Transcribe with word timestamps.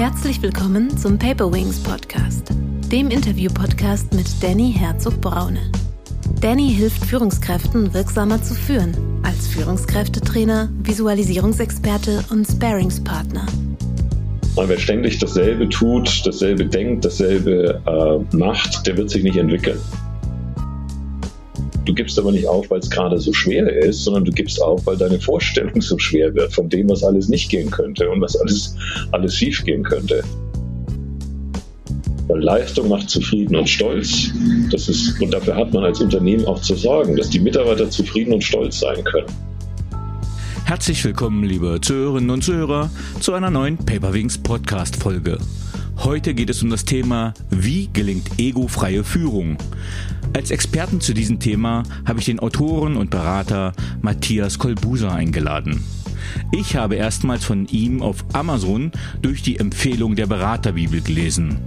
Herzlich 0.00 0.40
willkommen 0.40 0.96
zum 0.96 1.18
Paper 1.18 1.52
Wings 1.52 1.78
Podcast, 1.82 2.48
dem 2.90 3.10
Interview-Podcast 3.10 4.14
mit 4.14 4.42
Danny 4.42 4.72
Herzog-Braune. 4.72 5.60
Danny 6.40 6.70
hilft 6.70 7.04
Führungskräften 7.04 7.92
wirksamer 7.92 8.42
zu 8.42 8.54
führen, 8.54 8.94
als 9.22 9.48
Führungskräftetrainer, 9.48 10.70
Visualisierungsexperte 10.84 12.24
und 12.30 12.46
Sparingspartner. 12.46 13.44
Und 14.56 14.68
wer 14.70 14.78
ständig 14.78 15.18
dasselbe 15.18 15.68
tut, 15.68 16.22
dasselbe 16.24 16.64
denkt, 16.64 17.04
dasselbe 17.04 17.82
äh, 17.86 18.34
macht, 18.34 18.86
der 18.86 18.96
wird 18.96 19.10
sich 19.10 19.22
nicht 19.22 19.36
entwickeln. 19.36 19.78
Du 21.84 21.94
gibst 21.94 22.18
aber 22.18 22.30
nicht 22.30 22.46
auf, 22.46 22.70
weil 22.70 22.80
es 22.80 22.90
gerade 22.90 23.18
so 23.18 23.32
schwer 23.32 23.66
ist, 23.84 24.04
sondern 24.04 24.24
du 24.24 24.32
gibst 24.32 24.60
auf, 24.62 24.84
weil 24.86 24.96
deine 24.96 25.18
Vorstellung 25.18 25.80
so 25.80 25.98
schwer 25.98 26.34
wird 26.34 26.52
von 26.52 26.68
dem, 26.68 26.88
was 26.90 27.02
alles 27.02 27.28
nicht 27.28 27.50
gehen 27.50 27.70
könnte 27.70 28.08
und 28.10 28.20
was 28.20 28.36
alles, 28.36 28.76
alles 29.12 29.34
schief 29.36 29.64
gehen 29.64 29.82
könnte. 29.82 30.22
Weil 32.28 32.42
Leistung 32.42 32.88
macht 32.88 33.08
zufrieden 33.10 33.56
und 33.56 33.68
stolz. 33.68 34.30
Das 34.70 34.88
ist, 34.88 35.20
und 35.20 35.32
dafür 35.32 35.56
hat 35.56 35.72
man 35.72 35.84
als 35.84 36.00
Unternehmen 36.00 36.44
auch 36.44 36.60
zu 36.60 36.76
sorgen, 36.76 37.16
dass 37.16 37.30
die 37.30 37.40
Mitarbeiter 37.40 37.90
zufrieden 37.90 38.34
und 38.34 38.44
stolz 38.44 38.80
sein 38.80 39.02
können. 39.02 39.26
Herzlich 40.64 41.04
willkommen, 41.04 41.42
liebe 41.42 41.80
Zuhörerinnen 41.80 42.30
und 42.30 42.44
Zuhörer, 42.44 42.90
zu 43.18 43.32
einer 43.32 43.50
neuen 43.50 43.76
Paperwings 43.76 44.38
Podcast 44.38 44.94
Folge. 44.94 45.38
Heute 46.02 46.32
geht 46.32 46.48
es 46.48 46.62
um 46.62 46.70
das 46.70 46.86
Thema, 46.86 47.34
wie 47.50 47.90
gelingt 47.92 48.38
egofreie 48.38 49.04
Führung? 49.04 49.58
Als 50.34 50.50
Experten 50.50 51.02
zu 51.02 51.12
diesem 51.12 51.40
Thema 51.40 51.82
habe 52.06 52.20
ich 52.20 52.24
den 52.24 52.40
Autoren 52.40 52.96
und 52.96 53.10
Berater 53.10 53.74
Matthias 54.00 54.58
Kolbuser 54.58 55.12
eingeladen. 55.12 55.84
Ich 56.52 56.74
habe 56.74 56.94
erstmals 56.94 57.44
von 57.44 57.66
ihm 57.66 58.00
auf 58.00 58.24
Amazon 58.32 58.92
durch 59.20 59.42
die 59.42 59.58
Empfehlung 59.58 60.16
der 60.16 60.26
Beraterbibel 60.26 61.02
gelesen, 61.02 61.58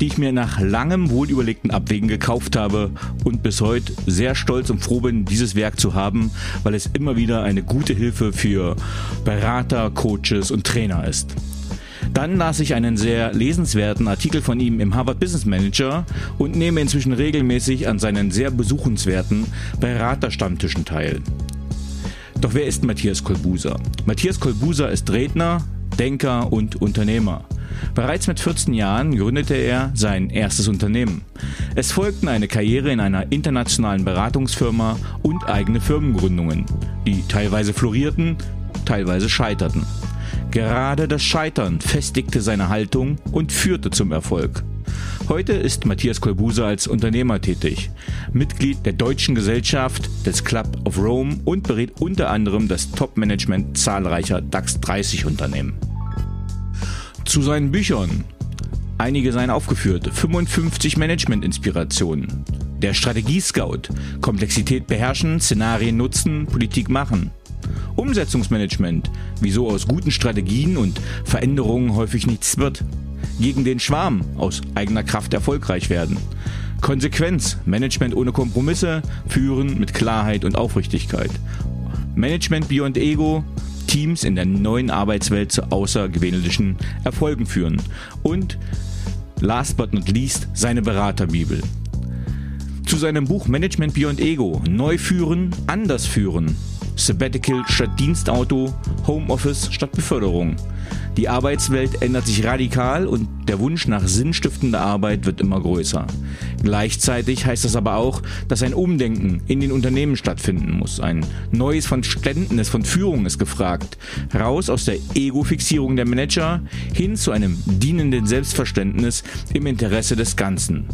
die 0.00 0.06
ich 0.06 0.16
mir 0.16 0.32
nach 0.32 0.58
langem 0.58 1.10
wohlüberlegten 1.10 1.70
Abwägen 1.70 2.08
gekauft 2.08 2.56
habe 2.56 2.90
und 3.24 3.42
bis 3.42 3.60
heute 3.60 3.92
sehr 4.06 4.34
stolz 4.34 4.70
und 4.70 4.82
froh 4.82 5.00
bin, 5.00 5.26
dieses 5.26 5.54
Werk 5.54 5.78
zu 5.78 5.92
haben, 5.92 6.30
weil 6.62 6.74
es 6.74 6.88
immer 6.94 7.16
wieder 7.16 7.42
eine 7.42 7.62
gute 7.62 7.92
Hilfe 7.92 8.32
für 8.32 8.76
Berater, 9.26 9.90
Coaches 9.90 10.50
und 10.50 10.66
Trainer 10.66 11.06
ist. 11.06 11.36
Dann 12.14 12.36
las 12.36 12.60
ich 12.60 12.74
einen 12.74 12.96
sehr 12.96 13.32
lesenswerten 13.32 14.08
Artikel 14.08 14.42
von 14.42 14.58
ihm 14.58 14.80
im 14.80 14.94
Harvard 14.94 15.20
Business 15.20 15.44
Manager 15.44 16.04
und 16.38 16.56
nehme 16.56 16.80
inzwischen 16.80 17.12
regelmäßig 17.12 17.88
an 17.88 17.98
seinen 17.98 18.30
sehr 18.30 18.50
besuchenswerten 18.50 19.46
Beraterstammtischen 19.78 20.84
teil. 20.84 21.20
Doch 22.40 22.54
wer 22.54 22.66
ist 22.66 22.84
Matthias 22.84 23.22
Kolbuser? 23.22 23.78
Matthias 24.06 24.40
Kolbuser 24.40 24.90
ist 24.90 25.10
Redner, 25.10 25.62
Denker 25.98 26.52
und 26.52 26.80
Unternehmer. 26.80 27.44
Bereits 27.94 28.26
mit 28.26 28.40
14 28.40 28.74
Jahren 28.74 29.16
gründete 29.16 29.54
er 29.54 29.92
sein 29.94 30.30
erstes 30.30 30.68
Unternehmen. 30.68 31.22
Es 31.74 31.92
folgten 31.92 32.28
eine 32.28 32.48
Karriere 32.48 32.90
in 32.90 33.00
einer 33.00 33.30
internationalen 33.30 34.04
Beratungsfirma 34.04 34.98
und 35.22 35.44
eigene 35.48 35.80
Firmengründungen, 35.80 36.66
die 37.06 37.22
teilweise 37.28 37.72
florierten, 37.72 38.36
teilweise 38.84 39.28
scheiterten. 39.28 39.84
Gerade 40.50 41.06
das 41.06 41.22
Scheitern 41.22 41.80
festigte 41.80 42.40
seine 42.40 42.68
Haltung 42.68 43.18
und 43.30 43.52
führte 43.52 43.90
zum 43.90 44.10
Erfolg. 44.10 44.64
Heute 45.28 45.52
ist 45.52 45.86
Matthias 45.86 46.20
Kolbuser 46.20 46.66
als 46.66 46.88
Unternehmer 46.88 47.40
tätig, 47.40 47.90
Mitglied 48.32 48.84
der 48.84 48.94
Deutschen 48.94 49.36
Gesellschaft 49.36 50.10
des 50.26 50.42
Club 50.42 50.66
of 50.84 50.98
Rome 50.98 51.38
und 51.44 51.68
berät 51.68 52.00
unter 52.00 52.30
anderem 52.30 52.66
das 52.66 52.90
Top-Management 52.90 53.78
zahlreicher 53.78 54.40
DAX 54.40 54.80
30 54.80 55.24
Unternehmen. 55.24 55.74
Zu 57.24 57.42
seinen 57.42 57.70
Büchern. 57.70 58.24
Einige 58.98 59.32
seien 59.32 59.50
aufgeführt. 59.50 60.10
55 60.12 60.96
Management-Inspirationen. 60.96 62.44
Der 62.78 62.92
Strategie-Scout. 62.92 63.82
Komplexität 64.20 64.88
beherrschen, 64.88 65.38
Szenarien 65.38 65.96
nutzen, 65.96 66.46
Politik 66.46 66.88
machen. 66.88 67.30
Umsetzungsmanagement, 67.96 69.10
wieso 69.40 69.68
aus 69.68 69.86
guten 69.86 70.10
Strategien 70.10 70.76
und 70.76 71.00
Veränderungen 71.24 71.94
häufig 71.94 72.26
nichts 72.26 72.58
wird. 72.58 72.84
Gegen 73.38 73.64
den 73.64 73.80
Schwarm, 73.80 74.22
aus 74.36 74.60
eigener 74.74 75.02
Kraft 75.02 75.34
erfolgreich 75.34 75.90
werden. 75.90 76.16
Konsequenz, 76.80 77.58
Management 77.66 78.14
ohne 78.16 78.32
Kompromisse, 78.32 79.02
führen 79.28 79.78
mit 79.78 79.94
Klarheit 79.94 80.44
und 80.44 80.56
Aufrichtigkeit. 80.56 81.30
Management 82.14 82.68
Beyond 82.68 82.96
Ego, 82.96 83.44
Teams 83.86 84.24
in 84.24 84.34
der 84.34 84.46
neuen 84.46 84.90
Arbeitswelt 84.90 85.52
zu 85.52 85.70
außergewöhnlichen 85.70 86.76
Erfolgen 87.04 87.46
führen. 87.46 87.80
Und 88.22 88.58
last 89.40 89.76
but 89.76 89.92
not 89.92 90.08
least 90.08 90.48
seine 90.54 90.82
Beraterbibel. 90.82 91.60
Zu 92.86 92.96
seinem 92.96 93.24
Buch 93.24 93.46
Management 93.46 93.94
Beyond 93.94 94.20
Ego, 94.20 94.62
Neu 94.68 94.98
führen, 94.98 95.50
anders 95.66 96.06
führen, 96.06 96.56
Sabbatical 96.96 97.64
statt 97.68 97.98
Dienstauto, 97.98 98.74
Homeoffice 99.06 99.68
statt 99.72 99.92
Beförderung. 99.92 100.56
Die 101.16 101.28
Arbeitswelt 101.28 102.02
ändert 102.02 102.26
sich 102.26 102.44
radikal 102.44 103.06
und 103.06 103.28
der 103.48 103.58
Wunsch 103.58 103.88
nach 103.88 104.06
sinnstiftender 104.06 104.80
Arbeit 104.80 105.26
wird 105.26 105.40
immer 105.40 105.60
größer. 105.60 106.06
Gleichzeitig 106.62 107.46
heißt 107.46 107.64
das 107.64 107.76
aber 107.76 107.96
auch, 107.96 108.22
dass 108.48 108.62
ein 108.62 108.74
Umdenken 108.74 109.42
in 109.48 109.60
den 109.60 109.72
Unternehmen 109.72 110.16
stattfinden 110.16 110.78
muss. 110.78 111.00
Ein 111.00 111.26
neues 111.50 111.86
Verständnis 111.86 112.68
von 112.68 112.84
Führung 112.84 113.26
ist 113.26 113.38
gefragt. 113.38 113.98
Raus 114.34 114.70
aus 114.70 114.84
der 114.84 114.98
Ego-Fixierung 115.14 115.96
der 115.96 116.06
Manager 116.06 116.62
hin 116.94 117.16
zu 117.16 117.32
einem 117.32 117.58
dienenden 117.66 118.26
Selbstverständnis 118.26 119.24
im 119.52 119.66
Interesse 119.66 120.16
des 120.16 120.36
Ganzen. 120.36 120.86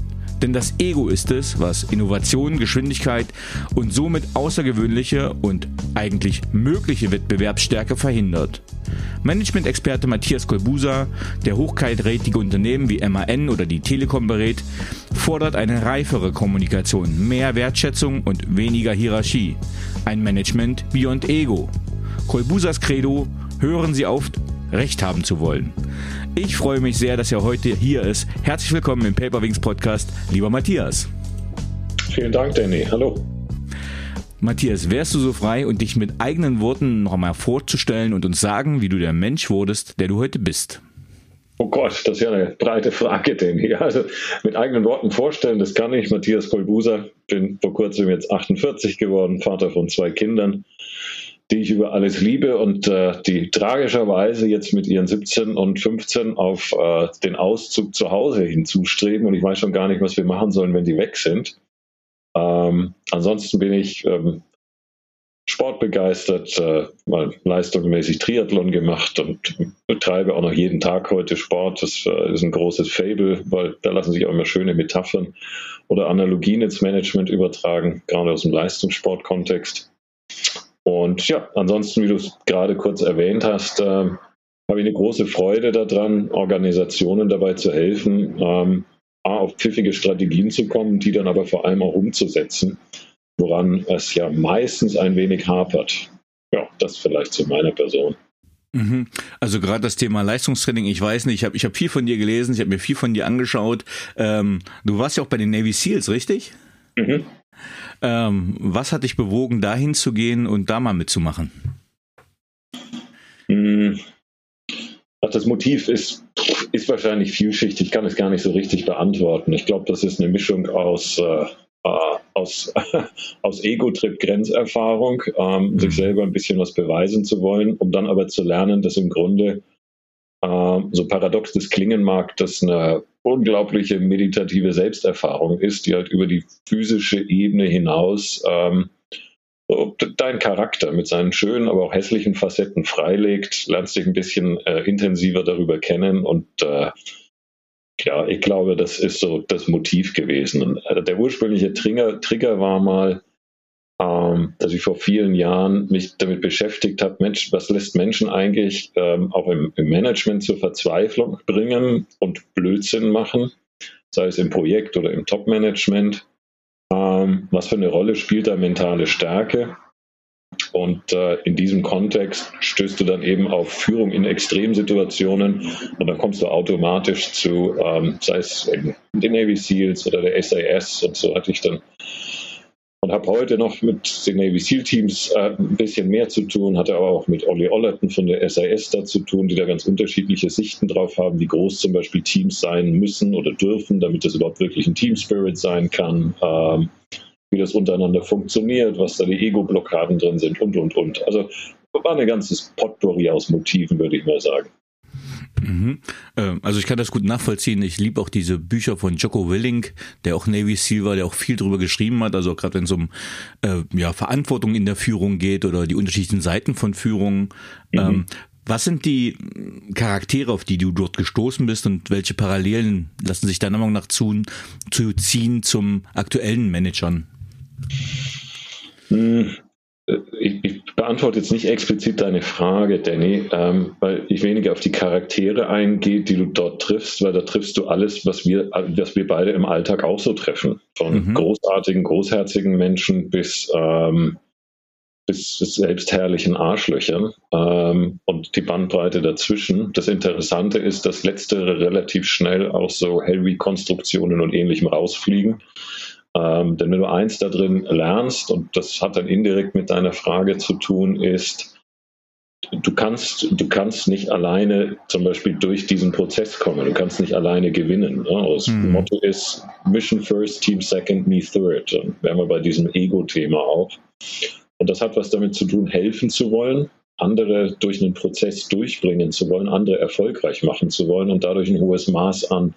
Denn 0.43 0.53
das 0.53 0.75
Ego 0.79 1.09
ist 1.09 1.31
es, 1.31 1.59
was 1.59 1.85
Innovation, 1.85 2.59
Geschwindigkeit 2.59 3.27
und 3.75 3.93
somit 3.93 4.25
außergewöhnliche 4.35 5.33
und 5.43 5.67
eigentlich 5.95 6.43
mögliche 6.53 7.11
Wettbewerbsstärke 7.11 7.97
verhindert. 7.97 8.63
Management-Experte 9.23 10.07
Matthias 10.07 10.47
Kolbusa, 10.47 11.07
der 11.45 11.57
hochkarätige 11.57 12.39
Unternehmen 12.39 12.89
wie 12.89 13.01
MAN 13.09 13.49
oder 13.49 13.67
die 13.67 13.81
Telekom 13.81 14.27
berät, 14.27 14.63
fordert 15.13 15.57
eine 15.57 15.85
reifere 15.85 16.33
Kommunikation, 16.33 17.27
mehr 17.27 17.55
Wertschätzung 17.55 18.23
und 18.23 18.57
weniger 18.57 18.93
Hierarchie. 18.93 19.57
Ein 20.05 20.23
Management 20.23 20.85
beyond 20.93 21.29
Ego. 21.29 21.69
Kolbusas 22.29 22.81
Credo, 22.81 23.27
hören 23.59 23.95
Sie 23.95 24.07
auf, 24.07 24.31
Recht 24.73 25.03
haben 25.03 25.25
zu 25.25 25.41
wollen. 25.41 25.73
Ich 26.39 26.55
freue 26.55 26.81
mich 26.81 26.99
sehr, 26.99 27.17
dass 27.17 27.33
er 27.33 27.43
heute 27.43 27.71
hier 27.71 28.03
ist. 28.03 28.29
Herzlich 28.43 28.71
willkommen 28.71 29.07
im 29.07 29.15
Paperwings 29.15 29.59
Podcast, 29.59 30.13
lieber 30.31 30.51
Matthias. 30.51 31.09
Vielen 32.11 32.31
Dank, 32.31 32.55
Danny. 32.55 32.87
Hallo. 32.91 33.25
Matthias, 34.41 34.91
wärst 34.91 35.15
du 35.15 35.19
so 35.19 35.33
frei 35.33 35.67
und 35.67 35.81
dich 35.81 35.97
mit 35.97 36.13
eigenen 36.19 36.61
Worten 36.61 37.05
noch 37.05 37.15
einmal 37.15 37.33
vorzustellen 37.33 38.13
und 38.13 38.27
uns 38.27 38.39
sagen, 38.39 38.83
wie 38.83 38.91
du 38.91 38.99
der 38.99 39.15
Mensch 39.15 39.49
wurdest, 39.49 39.99
der 39.99 40.09
du 40.09 40.19
heute 40.19 40.39
bist? 40.39 40.83
Oh 41.57 41.71
Gott, 41.71 42.03
das 42.05 42.19
ist 42.19 42.21
ja 42.21 42.31
eine 42.31 42.55
breite 42.59 42.93
Frage, 42.93 43.35
Danny. 43.35 43.75
Also 43.81 44.05
mit 44.45 44.57
eigenen 44.57 44.85
Worten 44.85 45.11
vorstellen, 45.11 45.59
das 45.59 45.73
kann 45.73 45.95
ich. 45.95 46.11
Matthias 46.11 46.51
Kolbuser, 46.51 47.07
bin 47.29 47.59
vor 47.63 47.73
kurzem 47.73 48.11
jetzt 48.11 48.31
48 48.31 48.99
geworden, 48.99 49.41
Vater 49.41 49.71
von 49.71 49.89
zwei 49.89 50.11
Kindern 50.11 50.67
die 51.51 51.61
ich 51.61 51.71
über 51.71 51.93
alles 51.93 52.21
liebe 52.21 52.59
und 52.59 52.89
äh, 52.89 53.21
die 53.25 53.51
tragischerweise 53.51 54.49
jetzt 54.49 54.73
mit 54.73 54.87
ihren 54.87 55.07
17 55.07 55.57
und 55.57 55.79
15 55.79 56.37
auf 56.37 56.73
äh, 56.73 57.09
den 57.23 57.37
Auszug 57.37 57.95
zu 57.95 58.11
Hause 58.11 58.45
hinzustreben 58.45 59.27
und 59.27 59.35
ich 59.35 59.43
weiß 59.43 59.59
schon 59.59 59.73
gar 59.73 59.87
nicht, 59.89 60.01
was 60.01 60.17
wir 60.17 60.25
machen 60.25 60.51
sollen, 60.51 60.75
wenn 60.75 60.85
die 60.85 60.97
weg 60.97 61.17
sind. 61.17 61.57
Ähm, 62.37 62.95
ansonsten 63.13 63.59
bin 63.61 63.73
ich 63.73 64.05
ähm, 64.05 64.43
sportbegeistert, 65.49 66.59
äh, 66.59 66.87
mal 67.07 67.33
leistungsmäßig 67.45 68.19
Triathlon 68.19 68.73
gemacht 68.73 69.21
und 69.21 69.57
betreibe 69.87 70.35
auch 70.35 70.43
noch 70.43 70.53
jeden 70.53 70.81
Tag 70.81 71.11
heute 71.13 71.37
Sport. 71.37 71.83
Das 71.83 72.05
äh, 72.07 72.33
ist 72.33 72.43
ein 72.43 72.51
großes 72.51 72.93
Fable, 72.93 73.43
weil 73.47 73.77
da 73.83 73.93
lassen 73.93 74.13
sich 74.13 74.27
auch 74.27 74.33
immer 74.33 74.45
schöne 74.45 74.75
Metaphern 74.75 75.35
oder 75.87 76.09
Analogien 76.09 76.63
ins 76.63 76.83
Management 76.83 77.31
übertragen, 77.31 78.03
gerade 78.09 78.33
aus 78.33 78.43
dem 78.43 78.53
Leistungssportkontext. 78.53 79.93
Und 80.87 81.27
ja, 81.27 81.49
ansonsten, 81.57 82.05
wie 82.05 82.07
du 82.07 82.15
es 82.15 82.39
gerade 82.47 82.77
kurz 82.77 83.03
erwähnt 83.03 83.45
hast, 83.45 83.81
äh, 83.81 83.85
habe 83.85 84.81
ich 84.81 84.87
eine 84.87 84.93
große 84.93 85.27
Freude 85.27 85.73
daran, 85.73 86.31
Organisationen 86.31 87.29
dabei 87.29 87.55
zu 87.55 87.73
helfen, 87.73 88.37
ähm, 88.39 88.85
auf 89.25 89.57
pfiffige 89.57 89.93
Strategien 89.93 90.51
zu 90.51 90.69
kommen, 90.69 91.01
die 91.01 91.11
dann 91.11 91.27
aber 91.27 91.45
vor 91.45 91.65
allem 91.65 91.83
auch 91.83 91.95
umzusetzen, 91.95 92.79
woran 93.37 93.85
es 93.89 94.15
ja 94.15 94.31
meistens 94.31 94.97
ein 94.97 95.17
wenig 95.17 95.49
hapert. 95.49 96.09
Ja, 96.55 96.69
das 96.79 96.97
vielleicht 96.97 97.33
zu 97.33 97.49
meiner 97.49 97.73
Person. 97.73 98.15
Mhm. 98.73 99.09
Also 99.41 99.59
gerade 99.59 99.81
das 99.81 99.97
Thema 99.97 100.23
Leistungstraining, 100.23 100.85
ich 100.85 101.01
weiß 101.01 101.27
nicht, 101.27 101.35
ich 101.35 101.45
habe 101.45 101.57
ich 101.57 101.65
hab 101.65 101.77
viel 101.77 101.89
von 101.89 102.07
dir 102.07 102.17
gelesen, 102.17 102.55
ich 102.55 102.61
habe 102.61 102.71
mir 102.71 102.79
viel 102.79 102.95
von 102.95 103.13
dir 103.13 103.27
angeschaut. 103.27 103.85
Ähm, 104.17 104.61
du 104.85 105.01
warst 105.01 105.17
ja 105.17 105.25
auch 105.25 105.29
bei 105.29 105.37
den 105.37 105.51
Navy 105.51 105.73
SEALs, 105.73 106.09
richtig? 106.09 106.53
Mhm. 106.97 107.25
Ähm, 108.03 108.57
was 108.59 108.93
hat 108.93 109.05
dich 109.05 109.17
bewogen, 109.17 109.61
dahin 109.61 109.95
zu 109.95 110.13
gehen 110.13 110.47
und 110.47 110.71
da 110.71 110.81
mal 110.81 110.95
mitzumachen? 110.95 111.51
Hm. 113.49 113.99
Das 115.21 115.47
Motiv 115.47 115.89
ist 115.89 116.27
ist 116.73 116.89
wahrscheinlich 116.89 117.33
vielschichtig, 117.33 117.91
kann 117.91 118.05
es 118.05 118.17
gar 118.17 118.31
nicht 118.31 118.43
so 118.43 118.53
richtig 118.53 118.85
beantworten. 118.85 119.53
Ich 119.53 119.67
glaube, 119.67 119.85
das 119.87 120.05
ist 120.05 120.21
eine 120.21 120.31
Mischung 120.31 120.69
aus, 120.69 121.19
äh, 121.19 121.23
äh 121.23 122.19
aus, 122.35 122.73
aus 123.43 123.65
Ego-Trip, 123.65 124.19
Grenzerfahrung, 124.21 125.23
ähm, 125.37 125.73
mhm. 125.73 125.79
sich 125.79 125.97
selber 125.97 126.23
ein 126.23 126.33
bisschen 126.33 126.59
was 126.59 126.75
beweisen 126.75 127.25
zu 127.25 127.41
wollen, 127.41 127.77
um 127.79 127.91
dann 127.91 128.07
aber 128.07 128.29
zu 128.29 128.43
lernen, 128.43 128.83
dass 128.83 128.97
im 128.97 129.09
Grunde, 129.09 129.63
so 130.43 131.09
paradox 131.09 131.53
das 131.53 131.71
klingen 131.71 132.03
mag, 132.03 132.37
das 132.37 132.63
eine 132.63 133.03
unglaubliche 133.23 133.99
meditative 133.99 134.73
Selbsterfahrung 134.73 135.59
ist, 135.59 135.87
die 135.87 135.95
halt 135.95 136.09
über 136.09 136.27
die 136.27 136.45
physische 136.69 137.29
Ebene 137.29 137.65
hinaus 137.65 138.43
ähm, 138.49 138.91
dein 140.17 140.39
Charakter 140.39 140.93
mit 140.93 141.09
seinen 141.09 141.33
schönen, 141.33 141.69
aber 141.69 141.83
auch 141.85 141.93
hässlichen 141.93 142.35
Facetten 142.35 142.85
freilegt, 142.85 143.67
lernst 143.67 143.97
dich 143.97 144.07
ein 144.07 144.13
bisschen 144.13 144.59
äh, 144.61 144.83
intensiver 144.83 145.43
darüber 145.43 145.79
kennen 145.79 146.25
und 146.25 146.47
äh, 146.63 146.91
ja, 148.05 148.29
ich 148.29 148.43
glaube, 148.43 148.77
das 148.77 148.99
ist 148.99 149.21
so 149.21 149.39
das 149.39 149.69
Motiv 149.69 150.15
gewesen. 150.15 150.79
Äh, 150.85 151.03
der 151.03 151.19
ursprüngliche 151.19 151.73
Trigger, 151.73 152.21
Trigger 152.21 152.61
war 152.61 152.79
mal, 152.79 153.23
ähm, 153.99 154.55
dass 154.59 154.73
ich 154.73 154.83
vor 154.83 154.97
vielen 154.97 155.35
Jahren 155.35 155.87
mich 155.89 156.17
damit 156.19 156.43
beschäftigt 156.43 157.03
habe, 157.03 157.17
Mensch, 157.21 157.53
was 157.53 157.71
lässt 157.71 157.97
Menschen 157.97 158.29
eigentlich 158.29 158.93
ähm, 158.95 159.33
auch 159.33 159.49
im, 159.49 159.73
im 159.77 159.89
Management 159.89 160.43
zur 160.43 160.59
Verzweiflung 160.59 161.39
bringen 161.47 162.07
und 162.19 162.43
Blödsinn 162.55 163.09
machen, 163.11 163.53
sei 164.15 164.27
es 164.27 164.39
im 164.39 164.51
Projekt 164.51 164.97
oder 164.97 165.13
im 165.13 165.25
Top-Management. 165.25 166.27
Ähm, 166.93 167.49
was 167.51 167.69
für 167.69 167.77
eine 167.77 167.89
Rolle 167.89 168.17
spielt 168.17 168.47
da 168.47 168.57
mentale 168.57 169.07
Stärke? 169.07 169.77
Und 170.73 171.13
äh, 171.13 171.37
in 171.45 171.57
diesem 171.57 171.83
Kontext 171.83 172.53
stößt 172.61 173.01
du 173.01 173.05
dann 173.05 173.23
eben 173.23 173.49
auf 173.49 173.71
Führung 173.71 174.13
in 174.13 174.25
Extremsituationen 174.25 175.71
und 175.99 176.07
dann 176.07 176.19
kommst 176.19 176.43
du 176.43 176.47
automatisch 176.47 177.33
zu, 177.33 177.77
ähm, 177.83 178.19
sei 178.21 178.39
es 178.39 178.71
den 178.71 179.33
Navy 179.33 179.57
SEALs 179.57 180.07
oder 180.07 180.23
der 180.23 180.41
SAS 180.43 181.03
und 181.03 181.17
so 181.17 181.35
hatte 181.35 181.51
ich 181.51 181.61
dann 181.63 181.83
und 183.07 183.13
habe 183.13 183.31
heute 183.31 183.57
noch 183.57 183.83
mit 183.83 184.27
den 184.27 184.39
Navy 184.39 184.59
SEAL 184.59 184.83
Teams 184.83 185.31
äh, 185.37 185.51
ein 185.57 185.77
bisschen 185.77 186.09
mehr 186.09 186.29
zu 186.29 186.43
tun, 186.43 186.77
hatte 186.77 186.97
aber 186.97 187.09
auch 187.09 187.29
mit 187.29 187.47
Olli 187.47 187.69
Ollerton 187.69 188.11
von 188.11 188.27
der 188.27 188.51
SAS 188.51 188.91
da 188.91 189.05
zu 189.05 189.21
tun, 189.21 189.47
die 189.47 189.55
da 189.55 189.65
ganz 189.65 189.87
unterschiedliche 189.87 190.51
Sichten 190.51 190.89
drauf 190.89 191.17
haben, 191.17 191.39
wie 191.39 191.47
groß 191.47 191.79
zum 191.79 191.93
Beispiel 191.93 192.23
Teams 192.23 192.59
sein 192.59 192.95
müssen 192.95 193.33
oder 193.37 193.53
dürfen, 193.53 194.01
damit 194.01 194.25
das 194.25 194.35
überhaupt 194.35 194.59
wirklich 194.59 194.89
ein 194.89 194.97
Team 194.97 195.15
Spirit 195.15 195.57
sein 195.57 195.89
kann, 195.89 196.35
ähm, 196.43 196.89
wie 197.51 197.59
das 197.59 197.77
untereinander 197.77 198.23
funktioniert, 198.23 198.99
was 198.99 199.19
da 199.19 199.25
die 199.25 199.39
Ego-Blockaden 199.39 200.19
drin 200.19 200.41
sind 200.41 200.61
und, 200.61 200.77
und, 200.77 200.97
und. 200.97 201.25
Also 201.29 201.49
war 201.93 202.19
ein 202.19 202.27
ganzes 202.27 202.75
Potpourri 202.77 203.31
aus 203.31 203.51
Motiven, 203.51 204.01
würde 204.01 204.17
ich 204.17 204.27
mal 204.27 204.41
sagen. 204.41 204.69
Mhm. 205.67 205.99
Ähm, 206.37 206.61
also 206.63 206.79
ich 206.79 206.87
kann 206.87 206.97
das 206.97 207.11
gut 207.11 207.25
nachvollziehen. 207.25 207.83
Ich 207.83 207.99
liebe 207.99 208.21
auch 208.21 208.29
diese 208.29 208.59
Bücher 208.59 208.97
von 208.97 209.17
Jocko 209.17 209.49
Willing, 209.49 209.87
der 210.25 210.37
auch 210.37 210.47
Navy 210.47 210.77
SEAL 210.77 211.05
war, 211.05 211.17
der 211.17 211.27
auch 211.27 211.35
viel 211.35 211.57
drüber 211.57 211.79
geschrieben 211.79 212.23
hat. 212.23 212.35
Also 212.35 212.55
gerade 212.55 212.75
wenn 212.75 212.85
es 212.85 212.93
um 212.93 213.09
äh, 213.63 213.83
ja, 213.93 214.13
Verantwortung 214.13 214.75
in 214.75 214.87
der 214.87 214.97
Führung 214.97 215.39
geht 215.39 215.65
oder 215.65 215.87
die 215.87 215.95
unterschiedlichen 215.95 216.41
Seiten 216.41 216.75
von 216.75 216.95
Führung. 216.95 217.55
Mhm. 217.93 217.99
Ähm, 217.99 218.27
was 218.69 218.83
sind 218.83 219.05
die 219.05 219.37
Charaktere, 219.95 220.51
auf 220.51 220.65
die 220.65 220.77
du 220.77 220.91
dort 220.91 221.17
gestoßen 221.17 221.67
bist 221.67 221.87
und 221.87 222.11
welche 222.11 222.35
Parallelen 222.35 223.11
lassen 223.25 223.47
sich 223.47 223.61
deiner 223.61 223.79
Meinung 223.79 223.93
nach 223.93 224.09
zu, 224.09 224.43
zu 224.91 225.13
ziehen 225.13 225.63
zum 225.63 226.03
aktuellen 226.15 226.71
Managern? 226.71 227.29
Mhm 229.09 229.51
ich, 229.51 229.66
beantworte 230.97 231.39
jetzt 231.39 231.53
nicht 231.53 231.69
explizit 231.69 232.23
deine 232.23 232.41
Frage, 232.41 232.99
Danny, 232.99 233.49
ähm, 233.53 233.95
weil 234.01 234.25
ich 234.29 234.43
weniger 234.43 234.73
auf 234.73 234.81
die 234.81 234.93
Charaktere 234.93 235.69
eingehe, 235.69 236.23
die 236.23 236.37
du 236.37 236.47
dort 236.47 236.81
triffst, 236.81 237.23
weil 237.23 237.35
da 237.35 237.43
triffst 237.43 237.77
du 237.77 237.87
alles, 237.87 238.25
was 238.25 238.47
wir, 238.47 238.71
was 238.73 239.15
wir 239.15 239.27
beide 239.27 239.51
im 239.51 239.67
Alltag 239.67 240.03
auch 240.03 240.19
so 240.19 240.33
treffen. 240.33 240.81
Von 240.97 241.27
mhm. 241.27 241.35
großartigen, 241.35 242.03
großherzigen 242.03 242.77
Menschen 242.77 243.29
bis, 243.29 243.71
ähm, 243.75 244.39
bis 245.27 245.59
selbstherrlichen 245.59 246.57
Arschlöchern 246.57 247.35
ähm, 247.53 248.21
und 248.25 248.57
die 248.57 248.63
Bandbreite 248.63 249.21
dazwischen. 249.21 249.93
Das 249.93 250.09
Interessante 250.09 250.79
ist, 250.79 251.05
dass 251.05 251.25
letztere 251.25 251.79
relativ 251.79 252.25
schnell 252.27 252.71
aus 252.71 252.99
so 252.99 253.21
Hell-Rekonstruktionen 253.21 254.41
und 254.41 254.55
ähnlichem 254.55 254.87
rausfliegen. 254.87 255.61
Ähm, 256.37 256.77
denn 256.77 256.91
wenn 256.91 257.01
du 257.01 257.07
eins 257.07 257.39
da 257.39 257.49
drin 257.49 257.87
lernst, 257.89 258.51
und 258.51 258.77
das 258.77 259.01
hat 259.01 259.17
dann 259.17 259.27
indirekt 259.27 259.75
mit 259.75 259.91
deiner 259.91 260.13
Frage 260.13 260.59
zu 260.59 260.75
tun, 260.75 261.23
ist, 261.23 261.79
du 262.83 262.95
kannst, 262.95 263.49
du 263.51 263.69
kannst 263.69 264.09
nicht 264.09 264.31
alleine 264.31 264.97
zum 265.09 265.25
Beispiel 265.25 265.55
durch 265.55 265.87
diesen 265.87 266.13
Prozess 266.13 266.59
kommen. 266.59 266.85
Du 266.85 266.93
kannst 266.93 267.21
nicht 267.21 267.33
alleine 267.33 267.71
gewinnen. 267.71 268.23
Ne? 268.23 268.49
Das 268.55 268.67
mhm. 268.67 268.93
Motto 268.93 269.19
ist 269.21 269.67
Mission 269.89 270.21
first, 270.21 270.63
Team 270.63 270.81
second, 270.81 271.27
me 271.27 271.41
third. 271.41 271.93
Und 271.95 272.23
wären 272.23 272.39
wir 272.39 272.47
bei 272.47 272.61
diesem 272.61 272.91
Ego-Thema 272.93 273.59
auch. 273.59 273.91
Und 274.79 274.91
das 274.91 275.01
hat 275.01 275.17
was 275.17 275.31
damit 275.31 275.55
zu 275.55 275.65
tun, 275.65 275.87
helfen 275.87 276.29
zu 276.29 276.51
wollen, 276.51 276.91
andere 277.19 277.75
durch 277.81 278.03
einen 278.03 278.13
Prozess 278.13 278.69
durchbringen 278.69 279.33
zu 279.33 279.49
wollen, 279.49 279.69
andere 279.69 279.99
erfolgreich 279.99 280.63
machen 280.63 280.91
zu 280.91 281.09
wollen 281.09 281.31
und 281.31 281.45
dadurch 281.45 281.71
ein 281.71 281.81
hohes 281.81 282.09
Maß 282.09 282.51
an 282.51 282.75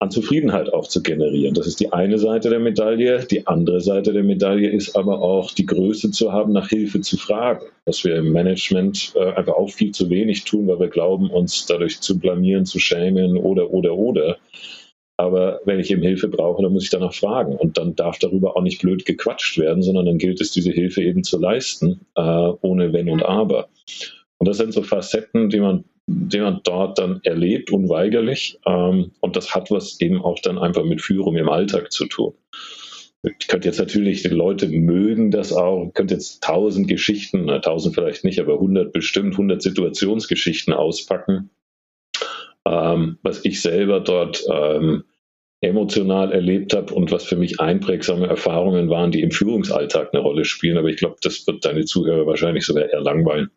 an 0.00 0.10
Zufriedenheit 0.10 0.72
auch 0.72 0.88
zu 0.88 1.02
generieren. 1.02 1.54
Das 1.54 1.66
ist 1.66 1.78
die 1.78 1.92
eine 1.92 2.18
Seite 2.18 2.48
der 2.48 2.58
Medaille. 2.58 3.26
Die 3.30 3.46
andere 3.46 3.82
Seite 3.82 4.14
der 4.14 4.22
Medaille 4.22 4.70
ist 4.70 4.96
aber 4.96 5.20
auch 5.20 5.52
die 5.52 5.66
Größe 5.66 6.10
zu 6.10 6.32
haben, 6.32 6.52
nach 6.52 6.70
Hilfe 6.70 7.02
zu 7.02 7.18
fragen. 7.18 7.66
Was 7.84 8.02
wir 8.02 8.16
im 8.16 8.32
Management 8.32 9.12
äh, 9.14 9.32
einfach 9.34 9.52
auch 9.52 9.70
viel 9.70 9.92
zu 9.92 10.08
wenig 10.08 10.44
tun, 10.44 10.66
weil 10.68 10.80
wir 10.80 10.88
glauben, 10.88 11.30
uns 11.30 11.66
dadurch 11.66 12.00
zu 12.00 12.18
blamieren, 12.18 12.64
zu 12.64 12.78
schämen 12.78 13.36
oder, 13.36 13.70
oder, 13.70 13.94
oder. 13.94 14.38
Aber 15.18 15.60
wenn 15.66 15.78
ich 15.78 15.90
eben 15.90 16.00
Hilfe 16.00 16.28
brauche, 16.28 16.62
dann 16.62 16.72
muss 16.72 16.84
ich 16.84 16.90
danach 16.90 17.12
fragen. 17.12 17.54
Und 17.54 17.76
dann 17.76 17.94
darf 17.94 18.18
darüber 18.18 18.56
auch 18.56 18.62
nicht 18.62 18.80
blöd 18.80 19.04
gequatscht 19.04 19.58
werden, 19.58 19.82
sondern 19.82 20.06
dann 20.06 20.16
gilt 20.16 20.40
es, 20.40 20.50
diese 20.50 20.70
Hilfe 20.70 21.02
eben 21.02 21.24
zu 21.24 21.38
leisten, 21.38 22.00
äh, 22.14 22.22
ohne 22.62 22.94
Wenn 22.94 23.10
und 23.10 23.22
Aber. 23.22 23.68
Und 24.38 24.48
das 24.48 24.56
sind 24.56 24.72
so 24.72 24.82
Facetten, 24.82 25.50
die 25.50 25.60
man 25.60 25.84
den 26.10 26.42
man 26.42 26.60
dort 26.64 26.98
dann 26.98 27.20
erlebt, 27.22 27.70
unweigerlich. 27.70 28.58
Ähm, 28.66 29.12
und 29.20 29.36
das 29.36 29.54
hat 29.54 29.70
was 29.70 30.00
eben 30.00 30.22
auch 30.22 30.38
dann 30.40 30.58
einfach 30.58 30.84
mit 30.84 31.00
Führung 31.00 31.36
im 31.36 31.48
Alltag 31.48 31.92
zu 31.92 32.06
tun. 32.06 32.34
Ich 33.22 33.48
könnte 33.48 33.68
jetzt 33.68 33.78
natürlich, 33.78 34.22
die 34.22 34.28
Leute 34.28 34.66
mögen 34.68 35.30
das 35.30 35.52
auch, 35.52 35.86
ich 35.86 35.94
könnte 35.94 36.14
jetzt 36.14 36.42
tausend 36.42 36.88
Geschichten, 36.88 37.46
tausend 37.62 37.94
vielleicht 37.94 38.24
nicht, 38.24 38.40
aber 38.40 38.58
hundert 38.58 38.92
bestimmt, 38.92 39.36
hundert 39.36 39.60
Situationsgeschichten 39.60 40.72
auspacken, 40.72 41.50
ähm, 42.66 43.18
was 43.22 43.44
ich 43.44 43.60
selber 43.60 44.00
dort 44.00 44.42
ähm, 44.50 45.04
emotional 45.60 46.32
erlebt 46.32 46.74
habe 46.74 46.94
und 46.94 47.12
was 47.12 47.24
für 47.24 47.36
mich 47.36 47.60
einprägsame 47.60 48.26
Erfahrungen 48.26 48.88
waren, 48.88 49.12
die 49.12 49.20
im 49.20 49.30
Führungsalltag 49.30 50.14
eine 50.14 50.22
Rolle 50.22 50.46
spielen. 50.46 50.78
Aber 50.78 50.88
ich 50.88 50.96
glaube, 50.96 51.16
das 51.22 51.46
wird 51.46 51.64
deine 51.66 51.84
Zuhörer 51.84 52.26
wahrscheinlich 52.26 52.64
sogar 52.64 52.88
eher 52.88 53.02
langweilen. 53.02 53.50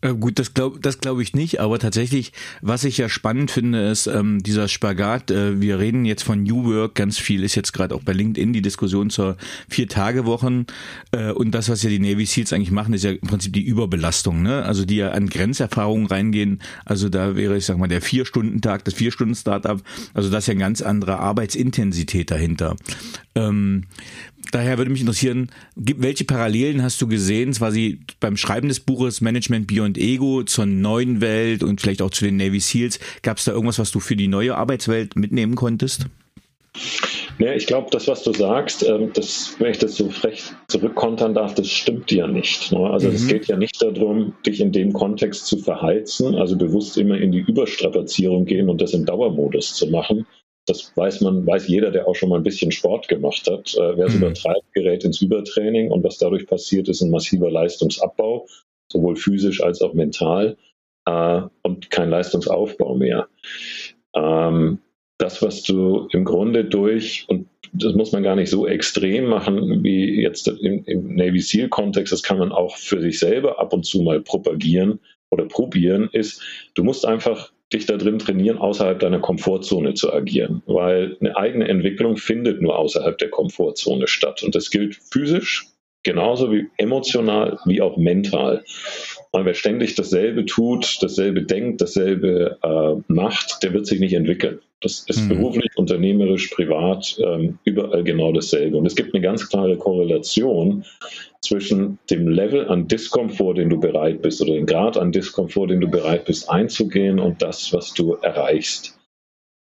Äh, 0.00 0.14
gut, 0.14 0.38
das 0.38 0.54
glaube 0.54 0.78
das 0.80 0.98
glaub 0.98 1.18
ich 1.18 1.34
nicht, 1.34 1.60
aber 1.60 1.78
tatsächlich, 1.78 2.32
was 2.60 2.84
ich 2.84 2.98
ja 2.98 3.08
spannend 3.08 3.50
finde, 3.50 3.88
ist 3.88 4.06
ähm, 4.06 4.42
dieser 4.42 4.68
Spagat. 4.68 5.30
Äh, 5.30 5.60
wir 5.60 5.78
reden 5.78 6.04
jetzt 6.04 6.22
von 6.22 6.42
New 6.42 6.64
Work, 6.64 6.94
ganz 6.94 7.18
viel 7.18 7.42
ist 7.42 7.56
jetzt 7.56 7.72
gerade 7.72 7.94
auch 7.94 8.02
bei 8.02 8.12
LinkedIn 8.12 8.52
die 8.52 8.62
Diskussion 8.62 9.10
zur 9.10 9.36
Vier-Tage-Wochen 9.68 10.66
äh, 11.10 11.32
und 11.32 11.50
das, 11.52 11.68
was 11.68 11.82
ja 11.82 11.90
die 11.90 11.98
Navy 11.98 12.26
Seals 12.26 12.52
eigentlich 12.52 12.70
machen, 12.70 12.94
ist 12.94 13.04
ja 13.04 13.10
im 13.10 13.26
Prinzip 13.26 13.52
die 13.52 13.64
Überbelastung, 13.64 14.42
ne? 14.42 14.64
also 14.64 14.84
die 14.84 14.96
ja 14.96 15.10
an 15.10 15.28
Grenzerfahrungen 15.28 16.06
reingehen. 16.06 16.60
Also 16.84 17.08
da 17.08 17.34
wäre, 17.34 17.56
ich 17.56 17.64
sag 17.64 17.78
mal, 17.78 17.88
der 17.88 18.02
Vier-Stunden-Tag, 18.02 18.84
das 18.84 18.94
Vier-Stunden-Startup, 18.94 19.82
also 20.14 20.30
das 20.30 20.44
ist 20.44 20.48
ja 20.48 20.52
eine 20.52 20.60
ganz 20.60 20.80
andere 20.80 21.18
Arbeitsintensität 21.18 22.30
dahinter. 22.30 22.76
Ähm, 23.34 23.84
daher 24.50 24.78
würde 24.78 24.90
mich 24.90 25.00
interessieren, 25.00 25.50
welche 25.74 26.24
Parallelen 26.24 26.82
hast 26.82 27.00
du 27.00 27.08
gesehen, 27.08 27.52
quasi 27.52 28.00
beim 28.20 28.36
Schreiben 28.36 28.68
des 28.68 28.80
Buches 28.80 29.20
Management 29.20 29.66
Beyond 29.66 29.98
Ego 29.98 30.42
zur 30.42 30.66
neuen 30.66 31.20
Welt 31.20 31.62
und 31.62 31.80
vielleicht 31.80 32.02
auch 32.02 32.10
zu 32.10 32.24
den 32.24 32.36
Navy 32.36 32.60
SEALs? 32.60 32.98
Gab 33.22 33.38
es 33.38 33.44
da 33.44 33.52
irgendwas, 33.52 33.78
was 33.78 33.90
du 33.90 34.00
für 34.00 34.16
die 34.16 34.28
neue 34.28 34.56
Arbeitswelt 34.56 35.16
mitnehmen 35.16 35.54
konntest? 35.54 36.06
Ja, 37.38 37.52
ich 37.54 37.66
glaube, 37.66 37.88
das, 37.90 38.08
was 38.08 38.24
du 38.24 38.32
sagst, 38.32 38.82
ähm, 38.82 39.10
das, 39.14 39.54
wenn 39.58 39.70
ich 39.70 39.78
das 39.78 39.96
so 39.96 40.10
frech 40.10 40.42
zurückkontern 40.66 41.34
darf, 41.34 41.54
das 41.54 41.68
stimmt 41.68 42.10
ja 42.10 42.26
nicht. 42.26 42.72
Ne? 42.72 42.90
Also 42.90 43.08
es 43.08 43.22
mhm. 43.22 43.28
geht 43.28 43.46
ja 43.46 43.56
nicht 43.56 43.80
darum, 43.80 44.34
dich 44.44 44.60
in 44.60 44.72
dem 44.72 44.92
Kontext 44.92 45.46
zu 45.46 45.58
verheizen, 45.58 46.34
also 46.34 46.56
bewusst 46.56 46.98
immer 46.98 47.16
in 47.16 47.30
die 47.30 47.40
Überstrapazierung 47.40 48.44
gehen 48.44 48.68
und 48.68 48.80
das 48.80 48.92
im 48.92 49.04
Dauermodus 49.04 49.74
zu 49.74 49.86
machen, 49.86 50.26
das 50.68 50.96
weiß 50.96 51.20
man, 51.22 51.46
weiß 51.46 51.68
jeder, 51.68 51.90
der 51.90 52.06
auch 52.06 52.14
schon 52.14 52.28
mal 52.28 52.36
ein 52.36 52.44
bisschen 52.44 52.72
Sport 52.72 53.08
gemacht 53.08 53.48
hat. 53.50 53.74
Äh, 53.74 53.96
wer 53.96 54.06
es 54.06 54.14
mhm. 54.14 54.22
übertreibt, 54.22 54.74
gerät 54.74 55.04
ins 55.04 55.20
Übertraining 55.20 55.90
und 55.90 56.04
was 56.04 56.18
dadurch 56.18 56.46
passiert, 56.46 56.88
ist 56.88 57.00
ein 57.00 57.10
massiver 57.10 57.50
Leistungsabbau, 57.50 58.46
sowohl 58.90 59.16
physisch 59.16 59.62
als 59.62 59.80
auch 59.82 59.94
mental 59.94 60.56
äh, 61.06 61.42
und 61.62 61.90
kein 61.90 62.10
Leistungsaufbau 62.10 62.94
mehr. 62.94 63.28
Ähm, 64.14 64.78
das, 65.18 65.42
was 65.42 65.62
du 65.64 66.08
im 66.12 66.24
Grunde 66.24 66.64
durch, 66.64 67.24
und 67.28 67.48
das 67.72 67.94
muss 67.94 68.12
man 68.12 68.22
gar 68.22 68.36
nicht 68.36 68.50
so 68.50 68.66
extrem 68.66 69.26
machen 69.26 69.82
wie 69.82 70.22
jetzt 70.22 70.46
im, 70.46 70.84
im 70.84 71.16
Navy 71.16 71.40
SEAL-Kontext, 71.40 72.12
das 72.12 72.22
kann 72.22 72.38
man 72.38 72.52
auch 72.52 72.76
für 72.76 73.00
sich 73.00 73.18
selber 73.18 73.58
ab 73.58 73.72
und 73.72 73.84
zu 73.84 74.02
mal 74.02 74.20
propagieren 74.20 75.00
oder 75.30 75.44
probieren, 75.44 76.08
ist, 76.12 76.42
du 76.74 76.84
musst 76.84 77.04
einfach 77.04 77.52
dich 77.72 77.86
da 77.86 77.96
drin 77.96 78.18
trainieren, 78.18 78.58
außerhalb 78.58 78.98
deiner 78.98 79.20
Komfortzone 79.20 79.94
zu 79.94 80.12
agieren, 80.12 80.62
weil 80.66 81.16
eine 81.20 81.36
eigene 81.36 81.68
Entwicklung 81.68 82.16
findet 82.16 82.62
nur 82.62 82.78
außerhalb 82.78 83.18
der 83.18 83.30
Komfortzone 83.30 84.06
statt. 84.06 84.42
Und 84.42 84.54
das 84.54 84.70
gilt 84.70 84.96
physisch 84.96 85.66
genauso 86.02 86.52
wie 86.52 86.68
emotional 86.76 87.58
wie 87.64 87.80
auch 87.80 87.96
mental. 87.96 88.64
Und 89.30 89.44
wer 89.44 89.54
ständig 89.54 89.94
dasselbe 89.94 90.46
tut, 90.46 90.98
dasselbe 91.02 91.42
denkt, 91.42 91.80
dasselbe 91.80 92.58
äh, 92.62 93.12
macht, 93.12 93.62
der 93.62 93.74
wird 93.74 93.86
sich 93.86 94.00
nicht 94.00 94.14
entwickeln. 94.14 94.60
Das 94.80 95.04
ist 95.08 95.22
mhm. 95.22 95.28
beruflich, 95.28 95.70
unternehmerisch, 95.76 96.48
privat, 96.48 97.18
ähm, 97.22 97.58
überall 97.64 98.04
genau 98.04 98.32
dasselbe. 98.32 98.76
Und 98.76 98.86
es 98.86 98.94
gibt 98.94 99.12
eine 99.12 99.22
ganz 99.22 99.48
klare 99.48 99.76
Korrelation 99.76 100.84
zwischen 101.42 101.98
dem 102.10 102.28
Level 102.28 102.68
an 102.68 102.86
Diskomfort, 102.86 103.54
den 103.54 103.70
du 103.70 103.80
bereit 103.80 104.22
bist, 104.22 104.40
oder 104.40 104.54
dem 104.54 104.66
Grad 104.66 104.96
an 104.96 105.10
Diskomfort, 105.10 105.68
den 105.68 105.80
du 105.80 105.88
bereit 105.88 106.26
bist 106.26 106.48
einzugehen 106.48 107.18
und 107.18 107.42
das, 107.42 107.72
was 107.72 107.92
du 107.92 108.14
erreichst. 108.22 108.98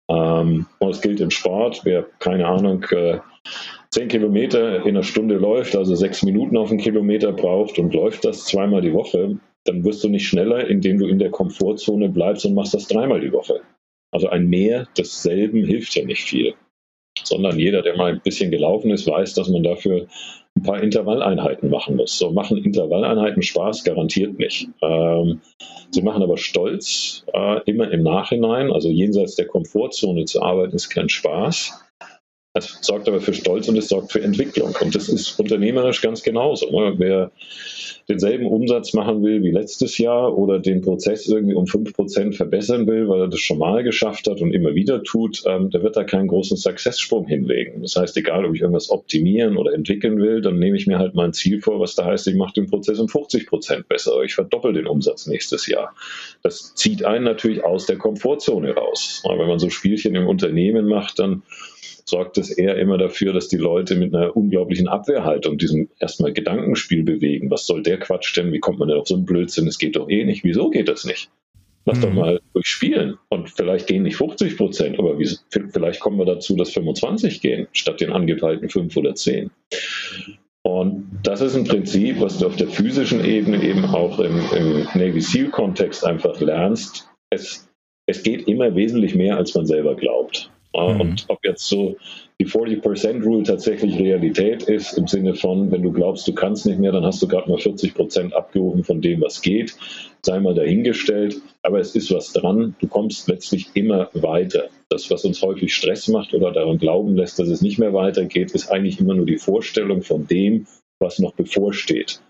Ähm, 0.08 0.66
und 0.78 0.90
es 0.90 1.00
gilt 1.00 1.20
im 1.20 1.30
Sport, 1.30 1.80
wer, 1.84 2.06
keine 2.20 2.46
Ahnung, 2.46 2.84
äh, 2.90 3.18
10 3.92 4.09
Kilometer 4.09 4.82
in 4.82 4.90
einer 4.90 5.02
Stunde 5.02 5.37
läuft, 5.37 5.75
also 5.75 5.94
sechs 5.97 6.23
Minuten 6.23 6.56
auf 6.56 6.70
einen 6.70 6.78
Kilometer 6.78 7.32
braucht 7.32 7.78
und 7.78 7.92
läuft 7.92 8.25
das 8.25 8.44
zweimal 8.44 8.82
die 8.82 8.92
Woche, 8.92 9.38
dann 9.64 9.85
wirst 9.85 10.04
du 10.04 10.09
nicht 10.09 10.28
schneller, 10.28 10.66
indem 10.68 10.99
du 10.99 11.06
in 11.06 11.18
der 11.18 11.30
Komfortzone 11.30 12.09
bleibst 12.09 12.47
und 12.47 12.54
machst 12.54 12.75
das 12.75 12.87
dreimal 12.87 13.20
die 13.20 13.32
Woche. 13.32 13.61
Also 14.12 14.28
ein 14.28 14.47
Mehr 14.47 14.87
desselben 14.97 15.64
hilft 15.64 15.94
ja 15.97 16.04
nicht 16.04 16.23
viel, 16.23 16.54
sondern 17.23 17.59
jeder, 17.59 17.82
der 17.82 17.97
mal 17.97 18.12
ein 18.12 18.20
bisschen 18.20 18.50
gelaufen 18.50 18.90
ist, 18.90 19.06
weiß, 19.06 19.35
dass 19.35 19.49
man 19.49 19.62
dafür 19.62 20.06
ein 20.56 20.62
paar 20.62 20.82
Intervalleinheiten 20.82 21.70
machen 21.70 21.97
muss. 21.97 22.18
So 22.18 22.30
machen 22.30 22.59
Intervalleinheiten 22.59 23.42
Spaß, 23.42 23.85
garantiert 23.85 24.38
nicht. 24.38 24.68
Ähm, 24.82 25.40
sie 25.90 26.02
machen 26.02 26.23
aber 26.23 26.38
stolz, 26.38 27.25
äh, 27.32 27.61
immer 27.66 27.90
im 27.90 28.02
Nachhinein, 28.02 28.73
also 28.73 28.88
jenseits 28.88 29.37
der 29.37 29.47
Komfortzone 29.47 30.25
zu 30.25 30.42
arbeiten, 30.42 30.76
ist 30.76 30.90
kein 30.90 31.09
Spaß. 31.09 31.89
Es 32.52 32.78
sorgt 32.80 33.07
aber 33.07 33.21
für 33.21 33.33
Stolz 33.33 33.69
und 33.69 33.78
es 33.78 33.88
sorgt 33.88 34.11
für 34.11 34.23
Entwicklung. 34.23 34.75
Und 34.80 34.97
das 34.97 35.09
ist 35.09 35.38
unternehmerisch 35.38 36.02
ganz 36.02 36.21
genauso. 36.25 36.69
Ne? 36.71 36.95
Wer 36.99 37.30
denselben 38.09 38.47
Umsatz 38.47 38.92
machen 38.92 39.23
will 39.23 39.45
wie 39.45 39.52
letztes 39.52 39.99
Jahr 39.99 40.37
oder 40.37 40.59
den 40.59 40.80
Prozess 40.80 41.28
irgendwie 41.28 41.54
um 41.54 41.66
5% 41.66 42.35
verbessern 42.35 42.88
will, 42.88 43.09
weil 43.09 43.21
er 43.21 43.28
das 43.28 43.38
schon 43.38 43.59
mal 43.59 43.85
geschafft 43.85 44.26
hat 44.28 44.40
und 44.40 44.52
immer 44.52 44.75
wieder 44.75 45.04
tut, 45.04 45.45
ähm, 45.47 45.71
der 45.71 45.85
wird 45.85 45.97
da 45.97 46.02
keinen 46.02 46.26
großen 46.26 46.57
Successsprung 46.57 47.25
hinlegen. 47.28 47.83
Das 47.83 47.95
heißt, 47.95 48.16
egal 48.16 48.45
ob 48.45 48.52
ich 48.52 48.62
irgendwas 48.62 48.90
optimieren 48.90 49.57
oder 49.57 49.73
entwickeln 49.73 50.19
will, 50.19 50.40
dann 50.40 50.59
nehme 50.59 50.76
ich 50.76 50.88
mir 50.88 50.99
halt 50.99 51.14
mal 51.14 51.26
ein 51.26 51.33
Ziel 51.33 51.61
vor, 51.61 51.78
was 51.78 51.95
da 51.95 52.04
heißt, 52.04 52.26
ich 52.26 52.35
mache 52.35 52.54
den 52.54 52.66
Prozess 52.66 52.99
um 52.99 53.07
50% 53.07 53.85
besser, 53.85 54.21
ich 54.25 54.35
verdoppel 54.35 54.73
den 54.73 54.88
Umsatz 54.88 55.28
nächstes 55.28 55.69
Jahr. 55.69 55.95
Das 56.42 56.75
zieht 56.75 57.04
einen 57.04 57.25
natürlich 57.25 57.62
aus 57.62 57.87
der 57.87 57.97
Komfortzone 57.97 58.75
raus. 58.75 59.23
Wenn 59.25 59.47
man 59.47 59.61
so 59.61 59.71
Spielchen 59.71 60.16
im 60.16 60.26
Unternehmen 60.26 60.87
macht, 60.87 61.21
dann 61.21 61.45
sorgt 62.10 62.36
es 62.38 62.50
eher 62.50 62.76
immer 62.76 62.98
dafür, 62.98 63.32
dass 63.32 63.48
die 63.48 63.56
Leute 63.56 63.94
mit 63.94 64.14
einer 64.14 64.36
unglaublichen 64.36 64.88
Abwehrhaltung 64.88 65.56
diesem 65.56 65.88
erstmal 65.98 66.32
Gedankenspiel 66.32 67.02
bewegen. 67.04 67.50
Was 67.50 67.66
soll 67.66 67.82
der 67.82 67.98
Quatsch 67.98 68.36
denn? 68.36 68.52
Wie 68.52 68.60
kommt 68.60 68.78
man 68.78 68.88
denn 68.88 68.98
auf 68.98 69.08
so 69.08 69.14
einen 69.14 69.24
Blödsinn? 69.24 69.66
Es 69.66 69.78
geht 69.78 69.96
doch 69.96 70.10
eh 70.10 70.24
nicht. 70.24 70.44
Wieso 70.44 70.70
geht 70.70 70.88
das 70.88 71.04
nicht? 71.04 71.30
Lass 71.86 71.98
mhm. 71.98 72.02
doch 72.02 72.12
mal 72.12 72.40
durchspielen. 72.52 73.16
Und 73.30 73.50
vielleicht 73.50 73.86
gehen 73.86 74.02
nicht 74.02 74.16
50 74.16 74.56
Prozent, 74.56 74.98
aber 74.98 75.18
wie, 75.18 75.28
vielleicht 75.50 76.00
kommen 76.00 76.18
wir 76.18 76.26
dazu, 76.26 76.56
dass 76.56 76.70
25 76.70 77.40
gehen, 77.40 77.68
statt 77.72 78.00
den 78.00 78.12
angepeilten 78.12 78.68
5 78.68 78.96
oder 78.96 79.14
10. 79.14 79.50
Und 80.62 81.08
das 81.22 81.40
ist 81.40 81.56
ein 81.56 81.64
Prinzip, 81.64 82.20
was 82.20 82.38
du 82.38 82.46
auf 82.46 82.56
der 82.56 82.68
physischen 82.68 83.24
Ebene 83.24 83.62
eben 83.64 83.84
auch 83.86 84.18
im, 84.18 84.40
im 84.54 84.86
Navy 84.94 85.20
SEAL-Kontext 85.20 86.04
einfach 86.04 86.38
lernst. 86.40 87.08
Es, 87.30 87.68
es 88.06 88.22
geht 88.22 88.46
immer 88.46 88.74
wesentlich 88.74 89.14
mehr, 89.14 89.36
als 89.36 89.54
man 89.54 89.64
selber 89.64 89.96
glaubt. 89.96 90.50
Mhm. 90.74 91.00
Und 91.00 91.24
ob 91.28 91.44
jetzt 91.44 91.68
so 91.68 91.96
die 92.38 92.46
40% 92.46 93.22
Rule 93.22 93.42
tatsächlich 93.42 93.98
Realität 93.98 94.62
ist, 94.62 94.96
im 94.96 95.06
Sinne 95.06 95.34
von, 95.34 95.70
wenn 95.70 95.82
du 95.82 95.92
glaubst, 95.92 96.26
du 96.26 96.32
kannst 96.32 96.64
nicht 96.66 96.78
mehr, 96.78 96.92
dann 96.92 97.04
hast 97.04 97.20
du 97.20 97.28
gerade 97.28 97.50
mal 97.50 97.58
40% 97.58 98.32
abgehoben 98.32 98.84
von 98.84 99.00
dem, 99.00 99.20
was 99.20 99.42
geht, 99.42 99.76
sei 100.22 100.38
mal 100.40 100.54
dahingestellt. 100.54 101.36
Aber 101.62 101.80
es 101.80 101.94
ist 101.94 102.12
was 102.12 102.32
dran. 102.32 102.76
Du 102.80 102.86
kommst 102.86 103.28
letztlich 103.28 103.70
immer 103.74 104.08
weiter. 104.14 104.68
Das, 104.88 105.10
was 105.10 105.24
uns 105.24 105.42
häufig 105.42 105.74
Stress 105.74 106.08
macht 106.08 106.32
oder 106.34 106.52
daran 106.52 106.78
glauben 106.78 107.16
lässt, 107.16 107.38
dass 107.38 107.48
es 107.48 107.62
nicht 107.62 107.78
mehr 107.78 107.92
weitergeht, 107.92 108.52
ist 108.52 108.70
eigentlich 108.70 109.00
immer 109.00 109.14
nur 109.14 109.26
die 109.26 109.38
Vorstellung 109.38 110.02
von 110.02 110.26
dem, 110.26 110.66
was 110.98 111.18
noch 111.18 111.32
bevorsteht. 111.32 112.20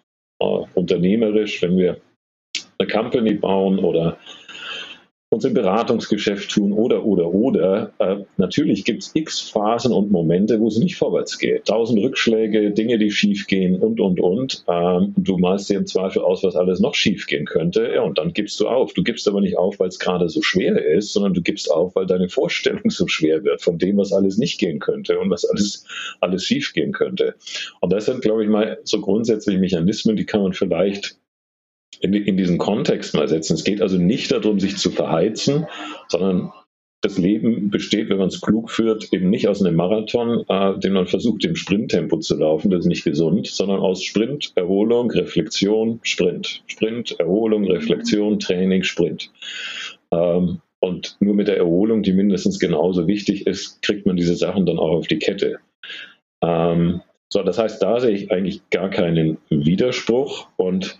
Uh, 0.42 0.66
unternehmerisch, 0.74 1.60
wenn 1.60 1.76
wir 1.76 1.98
eine 2.78 2.88
Company 2.88 3.34
bauen 3.34 3.78
oder 3.78 4.16
uns 5.32 5.44
im 5.44 5.54
Beratungsgeschäft 5.54 6.50
tun 6.50 6.72
oder, 6.72 7.04
oder, 7.04 7.32
oder. 7.32 7.92
Äh, 7.98 8.16
natürlich 8.36 8.84
gibt 8.84 9.04
es 9.04 9.12
x 9.14 9.38
Phasen 9.40 9.92
und 9.92 10.10
Momente, 10.10 10.58
wo 10.58 10.66
es 10.66 10.76
nicht 10.76 10.96
vorwärts 10.96 11.38
geht. 11.38 11.66
Tausend 11.66 12.02
Rückschläge, 12.02 12.72
Dinge, 12.72 12.98
die 12.98 13.12
schief 13.12 13.46
gehen 13.46 13.80
und, 13.80 14.00
und, 14.00 14.18
und. 14.18 14.64
Ähm, 14.66 15.14
du 15.16 15.38
malst 15.38 15.70
dir 15.70 15.78
im 15.78 15.86
Zweifel 15.86 16.22
aus, 16.22 16.42
was 16.42 16.56
alles 16.56 16.80
noch 16.80 16.96
schief 16.96 17.28
gehen 17.28 17.46
könnte. 17.46 17.92
Ja, 17.94 18.02
und 18.02 18.18
dann 18.18 18.32
gibst 18.32 18.58
du 18.58 18.66
auf. 18.66 18.92
Du 18.92 19.04
gibst 19.04 19.28
aber 19.28 19.40
nicht 19.40 19.56
auf, 19.56 19.78
weil 19.78 19.86
es 19.86 20.00
gerade 20.00 20.28
so 20.28 20.42
schwer 20.42 20.84
ist, 20.84 21.12
sondern 21.12 21.32
du 21.32 21.42
gibst 21.42 21.70
auf, 21.70 21.94
weil 21.94 22.06
deine 22.06 22.28
Vorstellung 22.28 22.82
so 22.90 23.06
schwer 23.06 23.44
wird 23.44 23.62
von 23.62 23.78
dem, 23.78 23.98
was 23.98 24.12
alles 24.12 24.36
nicht 24.36 24.58
gehen 24.58 24.80
könnte 24.80 25.16
und 25.20 25.30
was 25.30 25.44
alles, 25.44 25.86
alles 26.20 26.44
schief 26.44 26.72
gehen 26.72 26.90
könnte. 26.90 27.36
Und 27.78 27.92
das 27.92 28.06
sind, 28.06 28.20
glaube 28.22 28.42
ich, 28.42 28.50
mal 28.50 28.78
so 28.82 29.00
grundsätzliche 29.00 29.60
Mechanismen, 29.60 30.16
die 30.16 30.26
kann 30.26 30.42
man 30.42 30.54
vielleicht 30.54 31.20
in, 32.00 32.14
in 32.14 32.36
diesen 32.36 32.58
Kontext 32.58 33.14
mal 33.14 33.28
setzen. 33.28 33.54
Es 33.54 33.64
geht 33.64 33.82
also 33.82 33.98
nicht 33.98 34.32
darum, 34.32 34.58
sich 34.58 34.76
zu 34.76 34.90
verheizen, 34.90 35.66
sondern 36.08 36.52
das 37.02 37.16
Leben 37.16 37.70
besteht, 37.70 38.10
wenn 38.10 38.18
man 38.18 38.28
es 38.28 38.40
klug 38.40 38.70
führt, 38.70 39.12
eben 39.12 39.30
nicht 39.30 39.48
aus 39.48 39.64
einem 39.64 39.76
Marathon, 39.76 40.44
äh, 40.48 40.78
den 40.78 40.92
man 40.92 41.06
versucht, 41.06 41.44
im 41.44 41.56
Sprinttempo 41.56 42.18
zu 42.18 42.36
laufen, 42.36 42.70
das 42.70 42.80
ist 42.80 42.88
nicht 42.88 43.04
gesund, 43.04 43.46
sondern 43.46 43.80
aus 43.80 44.02
Sprint, 44.02 44.52
Erholung, 44.54 45.10
Reflexion, 45.10 46.00
Sprint. 46.02 46.62
Sprint, 46.66 47.18
Erholung, 47.18 47.64
Reflexion, 47.64 48.38
Training, 48.38 48.82
Sprint. 48.82 49.30
Ähm, 50.10 50.60
und 50.80 51.16
nur 51.20 51.34
mit 51.34 51.48
der 51.48 51.56
Erholung, 51.56 52.02
die 52.02 52.12
mindestens 52.12 52.58
genauso 52.58 53.06
wichtig 53.06 53.46
ist, 53.46 53.82
kriegt 53.82 54.06
man 54.06 54.16
diese 54.16 54.34
Sachen 54.34 54.66
dann 54.66 54.78
auch 54.78 54.90
auf 54.90 55.06
die 55.06 55.18
Kette. 55.18 55.58
Ähm, 56.42 57.00
so, 57.32 57.42
das 57.42 57.58
heißt, 57.58 57.82
da 57.82 58.00
sehe 58.00 58.10
ich 58.10 58.30
eigentlich 58.30 58.68
gar 58.70 58.90
keinen 58.90 59.38
Widerspruch 59.50 60.48
und 60.56 60.98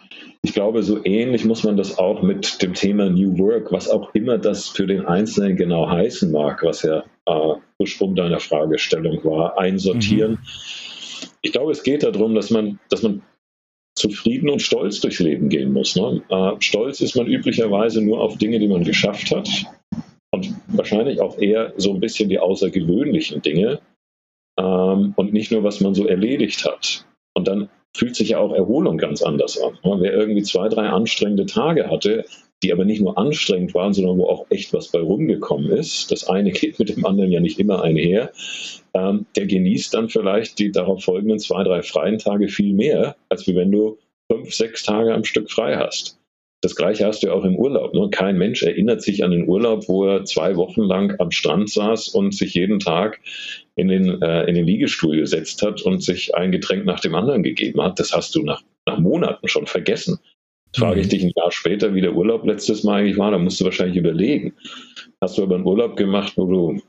ich 0.51 0.55
glaube, 0.55 0.83
so 0.83 0.99
ähnlich 1.05 1.45
muss 1.45 1.63
man 1.63 1.77
das 1.77 1.97
auch 1.97 2.23
mit 2.23 2.61
dem 2.61 2.75
Thema 2.75 3.09
New 3.09 3.39
Work, 3.39 3.71
was 3.71 3.89
auch 3.89 4.13
immer 4.17 4.37
das 4.37 4.69
für 4.69 4.85
den 4.85 5.07
Einzelnen 5.07 5.57
genau 5.57 5.89
heißen 5.89 6.33
mag, 6.33 6.65
was 6.65 6.83
ja 6.83 7.05
äh, 7.27 7.55
Ursprung 7.79 8.17
deiner 8.17 8.41
Fragestellung 8.41 9.25
war, 9.25 9.57
einsortieren. 9.61 10.33
Mhm. 10.33 10.39
Ich 11.43 11.53
glaube, 11.53 11.71
es 11.71 11.85
geht 11.85 12.03
darum, 12.03 12.35
dass 12.35 12.51
man, 12.51 12.81
dass 12.89 13.05
man 13.05 13.23
zufrieden 13.95 14.51
und 14.51 14.61
stolz 14.61 14.99
durchs 15.01 15.21
Leben 15.21 15.51
gehen 15.51 15.73
muss. 15.73 15.95
Ne? 15.95 16.21
Äh, 16.29 16.57
stolz 16.59 17.01
ist 17.01 17.15
man 17.15 17.29
üblicherweise 17.29 18.03
nur 18.03 18.21
auf 18.21 18.37
Dinge, 18.37 18.59
die 18.59 18.67
man 18.67 18.83
geschafft 18.83 19.31
hat 19.31 19.49
und 20.33 20.53
wahrscheinlich 20.67 21.21
auch 21.21 21.39
eher 21.39 21.75
so 21.77 21.95
ein 21.95 22.01
bisschen 22.01 22.29
die 22.29 22.41
außergewöhnlichen 22.41 23.41
Dinge 23.41 23.79
ähm, 24.59 25.13
und 25.15 25.33
nicht 25.33 25.53
nur, 25.53 25.63
was 25.63 25.81
man 25.81 25.95
so 25.95 26.09
erledigt 26.09 26.65
hat. 26.65 27.07
Und 27.35 27.47
dann 27.47 27.71
fühlt 27.95 28.17
sich 28.17 28.31
ja 28.31 28.39
auch 28.39 28.53
Erholung 28.53 28.99
ganz 28.99 29.23
anders 29.23 29.61
an. 29.61 29.79
Wer 29.83 30.13
irgendwie 30.13 30.43
zwei, 30.43 30.69
drei 30.69 30.89
anstrengende 30.89 31.47
Tage 31.47 31.91
hatte, 31.91 32.25
die 32.63 32.73
aber 32.73 32.85
nicht 32.85 33.01
nur 33.01 33.17
anstrengend 33.17 33.75
waren, 33.75 33.93
sondern 33.93 34.19
wo 34.19 34.27
auch 34.27 34.47
echt 34.51 34.73
was 34.73 34.89
bei 34.89 35.01
rumgekommen 35.01 35.71
ist, 35.71 36.11
das 36.11 36.29
eine 36.29 36.51
geht 36.53 36.79
mit 36.79 36.89
dem 36.91 37.07
anderen 37.07 37.33
ja 37.33 37.41
nicht 37.41 37.59
immer 37.59 37.83
einher, 37.83 38.33
ähm, 38.95 39.27
der 39.37 39.47
genießt 39.47 39.95
dann 39.95 40.09
vielleicht 40.09 40.59
die 40.59 40.71
darauf 40.71 41.05
folgenden 41.05 41.39
zwei, 41.39 41.65
drei 41.65 41.83
freien 41.83 42.19
Tage 42.19 42.49
viel 42.49 42.75
mehr, 42.75 43.17
als 43.29 43.47
wenn 43.47 43.73
du 43.73 43.99
fünf, 44.31 44.55
sechs 44.55 44.85
Tage 44.85 45.15
am 45.15 45.25
Stück 45.25 45.51
frei 45.51 45.77
hast. 45.77 46.20
Das 46.63 46.77
gleiche 46.77 47.07
hast 47.07 47.23
du 47.23 47.29
ja 47.29 47.33
auch 47.33 47.45
im 47.45 47.57
Urlaub. 47.57 47.95
Ne? 47.95 48.09
Kein 48.11 48.37
Mensch 48.37 48.63
erinnert 48.63 49.03
sich 49.03 49.25
an 49.25 49.31
den 49.31 49.49
Urlaub, 49.49 49.89
wo 49.89 50.05
er 50.05 50.25
zwei 50.25 50.57
Wochen 50.57 50.83
lang 50.83 51.15
am 51.19 51.31
Strand 51.31 51.71
saß 51.71 52.09
und 52.09 52.35
sich 52.35 52.55
jeden 52.55 52.81
Tag 52.81 53.21
in 53.77 53.89
den, 53.89 54.21
äh, 54.21 54.45
in 54.45 54.55
den 54.55 54.67
Liegestuhl 54.67 55.17
gesetzt 55.17 55.63
hat 55.63 55.81
und 55.83 56.03
sich 56.03 56.35
ein 56.35 56.53
Getränk 56.53 56.85
nach 56.85 57.01
dem 57.01 57.15
anderen 57.15 57.43
gegeben 57.43 57.81
hat. 57.83 57.99
Das 57.99 58.13
hast 58.13 58.35
du 58.35 58.43
nach, 58.43 58.63
nach 58.87 58.99
Monaten 58.99 59.49
schon 59.49 59.67
vergessen. 59.67 60.19
Frage 60.77 61.01
ich 61.01 61.07
mhm. 61.07 61.11
dich 61.11 61.23
ein 61.25 61.33
Jahr 61.35 61.51
später, 61.51 61.95
wie 61.95 62.03
der 62.03 62.15
Urlaub 62.15 62.47
letztes 62.47 62.85
Mal 62.85 63.01
eigentlich 63.01 63.19
war, 63.19 63.31
dann 63.31 63.43
musst 63.43 63.61
du 63.61 63.65
wahrscheinlich 63.65 63.97
überlegen. 63.97 64.53
Hast 65.21 65.39
du 65.39 65.43
aber 65.43 65.57
einen 65.57 65.67
Urlaub 65.67 65.97
gemacht, 65.97 66.35
wo 66.37 66.47
du 66.47 66.83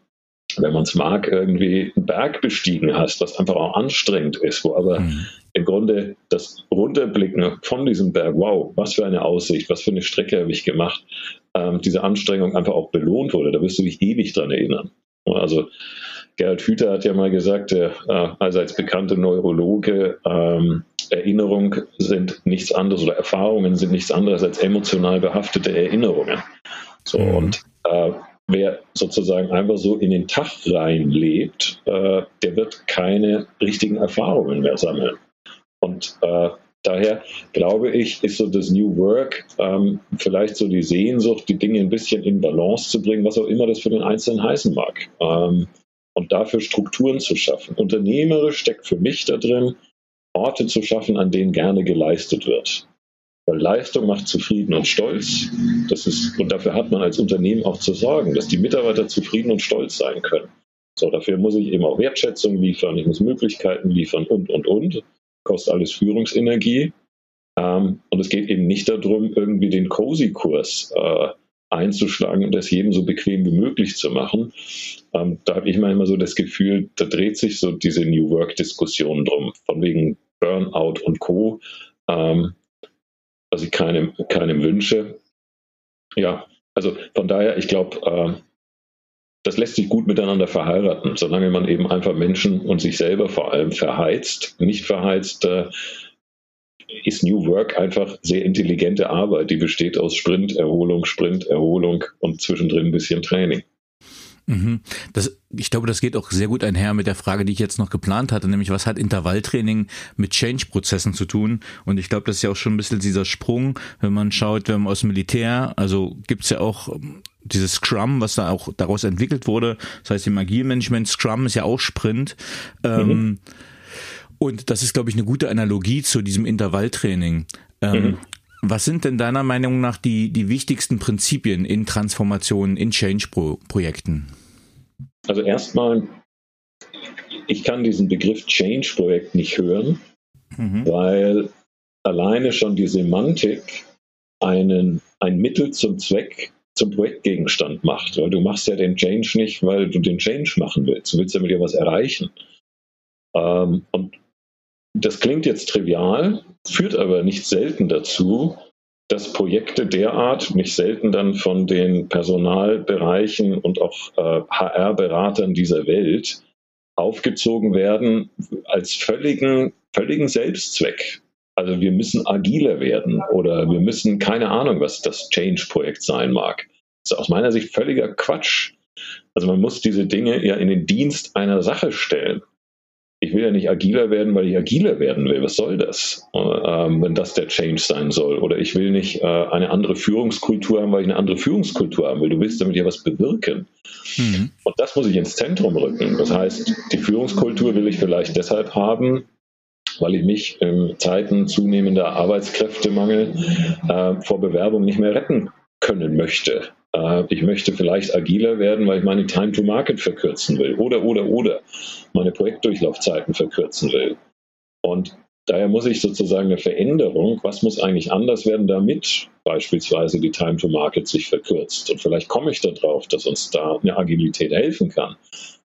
wenn 0.59 0.73
man 0.73 0.83
es 0.83 0.95
mag, 0.95 1.27
irgendwie 1.27 1.91
einen 1.95 2.05
Berg 2.05 2.41
bestiegen 2.41 2.95
hast, 2.95 3.21
was 3.21 3.37
einfach 3.37 3.55
auch 3.55 3.75
anstrengend 3.75 4.37
ist, 4.37 4.63
wo 4.63 4.75
aber 4.75 4.99
mhm. 4.99 5.25
im 5.53 5.65
Grunde 5.65 6.15
das 6.29 6.65
Runterblicken 6.71 7.57
von 7.61 7.85
diesem 7.85 8.13
Berg, 8.13 8.35
wow, 8.35 8.71
was 8.75 8.95
für 8.95 9.05
eine 9.05 9.23
Aussicht, 9.23 9.69
was 9.69 9.81
für 9.81 9.91
eine 9.91 10.01
Strecke 10.01 10.39
habe 10.39 10.51
ich 10.51 10.63
gemacht, 10.63 11.05
ähm, 11.53 11.81
diese 11.81 12.03
Anstrengung 12.03 12.55
einfach 12.55 12.73
auch 12.73 12.91
belohnt 12.91 13.33
wurde. 13.33 13.51
Da 13.51 13.61
wirst 13.61 13.79
du 13.79 13.83
dich 13.83 14.01
ewig 14.01 14.33
dran 14.33 14.51
erinnern. 14.51 14.91
Also 15.25 15.67
Gerhard 16.37 16.61
Hüther 16.61 16.91
hat 16.91 17.05
ja 17.05 17.13
mal 17.13 17.29
gesagt, 17.29 17.71
der 17.71 17.91
äh, 18.07 18.29
allseits 18.39 18.75
bekannte 18.75 19.17
Neurologe, 19.17 20.19
ähm, 20.25 20.83
Erinnerung 21.11 21.75
sind 21.97 22.41
nichts 22.45 22.71
anderes 22.71 23.03
oder 23.03 23.17
Erfahrungen 23.17 23.75
sind 23.75 23.91
nichts 23.91 24.11
anderes 24.11 24.43
als 24.43 24.59
emotional 24.59 25.19
behaftete 25.19 25.75
Erinnerungen. 25.75 26.41
So, 27.03 27.19
mhm. 27.19 27.35
und 27.35 27.63
äh, 27.83 28.11
wer 28.51 28.79
sozusagen 28.93 29.51
einfach 29.51 29.77
so 29.77 29.97
in 29.97 30.11
den 30.11 30.27
Tag 30.27 30.47
reinlebt, 30.65 31.81
äh, 31.85 32.21
der 32.43 32.55
wird 32.55 32.87
keine 32.87 33.47
richtigen 33.61 33.97
Erfahrungen 33.97 34.61
mehr 34.61 34.77
sammeln. 34.77 35.17
Und 35.79 36.17
äh, 36.21 36.49
daher 36.83 37.23
glaube 37.53 37.91
ich, 37.91 38.23
ist 38.23 38.37
so 38.37 38.47
das 38.47 38.69
New 38.69 38.95
Work 38.97 39.45
ähm, 39.57 39.99
vielleicht 40.17 40.55
so 40.55 40.67
die 40.67 40.83
Sehnsucht, 40.83 41.47
die 41.49 41.57
Dinge 41.57 41.79
ein 41.79 41.89
bisschen 41.89 42.23
in 42.23 42.41
Balance 42.41 42.89
zu 42.89 43.01
bringen, 43.01 43.25
was 43.25 43.37
auch 43.37 43.47
immer 43.47 43.67
das 43.67 43.79
für 43.79 43.89
den 43.89 44.03
Einzelnen 44.03 44.43
heißen 44.43 44.73
mag. 44.73 45.09
Ähm, 45.19 45.67
und 46.13 46.31
dafür 46.31 46.59
Strukturen 46.59 47.19
zu 47.19 47.35
schaffen. 47.35 47.75
Unternehmerisch 47.75 48.57
steckt 48.57 48.85
für 48.85 48.97
mich 48.97 49.25
da 49.25 49.37
drin, 49.37 49.75
Orte 50.33 50.67
zu 50.67 50.81
schaffen, 50.81 51.17
an 51.17 51.31
denen 51.31 51.53
gerne 51.53 51.83
geleistet 51.83 52.45
wird. 52.47 52.87
Weil 53.51 53.59
Leistung 53.59 54.07
macht 54.07 54.29
zufrieden 54.29 54.73
und 54.73 54.87
stolz. 54.87 55.49
Das 55.89 56.07
ist, 56.07 56.39
und 56.39 56.53
dafür 56.53 56.73
hat 56.73 56.89
man 56.89 57.01
als 57.01 57.19
Unternehmen 57.19 57.65
auch 57.65 57.77
zu 57.77 57.93
sorgen, 57.93 58.33
dass 58.33 58.47
die 58.47 58.57
Mitarbeiter 58.57 59.09
zufrieden 59.09 59.51
und 59.51 59.61
stolz 59.61 59.97
sein 59.97 60.21
können. 60.21 60.47
So, 60.97 61.09
dafür 61.09 61.37
muss 61.37 61.55
ich 61.55 61.67
eben 61.67 61.83
auch 61.83 61.99
Wertschätzung 61.99 62.55
liefern, 62.55 62.97
ich 62.97 63.05
muss 63.05 63.19
Möglichkeiten 63.19 63.89
liefern 63.89 64.25
und, 64.25 64.49
und, 64.49 64.67
und. 64.67 65.03
Kostet 65.43 65.73
alles 65.73 65.91
Führungsenergie. 65.91 66.93
Ähm, 67.59 67.99
und 68.09 68.19
es 68.21 68.29
geht 68.29 68.49
eben 68.49 68.67
nicht 68.67 68.87
darum, 68.87 69.33
irgendwie 69.33 69.69
den 69.69 69.89
Cozy-Kurs 69.89 70.93
äh, 70.95 71.27
einzuschlagen 71.69 72.45
und 72.45 72.55
das 72.55 72.71
jedem 72.71 72.93
so 72.93 73.03
bequem 73.03 73.45
wie 73.45 73.59
möglich 73.59 73.97
zu 73.97 74.11
machen. 74.11 74.53
Ähm, 75.11 75.39
da 75.43 75.55
habe 75.55 75.69
ich 75.69 75.77
manchmal 75.77 76.07
so 76.07 76.15
das 76.15 76.35
Gefühl, 76.35 76.89
da 76.95 77.03
dreht 77.03 77.37
sich 77.37 77.59
so 77.59 77.73
diese 77.73 78.05
New 78.05 78.29
Work-Diskussion 78.29 79.25
drum, 79.25 79.51
von 79.65 79.81
wegen 79.81 80.17
Burnout 80.39 81.01
und 81.03 81.19
Co., 81.19 81.59
ähm, 82.07 82.53
was 83.51 83.61
ich 83.61 83.71
keinem, 83.71 84.13
keinem 84.29 84.63
wünsche. 84.63 85.19
Ja, 86.15 86.47
also 86.73 86.97
von 87.15 87.27
daher, 87.27 87.57
ich 87.57 87.67
glaube, 87.67 87.97
äh, 88.03 88.41
das 89.43 89.57
lässt 89.57 89.75
sich 89.75 89.89
gut 89.89 90.07
miteinander 90.07 90.47
verheiraten, 90.47 91.17
solange 91.17 91.49
man 91.49 91.67
eben 91.67 91.87
einfach 91.87 92.13
Menschen 92.13 92.61
und 92.61 92.79
sich 92.79 92.97
selber 92.97 93.27
vor 93.27 93.53
allem 93.53 93.71
verheizt, 93.71 94.55
nicht 94.59 94.85
verheizt, 94.85 95.45
äh, 95.45 95.65
ist 97.03 97.23
New 97.23 97.45
Work 97.45 97.77
einfach 97.79 98.17
sehr 98.21 98.43
intelligente 98.43 99.09
Arbeit, 99.09 99.49
die 99.49 99.57
besteht 99.57 99.97
aus 99.97 100.15
Sprint, 100.15 100.55
Erholung, 100.57 101.05
Sprint, 101.05 101.47
Erholung 101.47 102.03
und 102.19 102.41
zwischendrin 102.41 102.87
ein 102.87 102.91
bisschen 102.91 103.21
Training. 103.21 103.63
Mhm. 104.51 104.81
Das, 105.13 105.37
ich 105.49 105.69
glaube, 105.69 105.87
das 105.87 106.01
geht 106.01 106.15
auch 106.15 106.29
sehr 106.29 106.47
gut 106.47 106.63
einher 106.63 106.93
mit 106.93 107.07
der 107.07 107.15
Frage, 107.15 107.45
die 107.45 107.53
ich 107.53 107.59
jetzt 107.59 107.79
noch 107.79 107.89
geplant 107.89 108.31
hatte, 108.31 108.47
nämlich 108.47 108.69
was 108.69 108.85
hat 108.85 108.99
Intervalltraining 108.99 109.87
mit 110.17 110.31
Change-Prozessen 110.31 111.13
zu 111.13 111.25
tun? 111.25 111.61
Und 111.85 111.97
ich 111.97 112.09
glaube, 112.09 112.25
das 112.25 112.37
ist 112.37 112.41
ja 112.41 112.49
auch 112.49 112.55
schon 112.55 112.73
ein 112.73 112.77
bisschen 112.77 112.99
dieser 112.99 113.25
Sprung, 113.25 113.79
wenn 114.01 114.13
man 114.13 114.31
schaut, 114.31 114.67
wenn 114.67 114.81
man 114.81 114.91
aus 114.91 115.01
dem 115.01 115.09
Militär, 115.09 115.73
also 115.77 116.17
gibt's 116.27 116.49
ja 116.49 116.59
auch 116.59 116.99
dieses 117.43 117.73
Scrum, 117.73 118.21
was 118.21 118.35
da 118.35 118.49
auch 118.49 118.69
daraus 118.75 119.03
entwickelt 119.03 119.47
wurde. 119.47 119.77
Das 120.03 120.11
heißt, 120.11 120.27
im 120.27 120.37
Agilmanagement 120.37 121.07
Scrum 121.07 121.45
ist 121.45 121.55
ja 121.55 121.63
auch 121.63 121.79
Sprint. 121.79 122.35
Ähm, 122.83 123.05
mhm. 123.05 123.11
Ähm, 123.11 123.39
und 124.37 124.69
das 124.69 124.83
ist, 124.83 124.93
glaube 124.93 125.09
ich, 125.09 125.15
eine 125.15 125.23
gute 125.23 125.49
Analogie 125.49 126.01
zu 126.01 126.21
diesem 126.21 126.45
Intervalltraining. 126.45 127.45
Ähm, 127.81 128.03
mhm. 128.03 128.17
Was 128.63 128.85
sind 128.85 129.05
denn 129.05 129.17
deiner 129.17 129.43
Meinung 129.43 129.81
nach 129.81 129.97
die, 129.97 130.31
die 130.31 130.47
wichtigsten 130.47 130.99
Prinzipien 130.99 131.65
in 131.65 131.87
Transformationen, 131.87 132.77
in 132.77 132.91
Change-Projekten? 132.91 134.27
Also 135.27 135.41
erstmal, 135.41 136.07
ich 137.47 137.63
kann 137.63 137.83
diesen 137.83 138.07
Begriff 138.07 138.45
Change-Projekt 138.45 139.35
nicht 139.35 139.57
hören, 139.57 140.01
mhm. 140.57 140.87
weil 140.87 141.49
alleine 142.03 142.51
schon 142.51 142.75
die 142.75 142.87
Semantik 142.87 143.85
einen, 144.39 145.01
ein 145.19 145.37
Mittel 145.37 145.71
zum 145.71 145.99
Zweck 145.99 146.51
zum 146.75 146.91
Projektgegenstand 146.91 147.83
macht. 147.83 148.17
Weil 148.17 148.29
du 148.29 148.41
machst 148.41 148.67
ja 148.67 148.75
den 148.75 148.95
Change 148.95 149.33
nicht, 149.35 149.63
weil 149.63 149.89
du 149.89 149.99
den 149.99 150.17
Change 150.17 150.53
machen 150.57 150.85
willst. 150.87 151.13
Du 151.13 151.17
willst 151.17 151.35
ja 151.35 151.41
mit 151.41 151.51
dir 151.51 151.59
was 151.59 151.73
erreichen. 151.73 152.31
Ähm, 153.35 153.85
und 153.91 154.17
das 154.93 155.19
klingt 155.19 155.45
jetzt 155.45 155.69
trivial, 155.69 156.43
führt 156.67 156.95
aber 156.95 157.23
nicht 157.23 157.45
selten 157.45 157.87
dazu, 157.87 158.57
dass 159.11 159.33
Projekte 159.33 159.85
derart 159.85 160.55
nicht 160.55 160.73
selten 160.73 161.11
dann 161.11 161.33
von 161.33 161.67
den 161.67 162.07
Personalbereichen 162.07 163.57
und 163.57 163.81
auch 163.81 163.93
äh, 164.15 164.41
HR-Beratern 164.49 165.53
dieser 165.53 165.85
Welt 165.85 166.41
aufgezogen 166.95 167.73
werden 167.73 168.29
als 168.65 168.93
völligen, 168.93 169.73
völligen 169.93 170.29
Selbstzweck. 170.29 171.21
Also 171.55 171.81
wir 171.81 171.91
müssen 171.91 172.25
agiler 172.25 172.79
werden 172.79 173.21
oder 173.33 173.69
wir 173.69 173.81
müssen 173.81 174.17
keine 174.17 174.49
Ahnung, 174.49 174.79
was 174.79 175.01
das 175.01 175.29
Change-Projekt 175.29 176.03
sein 176.03 176.31
mag. 176.31 176.67
Das 177.03 177.11
ist 177.11 177.17
aus 177.17 177.29
meiner 177.29 177.51
Sicht 177.51 177.73
völliger 177.73 178.13
Quatsch. 178.13 178.75
Also 179.33 179.47
man 179.47 179.59
muss 179.59 179.81
diese 179.81 180.05
Dinge 180.05 180.45
ja 180.45 180.55
in 180.55 180.69
den 180.69 180.85
Dienst 180.85 181.35
einer 181.35 181.61
Sache 181.63 181.91
stellen 181.91 182.41
ich 183.23 183.35
will 183.35 183.43
ja 183.43 183.51
nicht 183.51 183.69
agiler 183.69 184.09
werden, 184.09 184.33
weil 184.33 184.47
ich 184.47 184.57
agiler 184.57 184.99
werden 184.99 185.25
will. 185.25 185.43
Was 185.43 185.55
soll 185.55 185.77
das, 185.77 186.27
ähm, 186.33 187.03
wenn 187.03 187.13
das 187.13 187.35
der 187.35 187.47
Change 187.47 187.79
sein 187.79 188.09
soll? 188.09 188.39
Oder 188.39 188.57
ich 188.57 188.75
will 188.75 188.89
nicht 188.89 189.21
äh, 189.21 189.25
eine 189.25 189.69
andere 189.69 189.95
Führungskultur 189.95 190.81
haben, 190.81 190.91
weil 190.91 191.03
ich 191.03 191.07
eine 191.07 191.17
andere 191.17 191.37
Führungskultur 191.37 192.07
haben 192.07 192.19
will. 192.19 192.29
Du 192.29 192.39
willst 192.39 192.59
damit 192.59 192.75
ja 192.75 192.83
was 192.83 193.03
bewirken. 193.03 193.67
Mhm. 194.17 194.49
Und 194.63 194.73
das 194.77 194.95
muss 194.95 195.05
ich 195.05 195.15
ins 195.15 195.35
Zentrum 195.35 195.77
rücken. 195.77 196.17
Das 196.17 196.31
heißt, 196.31 196.73
die 196.91 196.97
Führungskultur 196.97 197.75
will 197.75 197.87
ich 197.87 197.97
vielleicht 197.97 198.35
deshalb 198.35 198.73
haben, 198.73 199.25
weil 199.99 200.15
ich 200.15 200.23
mich 200.23 200.59
in 200.59 200.95
Zeiten 200.97 201.47
zunehmender 201.47 202.07
Arbeitskräftemangel 202.07 203.35
äh, 203.87 204.15
vor 204.21 204.41
Bewerbung 204.41 204.83
nicht 204.83 204.97
mehr 204.97 205.13
retten 205.13 205.51
können 205.79 206.17
möchte. 206.17 206.69
Äh, 206.95 207.23
ich 207.29 207.41
möchte 207.41 207.73
vielleicht 207.73 208.15
agiler 208.15 208.59
werden, 208.59 208.87
weil 208.87 208.99
ich 208.99 209.03
meine 209.03 209.25
Time 209.25 209.51
to 209.51 209.63
Market 209.63 209.99
verkürzen 209.99 210.57
will 210.59 210.75
oder, 210.75 211.03
oder, 211.03 211.25
oder 211.25 211.61
meine 212.13 212.31
Projektdurchlaufzeiten 212.31 213.33
verkürzen 213.33 213.91
will. 213.91 214.17
Und 214.83 215.17
daher 215.45 215.67
muss 215.67 215.85
ich 215.85 216.01
sozusagen 216.01 216.47
eine 216.47 216.57
Veränderung, 216.57 217.39
was 217.43 217.61
muss 217.61 217.79
eigentlich 217.79 218.11
anders 218.11 218.45
werden, 218.45 218.67
damit 218.67 219.29
beispielsweise 219.43 220.19
die 220.19 220.31
Time 220.31 220.57
to 220.57 220.67
Market 220.67 221.07
sich 221.07 221.27
verkürzt. 221.27 221.89
Und 221.89 222.01
vielleicht 222.01 222.27
komme 222.27 222.51
ich 222.51 222.61
darauf, 222.61 223.07
dass 223.07 223.25
uns 223.25 223.49
da 223.51 223.77
eine 223.77 223.97
Agilität 223.97 224.51
helfen 224.51 224.89
kann. 224.89 225.15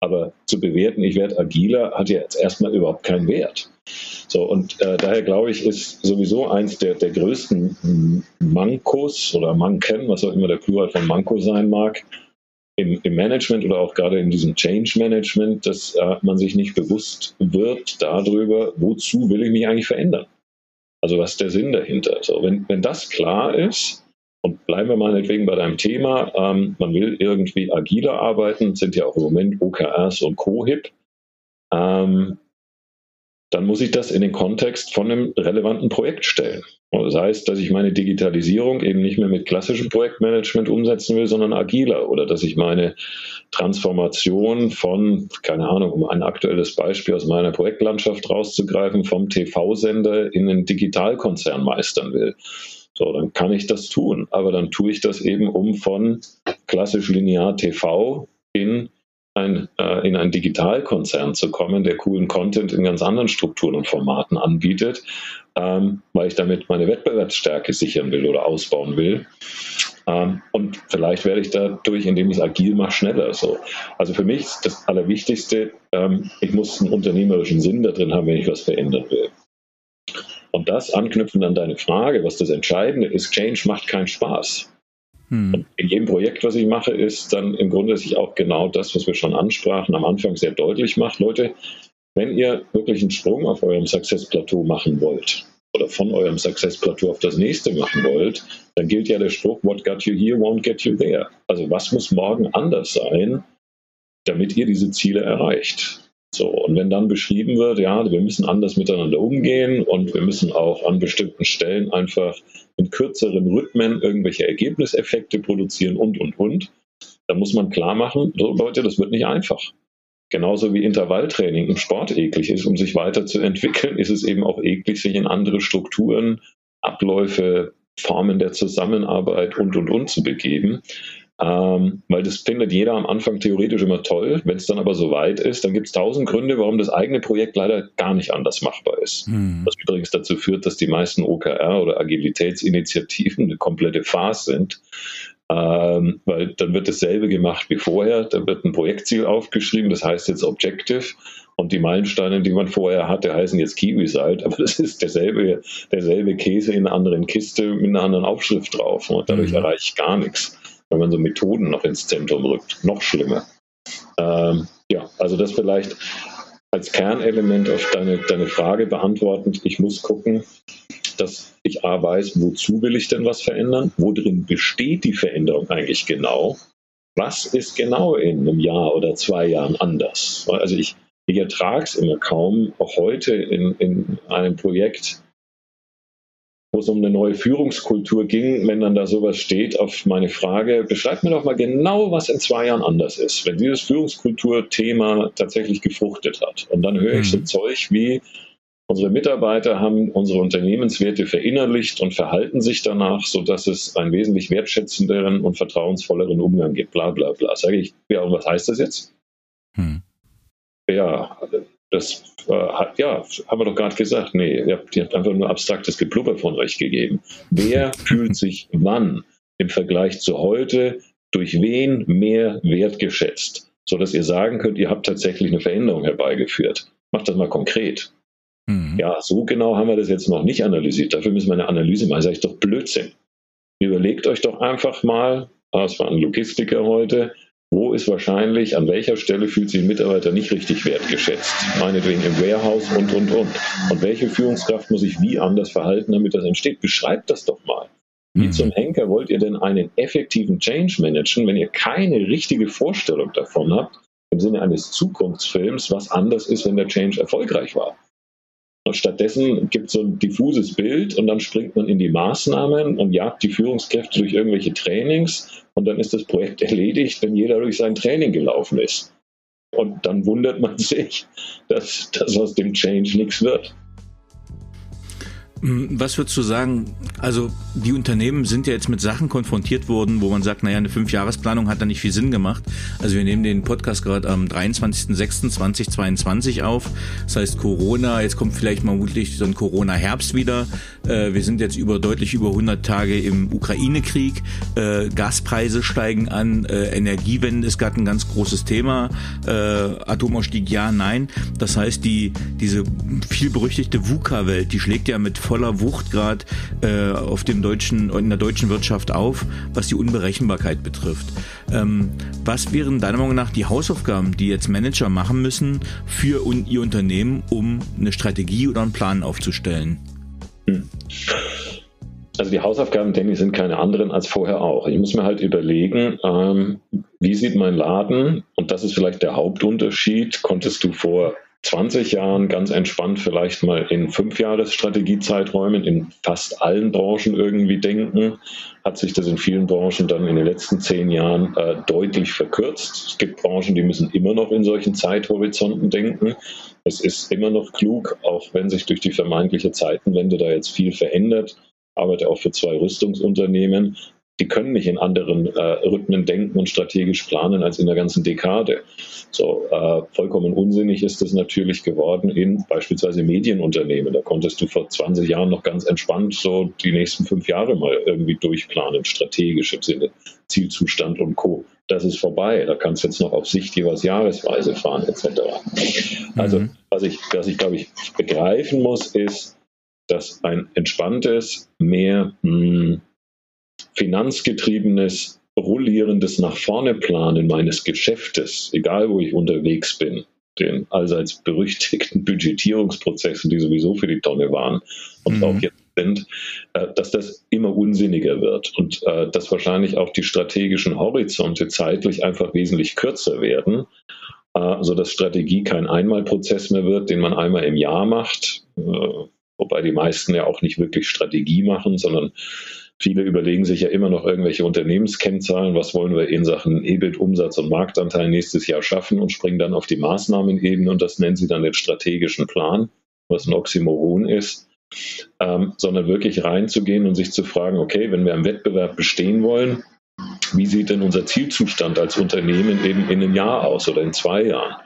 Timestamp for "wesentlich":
204.10-204.50, 402.54-402.96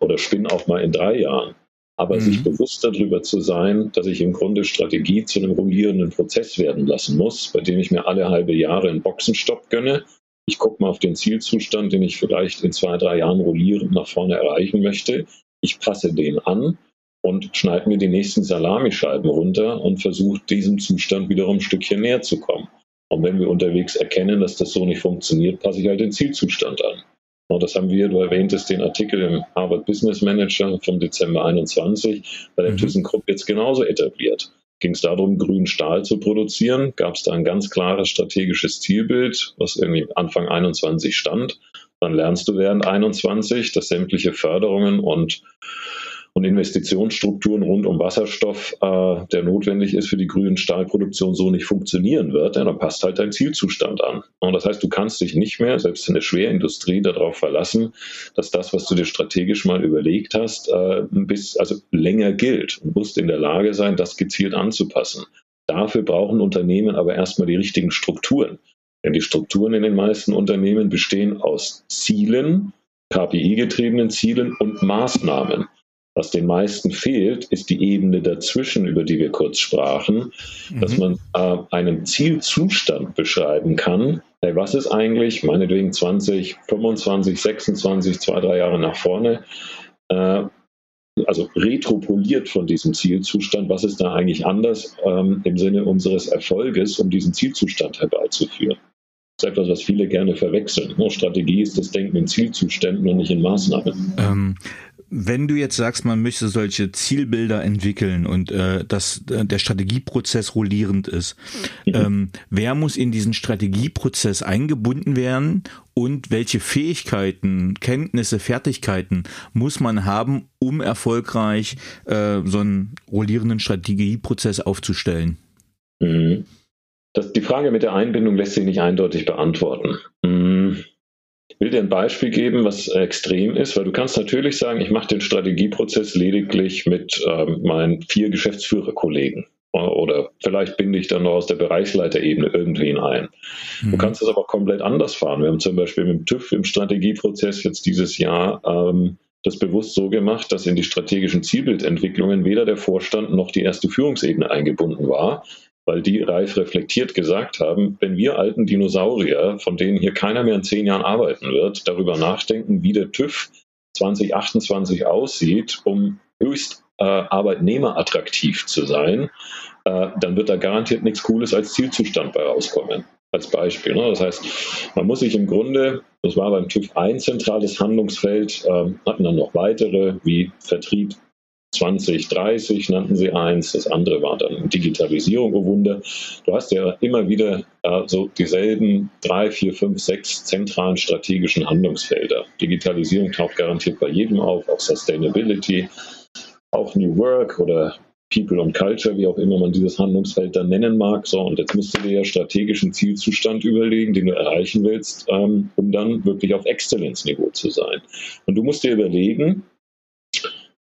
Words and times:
oder 0.00 0.18
spinn 0.18 0.46
auch 0.46 0.66
mal 0.66 0.82
in 0.82 0.92
drei 0.92 1.20
Jahren? 1.20 1.54
Aber 2.02 2.16
mhm. 2.16 2.20
sich 2.20 2.42
bewusst 2.42 2.82
darüber 2.82 3.22
zu 3.22 3.40
sein, 3.40 3.92
dass 3.94 4.06
ich 4.06 4.20
im 4.20 4.32
Grunde 4.32 4.64
Strategie 4.64 5.24
zu 5.24 5.38
einem 5.38 5.52
rollierenden 5.52 6.10
Prozess 6.10 6.58
werden 6.58 6.88
lassen 6.88 7.16
muss, 7.16 7.52
bei 7.52 7.60
dem 7.60 7.78
ich 7.78 7.92
mir 7.92 8.08
alle 8.08 8.28
halbe 8.28 8.52
Jahre 8.52 8.88
einen 8.88 9.02
Boxenstopp 9.02 9.70
gönne. 9.70 10.02
Ich 10.48 10.58
gucke 10.58 10.82
mal 10.82 10.88
auf 10.88 10.98
den 10.98 11.14
Zielzustand, 11.14 11.92
den 11.92 12.02
ich 12.02 12.16
vielleicht 12.16 12.64
in 12.64 12.72
zwei, 12.72 12.96
drei 12.96 13.18
Jahren 13.18 13.40
rollierend 13.40 13.92
nach 13.92 14.08
vorne 14.08 14.34
erreichen 14.34 14.82
möchte. 14.82 15.26
Ich 15.60 15.78
passe 15.78 16.12
den 16.12 16.40
an 16.40 16.76
und 17.22 17.56
schneide 17.56 17.88
mir 17.88 17.98
die 17.98 18.08
nächsten 18.08 18.42
Salamischeiben 18.42 19.30
runter 19.30 19.80
und 19.80 20.02
versuche 20.02 20.42
diesem 20.50 20.80
Zustand 20.80 21.28
wiederum 21.28 21.58
ein 21.58 21.60
Stückchen 21.60 22.00
näher 22.00 22.22
zu 22.22 22.40
kommen. 22.40 22.66
Und 23.10 23.22
wenn 23.22 23.38
wir 23.38 23.48
unterwegs 23.48 23.94
erkennen, 23.94 24.40
dass 24.40 24.56
das 24.56 24.72
so 24.72 24.84
nicht 24.84 25.02
funktioniert, 25.02 25.62
passe 25.62 25.80
ich 25.80 25.86
halt 25.86 26.00
den 26.00 26.10
Zielzustand 26.10 26.84
an. 26.84 27.04
Und 27.54 27.62
das 27.62 27.74
haben 27.74 27.90
wir, 27.90 28.08
du 28.08 28.20
erwähntest 28.20 28.70
den 28.70 28.82
Artikel 28.82 29.20
im 29.22 29.44
Harvard 29.54 29.86
Business 29.86 30.22
Manager 30.22 30.78
vom 30.82 31.00
Dezember 31.00 31.44
21 31.44 32.48
bei 32.56 32.62
der 32.62 32.72
mhm. 32.72 32.76
ThyssenKrupp 32.78 33.24
jetzt 33.28 33.46
genauso 33.46 33.84
etabliert. 33.84 34.52
Ging 34.80 34.92
es 34.92 35.00
darum, 35.00 35.38
grünen 35.38 35.66
Stahl 35.66 36.04
zu 36.04 36.18
produzieren? 36.18 36.94
Gab 36.96 37.14
es 37.14 37.22
da 37.22 37.32
ein 37.32 37.44
ganz 37.44 37.70
klares 37.70 38.08
strategisches 38.08 38.80
Zielbild, 38.80 39.54
was 39.56 39.76
irgendwie 39.76 40.06
Anfang 40.16 40.48
21 40.48 41.16
stand? 41.16 41.60
Dann 42.00 42.14
lernst 42.14 42.48
du 42.48 42.56
während 42.56 42.84
21, 42.84 43.72
dass 43.72 43.88
sämtliche 43.88 44.32
Förderungen 44.32 44.98
und 44.98 45.42
und 46.34 46.44
Investitionsstrukturen 46.44 47.62
rund 47.62 47.84
um 47.84 47.98
Wasserstoff, 47.98 48.74
äh, 48.80 49.26
der 49.32 49.42
notwendig 49.42 49.94
ist 49.94 50.08
für 50.08 50.16
die 50.16 50.26
grünen 50.26 50.56
Stahlproduktion, 50.56 51.34
so 51.34 51.50
nicht 51.50 51.66
funktionieren 51.66 52.32
wird, 52.32 52.56
ja, 52.56 52.64
dann 52.64 52.78
passt 52.78 53.02
halt 53.02 53.18
dein 53.18 53.32
Zielzustand 53.32 54.02
an. 54.02 54.22
Und 54.38 54.54
das 54.54 54.64
heißt, 54.64 54.82
du 54.82 54.88
kannst 54.88 55.20
dich 55.20 55.34
nicht 55.34 55.60
mehr, 55.60 55.78
selbst 55.78 56.08
in 56.08 56.14
der 56.14 56.22
Schwerindustrie, 56.22 57.02
darauf 57.02 57.36
verlassen, 57.36 57.92
dass 58.34 58.50
das, 58.50 58.72
was 58.72 58.86
du 58.86 58.94
dir 58.94 59.04
strategisch 59.04 59.64
mal 59.64 59.84
überlegt 59.84 60.34
hast, 60.34 60.68
äh, 60.70 61.02
bis, 61.10 61.56
also 61.56 61.76
länger 61.90 62.32
gilt. 62.32 62.80
Du 62.82 62.92
musst 62.94 63.18
in 63.18 63.26
der 63.26 63.38
Lage 63.38 63.74
sein, 63.74 63.96
das 63.96 64.16
gezielt 64.16 64.54
anzupassen. 64.54 65.24
Dafür 65.66 66.02
brauchen 66.02 66.40
Unternehmen 66.40 66.96
aber 66.96 67.14
erstmal 67.14 67.46
die 67.46 67.56
richtigen 67.56 67.90
Strukturen. 67.90 68.58
Denn 69.04 69.12
die 69.12 69.20
Strukturen 69.20 69.74
in 69.74 69.82
den 69.82 69.94
meisten 69.94 70.32
Unternehmen 70.32 70.88
bestehen 70.88 71.40
aus 71.40 71.84
Zielen, 71.88 72.72
KPI-getriebenen 73.10 74.10
Zielen 74.10 74.56
und 74.58 74.82
Maßnahmen. 74.82 75.66
Was 76.14 76.30
den 76.30 76.44
meisten 76.46 76.90
fehlt, 76.90 77.46
ist 77.46 77.70
die 77.70 77.82
Ebene 77.82 78.20
dazwischen, 78.20 78.86
über 78.86 79.02
die 79.02 79.18
wir 79.18 79.30
kurz 79.30 79.58
sprachen, 79.58 80.30
mhm. 80.70 80.80
dass 80.80 80.98
man 80.98 81.18
äh, 81.34 81.56
einen 81.70 82.04
Zielzustand 82.04 83.14
beschreiben 83.14 83.76
kann. 83.76 84.22
Hey, 84.42 84.54
was 84.54 84.74
ist 84.74 84.88
eigentlich, 84.88 85.42
meinetwegen 85.42 85.92
20, 85.92 86.56
25, 86.68 87.40
26, 87.40 88.20
zwei, 88.20 88.40
drei 88.40 88.58
Jahre 88.58 88.78
nach 88.78 88.96
vorne, 88.96 89.44
äh, 90.08 90.44
also 91.26 91.48
retropoliert 91.56 92.48
von 92.48 92.66
diesem 92.66 92.94
Zielzustand, 92.94 93.68
was 93.68 93.84
ist 93.84 94.00
da 94.00 94.14
eigentlich 94.14 94.46
anders 94.46 94.96
ähm, 95.04 95.40
im 95.44 95.58
Sinne 95.58 95.84
unseres 95.84 96.28
Erfolges, 96.28 96.98
um 96.98 97.10
diesen 97.10 97.34
Zielzustand 97.34 98.00
herbeizuführen? 98.00 98.78
Das 99.38 99.48
ist 99.48 99.52
etwas, 99.52 99.68
was 99.68 99.82
viele 99.82 100.06
gerne 100.06 100.36
verwechseln. 100.36 100.94
Strategie 101.10 101.62
ist 101.62 101.76
das 101.78 101.90
Denken 101.90 102.16
in 102.16 102.26
Zielzuständen 102.26 103.08
und 103.08 103.16
nicht 103.16 103.30
in 103.30 103.42
Maßnahmen. 103.42 104.14
Ähm, 104.18 104.54
wenn 105.14 105.46
du 105.46 105.54
jetzt 105.54 105.76
sagst, 105.76 106.06
man 106.06 106.22
möchte 106.22 106.48
solche 106.48 106.90
Zielbilder 106.90 107.62
entwickeln 107.62 108.24
und 108.24 108.50
äh, 108.50 108.82
dass 108.82 109.22
äh, 109.30 109.44
der 109.44 109.58
Strategieprozess 109.58 110.54
rollierend 110.54 111.06
ist, 111.06 111.36
mhm. 111.84 111.94
ähm, 111.94 112.30
wer 112.48 112.74
muss 112.74 112.96
in 112.96 113.12
diesen 113.12 113.34
Strategieprozess 113.34 114.42
eingebunden 114.42 115.14
werden 115.14 115.64
und 115.92 116.30
welche 116.30 116.60
Fähigkeiten, 116.60 117.74
Kenntnisse, 117.78 118.38
Fertigkeiten 118.38 119.24
muss 119.52 119.80
man 119.80 120.06
haben, 120.06 120.48
um 120.58 120.80
erfolgreich 120.80 121.76
äh, 122.06 122.40
so 122.46 122.60
einen 122.60 122.94
rollierenden 123.10 123.60
Strategieprozess 123.60 124.60
aufzustellen? 124.60 125.36
Mhm. 126.00 126.46
Das, 127.12 127.34
die 127.34 127.42
Frage 127.42 127.70
mit 127.70 127.82
der 127.82 127.92
Einbindung 127.92 128.36
lässt 128.36 128.54
sich 128.54 128.64
nicht 128.64 128.80
eindeutig 128.80 129.26
beantworten. 129.26 129.98
Mhm 131.62 131.66
will 131.66 131.70
dir 131.70 131.78
ein 131.78 131.88
Beispiel 131.88 132.30
geben, 132.30 132.64
was 132.64 132.88
extrem 132.88 133.56
ist, 133.56 133.76
weil 133.76 133.84
du 133.84 133.92
kannst 133.92 134.16
natürlich 134.16 134.58
sagen, 134.58 134.80
ich 134.80 134.90
mache 134.90 135.06
den 135.06 135.20
Strategieprozess 135.20 136.14
lediglich 136.14 136.86
mit 136.86 137.24
ähm, 137.26 137.62
meinen 137.62 138.02
vier 138.02 138.30
Geschäftsführerkollegen 138.30 139.46
oder 139.72 140.30
vielleicht 140.42 140.76
binde 140.76 140.98
ich 140.98 141.08
dann 141.08 141.22
noch 141.22 141.32
aus 141.32 141.46
der 141.46 141.54
Bereichsleiterebene 141.54 142.48
irgendwen 142.48 142.98
ein. 142.98 143.28
Mhm. 143.80 143.92
Du 143.92 143.96
kannst 143.96 144.20
es 144.20 144.28
aber 144.28 144.44
komplett 144.44 144.82
anders 144.82 145.14
fahren. 145.14 145.40
Wir 145.40 145.48
haben 145.48 145.60
zum 145.60 145.76
Beispiel 145.76 146.04
mit 146.04 146.18
dem 146.18 146.26
TÜV 146.26 146.52
im 146.52 146.64
Strategieprozess 146.64 147.62
jetzt 147.62 147.86
dieses 147.86 148.18
Jahr 148.18 148.60
ähm, 148.66 149.16
das 149.44 149.58
bewusst 149.58 149.94
so 149.94 150.10
gemacht, 150.10 150.52
dass 150.52 150.66
in 150.66 150.76
die 150.76 150.82
strategischen 150.82 151.42
Zielbildentwicklungen 151.42 152.44
weder 152.44 152.64
der 152.64 152.76
Vorstand 152.76 153.32
noch 153.32 153.50
die 153.50 153.62
erste 153.62 153.88
Führungsebene 153.88 154.50
eingebunden 154.50 155.08
war, 155.08 155.44
weil 155.84 156.02
die 156.02 156.22
reif 156.22 156.56
reflektiert 156.56 157.14
gesagt 157.14 157.60
haben, 157.60 157.96
wenn 158.00 158.16
wir 158.16 158.38
alten 158.38 158.66
Dinosaurier, 158.66 159.58
von 159.58 159.76
denen 159.76 159.98
hier 159.98 160.14
keiner 160.14 160.44
mehr 160.44 160.54
in 160.54 160.62
zehn 160.62 160.86
Jahren 160.86 161.02
arbeiten 161.02 161.50
wird, 161.50 161.88
darüber 161.88 162.16
nachdenken, 162.16 162.82
wie 162.82 162.92
der 162.92 163.10
TÜV 163.10 163.50
2028 163.96 165.06
aussieht, 165.06 165.80
um 165.84 166.20
höchst 166.40 166.84
äh, 166.98 167.04
arbeitnehmerattraktiv 167.04 168.66
zu 168.66 168.86
sein, 168.86 169.30
äh, 169.84 170.08
dann 170.20 170.36
wird 170.36 170.48
da 170.48 170.56
garantiert 170.56 171.02
nichts 171.02 171.22
Cooles 171.22 171.52
als 171.52 171.74
Zielzustand 171.74 172.32
bei 172.32 172.42
rauskommen. 172.42 173.04
Als 173.34 173.50
Beispiel. 173.50 173.94
Ne? 173.94 174.10
Das 174.10 174.20
heißt, 174.20 174.90
man 174.94 175.06
muss 175.06 175.20
sich 175.20 175.34
im 175.34 175.46
Grunde, 175.46 176.02
das 176.20 176.36
war 176.36 176.50
beim 176.50 176.68
TÜV 176.68 176.94
ein 176.94 177.18
zentrales 177.18 177.80
Handlungsfeld, 177.80 178.62
äh, 178.66 178.92
hatten 179.06 179.24
dann 179.24 179.36
noch 179.36 179.54
weitere 179.54 180.16
wie 180.22 180.52
Vertrieb, 180.58 181.14
2030 181.72 182.90
nannten 182.90 183.16
sie 183.16 183.32
eins, 183.32 183.72
das 183.72 183.86
andere 183.86 184.22
war 184.22 184.36
dann 184.36 184.68
Digitalisierung, 184.68 185.54
oh 185.54 185.64
Wunder. 185.64 186.00
Du 186.44 186.54
hast 186.54 186.70
ja 186.70 186.96
immer 187.00 187.28
wieder 187.28 187.62
äh, 187.82 188.02
so 188.06 188.28
dieselben 188.38 189.10
drei, 189.22 189.50
vier, 189.50 189.72
fünf, 189.72 189.98
sechs 190.00 190.44
zentralen 190.44 190.96
strategischen 190.96 191.68
Handlungsfelder. 191.68 192.44
Digitalisierung 192.60 193.32
taucht 193.32 193.56
garantiert 193.56 193.98
bei 194.00 194.08
jedem 194.08 194.38
auf, 194.38 194.68
auch 194.68 194.80
Sustainability, 194.80 195.88
auch 196.70 196.94
New 196.94 197.16
Work 197.16 197.58
oder 197.58 197.96
People 198.32 198.60
und 198.60 198.74
Culture, 198.74 199.16
wie 199.16 199.26
auch 199.26 199.36
immer 199.36 199.58
man 199.58 199.72
dieses 199.72 199.98
Handlungsfeld 199.98 200.56
dann 200.56 200.68
nennen 200.68 200.96
mag. 200.96 201.26
So, 201.26 201.40
und 201.40 201.58
jetzt 201.58 201.74
musst 201.74 201.96
du 201.96 202.02
dir 202.02 202.12
ja 202.12 202.24
strategischen 202.24 202.92
Zielzustand 202.92 203.64
überlegen, 203.64 204.14
den 204.14 204.26
du 204.26 204.32
erreichen 204.32 204.84
willst, 204.84 205.26
ähm, 205.28 205.70
um 205.76 205.92
dann 205.92 206.24
wirklich 206.24 206.54
auf 206.54 206.64
Exzellenzniveau 206.64 207.50
zu 207.50 207.70
sein. 207.70 208.00
Und 208.46 208.54
du 208.54 208.62
musst 208.62 208.84
dir 208.84 208.92
überlegen, 208.92 209.64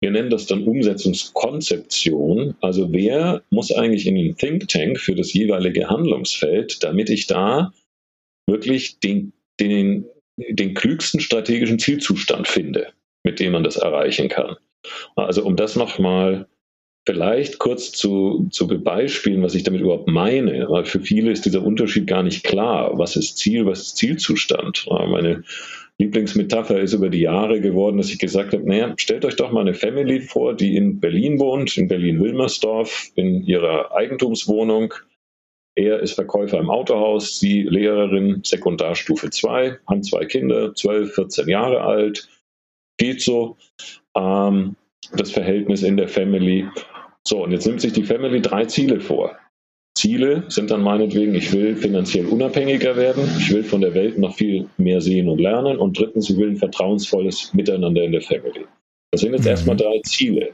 wir 0.00 0.10
nennen 0.10 0.30
das 0.30 0.46
dann 0.46 0.64
Umsetzungskonzeption. 0.64 2.54
Also 2.60 2.92
wer 2.92 3.42
muss 3.50 3.72
eigentlich 3.72 4.06
in 4.06 4.14
den 4.16 4.36
Think 4.36 4.68
Tank 4.68 5.00
für 5.00 5.14
das 5.14 5.32
jeweilige 5.32 5.88
Handlungsfeld, 5.88 6.82
damit 6.82 7.08
ich 7.08 7.26
da 7.26 7.72
wirklich 8.46 9.00
den, 9.00 9.32
den, 9.58 10.04
den 10.36 10.74
klügsten 10.74 11.20
strategischen 11.20 11.78
Zielzustand 11.78 12.46
finde, 12.46 12.88
mit 13.24 13.40
dem 13.40 13.52
man 13.52 13.64
das 13.64 13.76
erreichen 13.76 14.28
kann. 14.28 14.56
Also 15.16 15.44
um 15.44 15.56
das 15.56 15.76
nochmal 15.76 16.46
vielleicht 17.08 17.58
kurz 17.58 17.92
zu, 17.92 18.48
zu 18.50 18.66
beispielen, 18.66 19.42
was 19.42 19.54
ich 19.54 19.62
damit 19.62 19.80
überhaupt 19.80 20.08
meine, 20.08 20.68
weil 20.68 20.84
für 20.84 21.00
viele 21.00 21.30
ist 21.30 21.46
dieser 21.46 21.62
Unterschied 21.62 22.06
gar 22.06 22.22
nicht 22.22 22.44
klar. 22.44 22.98
Was 22.98 23.16
ist 23.16 23.38
Ziel, 23.38 23.64
was 23.64 23.80
ist 23.80 23.96
Zielzustand? 23.96 24.86
Meine 24.88 25.44
Lieblingsmetapher 25.98 26.80
ist 26.80 26.92
über 26.92 27.08
die 27.08 27.22
Jahre 27.22 27.60
geworden, 27.60 27.96
dass 27.96 28.10
ich 28.10 28.18
gesagt 28.18 28.52
habe, 28.52 28.68
naja, 28.68 28.92
stellt 28.98 29.24
euch 29.24 29.36
doch 29.36 29.50
mal 29.50 29.62
eine 29.62 29.74
Family 29.74 30.20
vor, 30.20 30.54
die 30.54 30.76
in 30.76 31.00
Berlin 31.00 31.38
wohnt, 31.38 31.76
in 31.78 31.88
Berlin-Wilmersdorf, 31.88 33.10
in 33.14 33.42
ihrer 33.42 33.94
Eigentumswohnung. 33.94 34.92
Er 35.74 36.00
ist 36.00 36.14
Verkäufer 36.14 36.58
im 36.58 36.70
Autohaus, 36.70 37.38
sie 37.38 37.62
Lehrerin 37.62 38.42
Sekundarstufe 38.44 39.30
2, 39.30 39.78
haben 39.86 40.02
zwei 40.02 40.24
Kinder, 40.26 40.74
12, 40.74 41.14
14 41.14 41.48
Jahre 41.48 41.80
alt, 41.82 42.28
geht 42.98 43.22
so. 43.22 43.56
ähm, 44.14 44.76
das 45.12 45.30
Verhältnis 45.30 45.82
in 45.82 45.96
der 45.96 46.08
Family. 46.08 46.66
So, 47.24 47.44
und 47.44 47.52
jetzt 47.52 47.66
nimmt 47.66 47.80
sich 47.80 47.92
die 47.92 48.04
Family 48.04 48.40
drei 48.40 48.64
Ziele 48.64 49.00
vor. 49.00 49.36
Ziele 49.96 50.44
sind 50.48 50.70
dann 50.70 50.82
meinetwegen, 50.82 51.34
ich 51.34 51.52
will 51.52 51.74
finanziell 51.74 52.26
unabhängiger 52.26 52.96
werden, 52.96 53.24
ich 53.38 53.50
will 53.50 53.64
von 53.64 53.80
der 53.80 53.94
Welt 53.94 54.18
noch 54.18 54.36
viel 54.36 54.68
mehr 54.76 55.00
sehen 55.00 55.28
und 55.28 55.40
lernen 55.40 55.78
und 55.78 55.98
drittens, 55.98 56.28
ich 56.28 56.36
will 56.36 56.50
ein 56.50 56.56
vertrauensvolles 56.56 57.54
Miteinander 57.54 58.04
in 58.04 58.12
der 58.12 58.20
Family. 58.20 58.66
Das 59.10 59.22
sind 59.22 59.32
jetzt 59.32 59.44
mhm. 59.44 59.50
erstmal 59.50 59.76
drei 59.76 60.00
Ziele. 60.04 60.50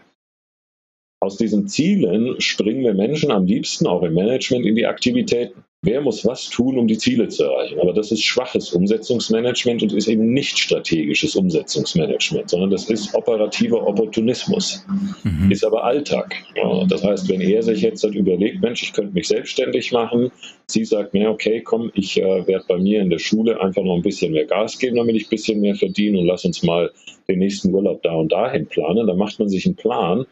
Aus 1.20 1.36
diesen 1.36 1.66
Zielen 1.66 2.40
springen 2.40 2.84
wir 2.84 2.94
Menschen 2.94 3.32
am 3.32 3.44
liebsten 3.44 3.86
auch 3.86 4.02
im 4.02 4.14
Management 4.14 4.64
in 4.64 4.76
die 4.76 4.86
Aktivitäten. 4.86 5.64
Wer 5.84 6.00
muss 6.00 6.24
was 6.24 6.48
tun, 6.48 6.78
um 6.78 6.86
die 6.86 6.96
Ziele 6.96 7.26
zu 7.26 7.42
erreichen? 7.42 7.80
Aber 7.80 7.92
das 7.92 8.12
ist 8.12 8.22
schwaches 8.22 8.72
Umsetzungsmanagement 8.72 9.82
und 9.82 9.92
ist 9.92 10.06
eben 10.06 10.32
nicht 10.32 10.56
strategisches 10.56 11.34
Umsetzungsmanagement, 11.34 12.50
sondern 12.50 12.70
das 12.70 12.88
ist 12.88 13.12
operativer 13.16 13.84
Opportunismus, 13.84 14.86
mhm. 15.24 15.50
ist 15.50 15.64
aber 15.64 15.82
Alltag. 15.82 16.36
Ja, 16.54 16.84
das 16.86 17.02
heißt, 17.02 17.28
wenn 17.28 17.40
er 17.40 17.64
sich 17.64 17.82
jetzt 17.82 18.04
halt 18.04 18.14
überlegt, 18.14 18.62
Mensch, 18.62 18.84
ich 18.84 18.92
könnte 18.92 19.12
mich 19.12 19.26
selbstständig 19.26 19.90
machen, 19.90 20.30
sie 20.66 20.84
sagt 20.84 21.14
mir, 21.14 21.28
okay, 21.28 21.60
komm, 21.62 21.90
ich 21.94 22.16
äh, 22.16 22.46
werde 22.46 22.64
bei 22.68 22.78
mir 22.78 23.00
in 23.00 23.10
der 23.10 23.18
Schule 23.18 23.60
einfach 23.60 23.82
noch 23.82 23.96
ein 23.96 24.02
bisschen 24.02 24.30
mehr 24.30 24.46
Gas 24.46 24.78
geben, 24.78 24.98
damit 24.98 25.16
ich 25.16 25.26
ein 25.26 25.30
bisschen 25.30 25.60
mehr 25.60 25.74
verdiene 25.74 26.20
und 26.20 26.26
lass 26.26 26.44
uns 26.44 26.62
mal 26.62 26.92
den 27.26 27.40
nächsten 27.40 27.74
Urlaub 27.74 28.04
da 28.04 28.12
und 28.12 28.30
dahin 28.30 28.66
planen. 28.66 29.08
Dann 29.08 29.18
macht 29.18 29.40
man 29.40 29.48
sich 29.48 29.66
einen 29.66 29.74
Plan 29.74 30.26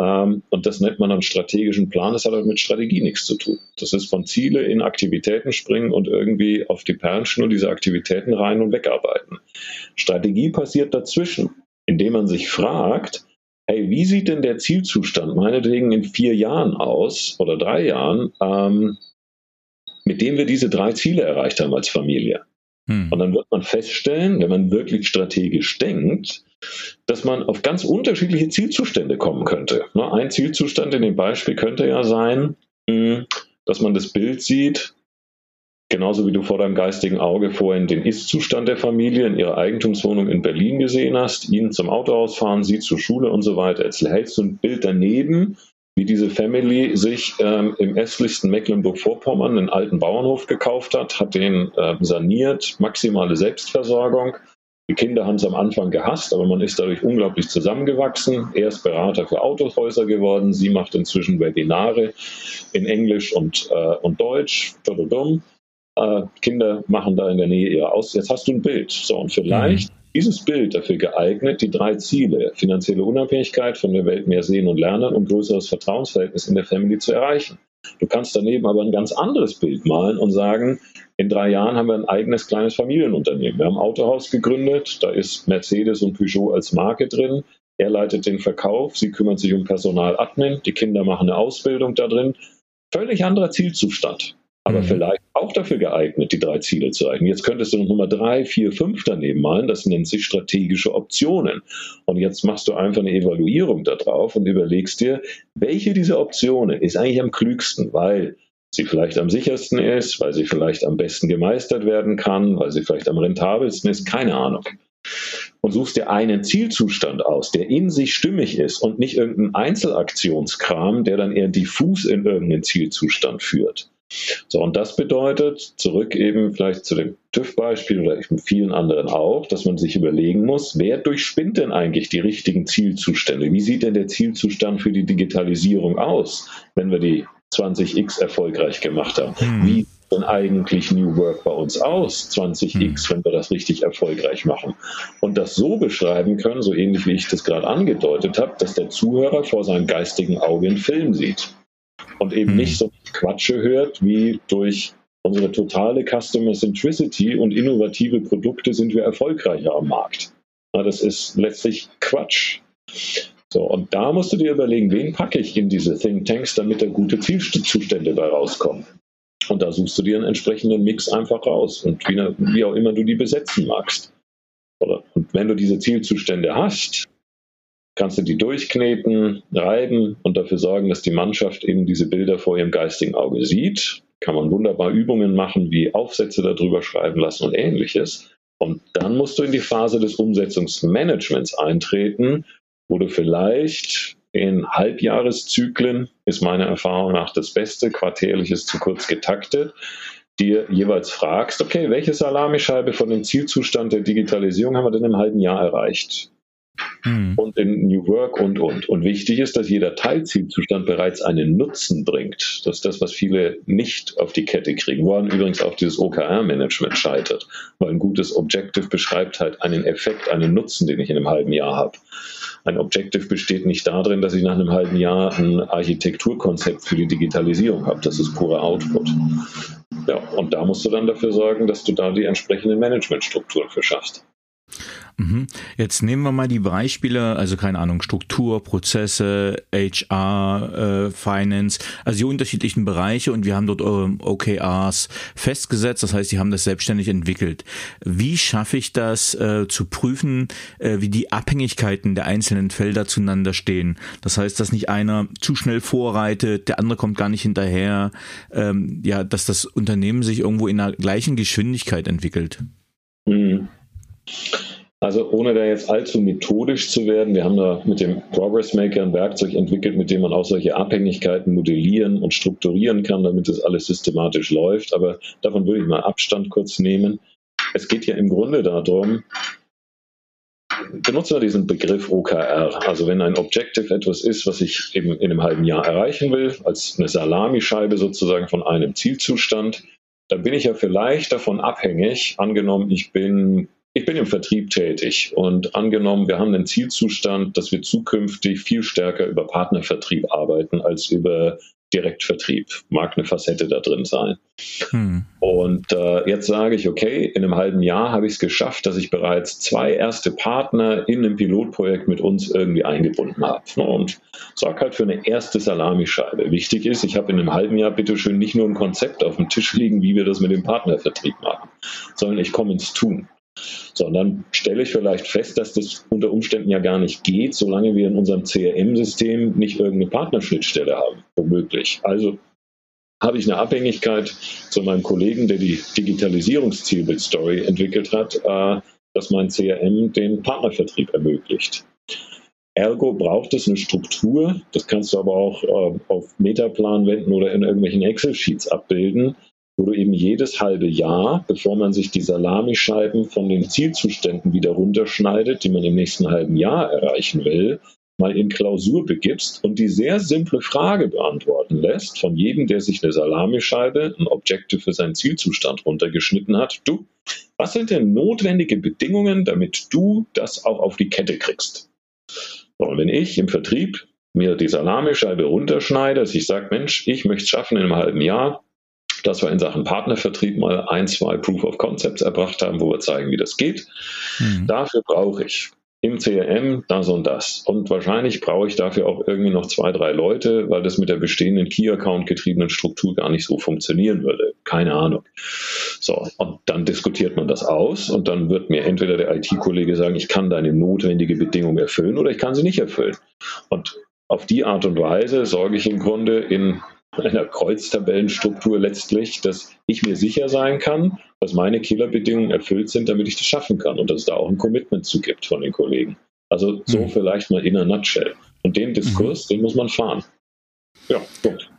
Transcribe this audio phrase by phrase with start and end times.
[0.00, 2.14] und das nennt man dann strategischen Plan.
[2.14, 3.58] Das hat aber mit Strategie nichts zu tun.
[3.78, 8.62] Das ist von Ziele in Aktivitäten springen und irgendwie auf die Perlenschnur diese Aktivitäten rein
[8.62, 9.38] und wegarbeiten.
[9.96, 11.50] Strategie passiert dazwischen,
[11.84, 13.26] indem man sich fragt,
[13.66, 18.96] hey, wie sieht denn der Zielzustand meinetwegen in vier Jahren aus oder drei Jahren, ähm,
[20.06, 22.40] mit dem wir diese drei Ziele erreicht haben als Familie?
[22.86, 23.08] Hm.
[23.12, 26.42] Und dann wird man feststellen, wenn man wirklich strategisch denkt,
[27.06, 29.84] dass man auf ganz unterschiedliche Zielzustände kommen könnte.
[29.94, 32.56] Ne, ein Zielzustand in dem Beispiel könnte ja sein,
[32.88, 33.26] hm,
[33.64, 34.94] dass man das Bild sieht,
[35.90, 40.28] genauso wie du vor deinem geistigen Auge vorhin den Ist-Zustand der Familie in ihrer Eigentumswohnung
[40.28, 43.84] in Berlin gesehen hast, ihn zum Autohaus fahren, sie zur Schule und so weiter.
[43.84, 45.56] Jetzt hältst du ein Bild daneben,
[45.96, 51.72] wie diese Family sich ähm, im östlichsten Mecklenburg-Vorpommern einen alten Bauernhof gekauft hat, hat den
[51.76, 54.36] äh, saniert, maximale Selbstversorgung,
[54.90, 58.48] die Kinder haben es am Anfang gehasst, aber man ist dadurch unglaublich zusammengewachsen.
[58.54, 60.52] Er ist Berater für Autohäuser geworden.
[60.52, 62.12] Sie macht inzwischen Webinare
[62.72, 64.74] in Englisch und, äh, und Deutsch.
[64.88, 68.14] Äh, Kinder machen da in der Nähe ihre Aus.
[68.14, 68.90] Jetzt hast du ein Bild.
[68.90, 69.94] So, und vielleicht mhm.
[70.12, 74.80] dieses Bild dafür geeignet, die drei Ziele, finanzielle Unabhängigkeit, von der Welt mehr sehen und
[74.80, 77.58] lernen und größeres Vertrauensverhältnis in der Family zu erreichen.
[77.98, 80.80] Du kannst daneben aber ein ganz anderes Bild malen und sagen,
[81.16, 83.58] in drei Jahren haben wir ein eigenes kleines Familienunternehmen.
[83.58, 87.44] Wir haben ein Autohaus gegründet, da ist Mercedes und Peugeot als Marke drin.
[87.78, 92.08] Er leitet den Verkauf, sie kümmert sich um Personal-Admin, die Kinder machen eine Ausbildung da
[92.08, 92.34] drin.
[92.92, 94.36] Völlig anderer Zielzustand,
[94.70, 94.84] aber mhm.
[94.84, 97.26] vielleicht auch dafür geeignet, die drei Ziele zu erreichen.
[97.26, 101.62] Jetzt könntest du noch Nummer drei, vier, fünf daneben malen, das nennt sich strategische Optionen.
[102.04, 105.22] Und jetzt machst du einfach eine Evaluierung darauf und überlegst dir,
[105.54, 108.36] welche dieser Optionen ist eigentlich am klügsten, weil
[108.72, 112.82] sie vielleicht am sichersten ist, weil sie vielleicht am besten gemeistert werden kann, weil sie
[112.82, 114.62] vielleicht am rentabelsten ist, keine Ahnung.
[115.62, 121.04] Und suchst dir einen Zielzustand aus, der in sich stimmig ist und nicht irgendein Einzelaktionskram,
[121.04, 123.89] der dann eher diffus in irgendeinen Zielzustand führt.
[124.48, 129.46] So, und das bedeutet, zurück eben vielleicht zu dem TÜV-Beispiel oder eben vielen anderen auch,
[129.46, 133.52] dass man sich überlegen muss, wer durchspinnt denn eigentlich die richtigen Zielzustände?
[133.52, 139.18] Wie sieht denn der Zielzustand für die Digitalisierung aus, wenn wir die 20x erfolgreich gemacht
[139.18, 139.34] haben.
[139.36, 139.66] Hm.
[139.66, 143.16] Wie sieht denn eigentlich New Work bei uns aus, 20x, hm.
[143.16, 144.74] wenn wir das richtig erfolgreich machen?
[145.20, 148.90] Und das so beschreiben können, so ähnlich wie ich das gerade angedeutet habe, dass der
[148.90, 151.54] Zuhörer vor seinem geistigen Auge einen Film sieht
[152.18, 152.56] und eben hm.
[152.56, 159.04] nicht so Quatsche hört, wie durch unsere totale Customer Centricity und innovative Produkte sind wir
[159.04, 160.32] erfolgreicher am Markt.
[160.72, 162.60] Na, das ist letztlich Quatsch.
[163.52, 166.82] So, und da musst du dir überlegen, wen packe ich in diese Think Tanks, damit
[166.82, 168.86] da gute Zielzustände bei rauskommen.
[169.48, 172.16] Und da suchst du dir einen entsprechenden Mix einfach raus und wie,
[172.54, 174.12] wie auch immer du die besetzen magst.
[174.80, 177.08] Oder, und wenn du diese Zielzustände hast,
[178.00, 182.58] kannst du die durchkneten, reiben und dafür sorgen, dass die Mannschaft eben diese Bilder vor
[182.58, 184.02] ihrem geistigen Auge sieht.
[184.20, 188.30] Kann man wunderbar Übungen machen, wie Aufsätze darüber schreiben lassen und ähnliches.
[188.58, 192.44] Und dann musst du in die Phase des Umsetzungsmanagements eintreten
[192.90, 199.06] wo du vielleicht in Halbjahreszyklen, ist meine Erfahrung nach das Beste, quartärlich ist zu kurz
[199.06, 199.72] getaktet,
[200.40, 205.16] dir jeweils fragst, okay, welche Salamischeibe von dem Zielzustand der Digitalisierung haben wir denn im
[205.16, 206.32] halben Jahr erreicht?
[207.04, 207.34] Mhm.
[207.36, 208.88] Und in New Work und, und.
[208.88, 212.62] Und wichtig ist, dass jeder Teilzielzustand bereits einen Nutzen bringt.
[212.64, 216.96] Das ist das, was viele nicht auf die Kette kriegen, woran übrigens auch dieses OKR-Management
[216.96, 217.46] scheitert.
[217.78, 221.52] Weil ein gutes Objective beschreibt halt einen Effekt, einen Nutzen, den ich in einem halben
[221.52, 221.98] Jahr habe.
[222.64, 227.06] Ein Objective besteht nicht darin, dass ich nach einem halben Jahr ein Architekturkonzept für die
[227.06, 228.00] Digitalisierung habe.
[228.02, 229.08] Das ist purer Output.
[230.06, 233.82] Ja, und da musst du dann dafür sorgen, dass du da die entsprechenden Managementstrukturen für
[233.82, 234.26] schaffst.
[235.20, 235.48] Mhm.
[235.76, 242.18] Jetzt nehmen wir mal die Beispiele, also keine Ahnung, Struktur, Prozesse, HR, äh, Finance, also
[242.18, 246.64] die unterschiedlichen Bereiche und wir haben dort eure OKRs festgesetzt, das heißt, die haben das
[246.64, 247.64] selbstständig entwickelt.
[248.02, 250.48] Wie schaffe ich das äh, zu prüfen,
[250.78, 253.98] äh, wie die Abhängigkeiten der einzelnen Felder zueinander stehen?
[254.22, 258.10] Das heißt, dass nicht einer zu schnell vorreitet, der andere kommt gar nicht hinterher,
[258.52, 262.64] ähm, ja, dass das Unternehmen sich irgendwo in der gleichen Geschwindigkeit entwickelt.
[263.26, 263.68] Mhm.
[265.02, 269.02] Also ohne da jetzt allzu methodisch zu werden, wir haben da mit dem Progress Maker
[269.02, 273.60] ein Werkzeug entwickelt, mit dem man auch solche Abhängigkeiten modellieren und strukturieren kann, damit das
[273.60, 274.92] alles systematisch läuft.
[274.92, 277.18] Aber davon würde ich mal Abstand kurz nehmen.
[277.72, 279.24] Es geht ja im Grunde darum,
[280.92, 282.86] benutzen wir diesen Begriff OKR.
[282.86, 286.54] Also wenn ein Objective etwas ist, was ich eben in einem halben Jahr erreichen will,
[286.64, 289.82] als eine Salamischeibe sozusagen von einem Zielzustand,
[290.28, 295.32] dann bin ich ja vielleicht davon abhängig, angenommen, ich bin ich bin im Vertrieb tätig
[295.34, 301.10] und angenommen, wir haben den Zielzustand, dass wir zukünftig viel stärker über Partnervertrieb arbeiten als
[301.10, 301.58] über
[301.92, 302.68] Direktvertrieb.
[302.88, 304.36] Mag eine Facette da drin sein.
[304.90, 305.24] Hm.
[305.40, 308.96] Und äh, jetzt sage ich, okay, in einem halben Jahr habe ich es geschafft, dass
[308.96, 313.64] ich bereits zwei erste Partner in einem Pilotprojekt mit uns irgendwie eingebunden habe.
[313.74, 314.20] Und
[314.54, 316.52] sorge halt für eine erste Salamischeibe.
[316.52, 319.48] Wichtig ist, ich habe in einem halben Jahr bitteschön nicht nur ein Konzept auf dem
[319.48, 321.68] Tisch liegen, wie wir das mit dem Partnervertrieb machen,
[322.14, 323.28] sondern ich komme ins Tun.
[323.94, 327.54] So, und dann stelle ich vielleicht fest, dass das unter Umständen ja gar nicht geht,
[327.54, 332.00] solange wir in unserem CRM-System nicht irgendeine Partnerschnittstelle haben, womöglich.
[332.02, 332.38] Also
[333.22, 334.28] habe ich eine Abhängigkeit
[334.70, 338.80] zu meinem Kollegen, der die Digitalisierungszielbild-Story entwickelt hat, äh,
[339.14, 341.84] dass mein CRM den Partnervertrieb ermöglicht.
[342.74, 347.52] Ergo braucht es eine Struktur, das kannst du aber auch äh, auf Metaplan wenden oder
[347.52, 349.36] in irgendwelchen Excel-Sheets abbilden,
[349.80, 354.72] wo du eben jedes halbe Jahr, bevor man sich die Salamischeiben von den Zielzuständen wieder
[354.72, 357.80] runterschneidet, die man im nächsten halben Jahr erreichen will,
[358.18, 363.02] mal in Klausur begibst und die sehr simple Frage beantworten lässt von jedem, der sich
[363.02, 366.82] eine Salamischeibe, ein Objective für seinen Zielzustand runtergeschnitten hat.
[366.84, 367.06] Du,
[367.56, 371.88] was sind denn notwendige Bedingungen, damit du das auch auf die Kette kriegst?
[372.76, 377.44] Und wenn ich im Vertrieb mir die Salamischeibe runterschneide, dass ich sage, Mensch, ich möchte
[377.44, 378.62] es schaffen in einem halben Jahr,
[379.22, 383.00] dass wir in Sachen Partnervertrieb mal ein, zwei Proof of Concepts erbracht haben, wo wir
[383.00, 383.86] zeigen, wie das geht.
[384.38, 384.66] Mhm.
[384.66, 385.70] Dafür brauche ich
[386.02, 387.62] im CRM das und das.
[387.66, 391.16] Und wahrscheinlich brauche ich dafür auch irgendwie noch zwei, drei Leute, weil das mit der
[391.16, 394.54] bestehenden Key-Account getriebenen Struktur gar nicht so funktionieren würde.
[394.64, 395.24] Keine Ahnung.
[396.00, 400.16] So, und dann diskutiert man das aus und dann wird mir entweder der IT-Kollege sagen,
[400.16, 403.16] ich kann deine notwendige Bedingung erfüllen oder ich kann sie nicht erfüllen.
[403.68, 403.98] Und
[404.28, 406.80] auf die Art und Weise sorge ich im Grunde in
[407.12, 413.28] einer Kreuztabellenstruktur letztlich, dass ich mir sicher sein kann, dass meine Killerbedingungen erfüllt sind, damit
[413.28, 415.72] ich das schaffen kann und dass es da auch ein Commitment zu gibt von den
[415.72, 416.16] Kollegen.
[416.48, 417.08] Also so mhm.
[417.08, 418.34] vielleicht mal in a nutshell.
[418.62, 419.54] Und den Diskurs, mhm.
[419.54, 420.24] den muss man fahren.
[421.08, 421.70] Ja, Punkt.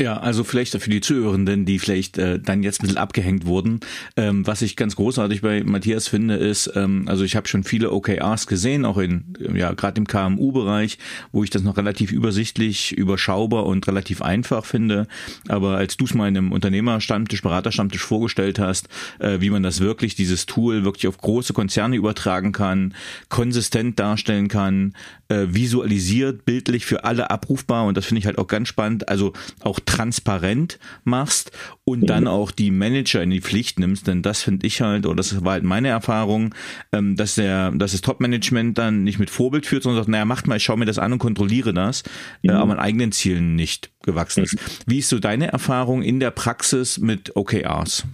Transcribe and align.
Ja, 0.00 0.16
also 0.16 0.42
vielleicht 0.42 0.76
für 0.76 0.90
die 0.90 1.00
Zuhörenden, 1.00 1.66
die 1.66 1.78
vielleicht 1.78 2.18
äh, 2.18 2.40
dann 2.40 2.64
jetzt 2.64 2.80
ein 2.80 2.82
bisschen 2.82 2.98
abgehängt 2.98 3.46
wurden. 3.46 3.78
Ähm, 4.16 4.44
was 4.44 4.60
ich 4.60 4.74
ganz 4.74 4.96
großartig 4.96 5.40
bei 5.40 5.62
Matthias 5.62 6.08
finde, 6.08 6.34
ist, 6.34 6.72
ähm, 6.74 7.04
also 7.06 7.22
ich 7.22 7.36
habe 7.36 7.46
schon 7.46 7.62
viele 7.62 7.92
OKRs 7.92 8.48
gesehen, 8.48 8.86
auch 8.86 8.98
in, 8.98 9.34
ja, 9.54 9.72
gerade 9.72 10.00
im 10.00 10.08
KMU-Bereich, 10.08 10.98
wo 11.30 11.44
ich 11.44 11.50
das 11.50 11.62
noch 11.62 11.76
relativ 11.76 12.10
übersichtlich, 12.10 12.90
überschaubar 12.90 13.66
und 13.66 13.86
relativ 13.86 14.20
einfach 14.20 14.64
finde. 14.64 15.06
Aber 15.46 15.76
als 15.76 15.96
du 15.96 16.06
es 16.06 16.14
mal 16.14 16.26
in 16.26 16.38
einem 16.38 16.50
Unternehmerstammtisch, 16.50 17.42
Beraterstammtisch 17.42 18.02
vorgestellt 18.02 18.58
hast, 18.58 18.88
äh, 19.20 19.40
wie 19.40 19.50
man 19.50 19.62
das 19.62 19.78
wirklich, 19.78 20.16
dieses 20.16 20.46
Tool 20.46 20.82
wirklich 20.82 21.06
auf 21.06 21.18
große 21.18 21.52
Konzerne 21.52 21.94
übertragen 21.94 22.50
kann, 22.50 22.94
konsistent 23.28 24.00
darstellen 24.00 24.48
kann, 24.48 24.94
äh, 25.28 25.46
visualisiert, 25.50 26.44
bildlich 26.44 26.84
für 26.84 27.04
alle 27.04 27.30
abrufbar 27.30 27.86
und 27.86 27.96
das 27.96 28.06
finde 28.06 28.18
ich 28.18 28.26
halt 28.26 28.38
auch 28.38 28.48
ganz 28.48 28.66
spannend. 28.66 29.08
Also 29.08 29.34
auch 29.60 29.78
transparent 29.84 30.78
machst 31.04 31.52
und 31.84 32.06
dann 32.06 32.26
auch 32.26 32.50
die 32.50 32.70
Manager 32.70 33.22
in 33.22 33.30
die 33.30 33.40
Pflicht 33.40 33.78
nimmst, 33.78 34.06
denn 34.06 34.22
das 34.22 34.42
finde 34.42 34.66
ich 34.66 34.80
halt, 34.80 35.06
oder 35.06 35.16
das 35.16 35.44
war 35.44 35.52
halt 35.52 35.64
meine 35.64 35.88
Erfahrung, 35.88 36.54
ähm, 36.92 37.16
dass 37.16 37.34
der, 37.34 37.70
dass 37.72 37.92
das 37.92 38.00
Top-Management 38.00 38.78
dann 38.78 39.04
nicht 39.04 39.18
mit 39.18 39.30
Vorbild 39.30 39.66
führt, 39.66 39.82
sondern 39.82 40.02
sagt, 40.02 40.08
naja, 40.08 40.24
macht 40.24 40.46
mal, 40.46 40.56
ich 40.56 40.64
schaue 40.64 40.78
mir 40.78 40.86
das 40.86 40.98
an 40.98 41.12
und 41.12 41.18
kontrolliere 41.18 41.74
das, 41.74 42.02
äh, 42.42 42.48
mhm. 42.48 42.56
aber 42.56 42.72
an 42.72 42.78
eigenen 42.78 43.12
Zielen 43.12 43.54
nicht 43.54 43.90
gewachsen 44.02 44.44
ist. 44.44 44.54
Mhm. 44.54 44.58
Wie 44.86 44.98
ist 44.98 45.08
so 45.08 45.18
deine 45.18 45.48
Erfahrung 45.48 46.02
in 46.02 46.20
der 46.20 46.30
Praxis 46.30 46.98
mit 46.98 47.36
OKRs? 47.36 48.04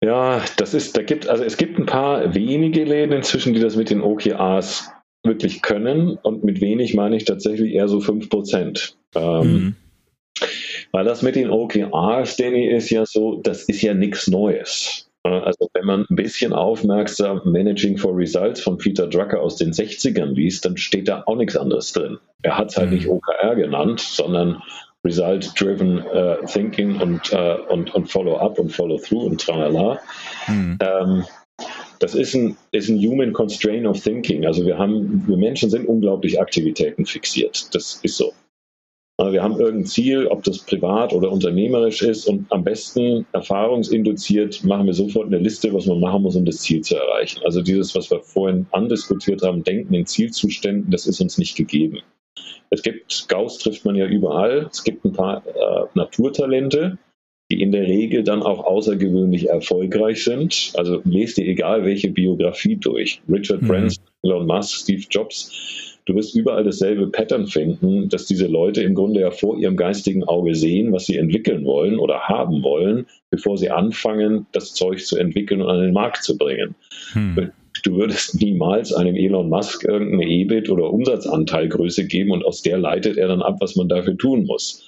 Ja, 0.00 0.42
das 0.56 0.74
ist, 0.74 0.96
da 0.96 1.02
gibt, 1.02 1.28
also 1.28 1.42
es 1.42 1.56
gibt 1.56 1.78
ein 1.78 1.86
paar 1.86 2.34
wenige 2.34 2.84
Läden 2.84 3.12
inzwischen, 3.12 3.52
die 3.52 3.60
das 3.60 3.74
mit 3.74 3.90
den 3.90 4.00
OKRs 4.00 4.90
wirklich 5.28 5.62
können. 5.62 6.18
Und 6.22 6.44
mit 6.44 6.60
wenig 6.60 6.94
meine 6.94 7.16
ich 7.16 7.24
tatsächlich 7.24 7.72
eher 7.74 7.88
so 7.88 8.00
5 8.00 8.28
Prozent. 8.28 8.96
Ähm, 9.14 9.52
mhm. 9.52 9.76
Weil 10.92 11.04
das 11.04 11.22
mit 11.22 11.36
den 11.36 11.50
OKRs, 11.50 12.36
Danny, 12.36 12.66
ist 12.66 12.90
ja 12.90 13.04
so, 13.04 13.40
das 13.42 13.64
ist 13.64 13.82
ja 13.82 13.94
nichts 13.94 14.28
Neues. 14.28 15.08
Also 15.24 15.68
wenn 15.74 15.84
man 15.84 16.06
ein 16.08 16.16
bisschen 16.16 16.52
aufmerksam 16.52 17.42
Managing 17.44 17.98
for 17.98 18.16
Results 18.16 18.60
von 18.60 18.78
Peter 18.78 19.06
Drucker 19.06 19.40
aus 19.40 19.56
den 19.56 19.72
60ern 19.72 20.32
liest, 20.32 20.64
dann 20.64 20.76
steht 20.76 21.08
da 21.08 21.24
auch 21.26 21.36
nichts 21.36 21.56
anderes 21.56 21.92
drin. 21.92 22.18
Er 22.42 22.56
hat 22.56 22.70
es 22.70 22.76
halt 22.76 22.90
mhm. 22.90 22.96
nicht 22.96 23.08
OKR 23.08 23.56
genannt, 23.56 24.00
sondern 24.00 24.62
Result-Driven 25.04 25.98
uh, 25.98 26.46
Thinking 26.46 27.00
und, 27.00 27.32
uh, 27.32 27.56
und, 27.68 27.94
und 27.94 28.10
Follow-up 28.10 28.58
und 28.58 28.70
Follow-through 28.70 29.26
und 29.26 29.40
tralala. 29.40 30.00
Mhm. 30.46 30.78
Ähm, 30.80 31.24
das 31.98 32.14
ist 32.14 32.34
ein, 32.34 32.56
ist 32.72 32.88
ein 32.88 32.98
Human 32.98 33.32
Constraint 33.32 33.86
of 33.86 34.00
Thinking. 34.00 34.46
Also 34.46 34.64
wir 34.64 34.78
haben, 34.78 35.24
wir 35.26 35.36
Menschen 35.36 35.70
sind 35.70 35.86
unglaublich 35.86 36.40
Aktivitäten 36.40 37.04
fixiert. 37.04 37.74
Das 37.74 38.00
ist 38.02 38.16
so. 38.16 38.32
Wir 39.20 39.42
haben 39.42 39.58
irgendein 39.58 39.84
Ziel, 39.84 40.28
ob 40.28 40.44
das 40.44 40.58
privat 40.58 41.12
oder 41.12 41.32
unternehmerisch 41.32 42.02
ist 42.02 42.28
und 42.28 42.46
am 42.52 42.62
besten 42.62 43.26
erfahrungsinduziert 43.32 44.62
machen 44.62 44.86
wir 44.86 44.94
sofort 44.94 45.26
eine 45.26 45.38
Liste, 45.38 45.74
was 45.74 45.86
man 45.86 45.98
machen 45.98 46.22
muss, 46.22 46.36
um 46.36 46.44
das 46.44 46.58
Ziel 46.58 46.82
zu 46.82 46.94
erreichen. 46.94 47.40
Also 47.44 47.60
dieses, 47.60 47.96
was 47.96 48.12
wir 48.12 48.20
vorhin 48.20 48.66
andiskutiert 48.70 49.42
haben, 49.42 49.64
Denken 49.64 49.92
in 49.94 50.06
Zielzuständen, 50.06 50.88
das 50.92 51.08
ist 51.08 51.20
uns 51.20 51.36
nicht 51.36 51.56
gegeben. 51.56 51.98
Es 52.70 52.80
gibt, 52.82 53.28
Gauss 53.28 53.58
trifft 53.58 53.84
man 53.84 53.96
ja 53.96 54.06
überall, 54.06 54.68
es 54.70 54.84
gibt 54.84 55.04
ein 55.04 55.12
paar 55.12 55.44
äh, 55.44 55.86
Naturtalente, 55.94 56.96
die 57.50 57.62
in 57.62 57.72
der 57.72 57.86
Regel 57.86 58.24
dann 58.24 58.42
auch 58.42 58.64
außergewöhnlich 58.64 59.48
erfolgreich 59.48 60.22
sind. 60.22 60.72
Also 60.74 61.00
lest 61.04 61.38
dir 61.38 61.46
egal 61.46 61.84
welche 61.84 62.10
Biografie 62.10 62.76
durch. 62.76 63.20
Richard 63.28 63.62
mhm. 63.62 63.68
Branson, 63.68 64.04
Elon 64.22 64.46
Musk, 64.46 64.82
Steve 64.82 65.02
Jobs. 65.10 65.96
Du 66.04 66.14
wirst 66.14 66.34
überall 66.34 66.64
dasselbe 66.64 67.06
Pattern 67.08 67.46
finden, 67.46 68.08
dass 68.08 68.26
diese 68.26 68.46
Leute 68.46 68.82
im 68.82 68.94
Grunde 68.94 69.20
ja 69.20 69.30
vor 69.30 69.58
ihrem 69.58 69.76
geistigen 69.76 70.24
Auge 70.24 70.54
sehen, 70.54 70.92
was 70.92 71.04
sie 71.04 71.16
entwickeln 71.16 71.64
wollen 71.66 71.98
oder 71.98 72.20
haben 72.20 72.62
wollen, 72.62 73.06
bevor 73.30 73.58
sie 73.58 73.70
anfangen, 73.70 74.46
das 74.52 74.72
Zeug 74.72 75.04
zu 75.04 75.18
entwickeln 75.18 75.60
und 75.60 75.68
an 75.68 75.82
den 75.82 75.92
Markt 75.92 76.24
zu 76.24 76.38
bringen. 76.38 76.74
Mhm. 77.14 77.50
Du 77.84 77.96
würdest 77.96 78.40
niemals 78.40 78.92
einem 78.92 79.14
Elon 79.14 79.48
Musk 79.48 79.84
irgendeine 79.84 80.28
EBIT 80.28 80.68
oder 80.70 80.90
Umsatzanteilgröße 80.90 82.06
geben 82.06 82.32
und 82.32 82.44
aus 82.44 82.62
der 82.62 82.78
leitet 82.78 83.18
er 83.18 83.28
dann 83.28 83.42
ab, 83.42 83.58
was 83.60 83.76
man 83.76 83.88
dafür 83.88 84.16
tun 84.16 84.46
muss. 84.46 84.84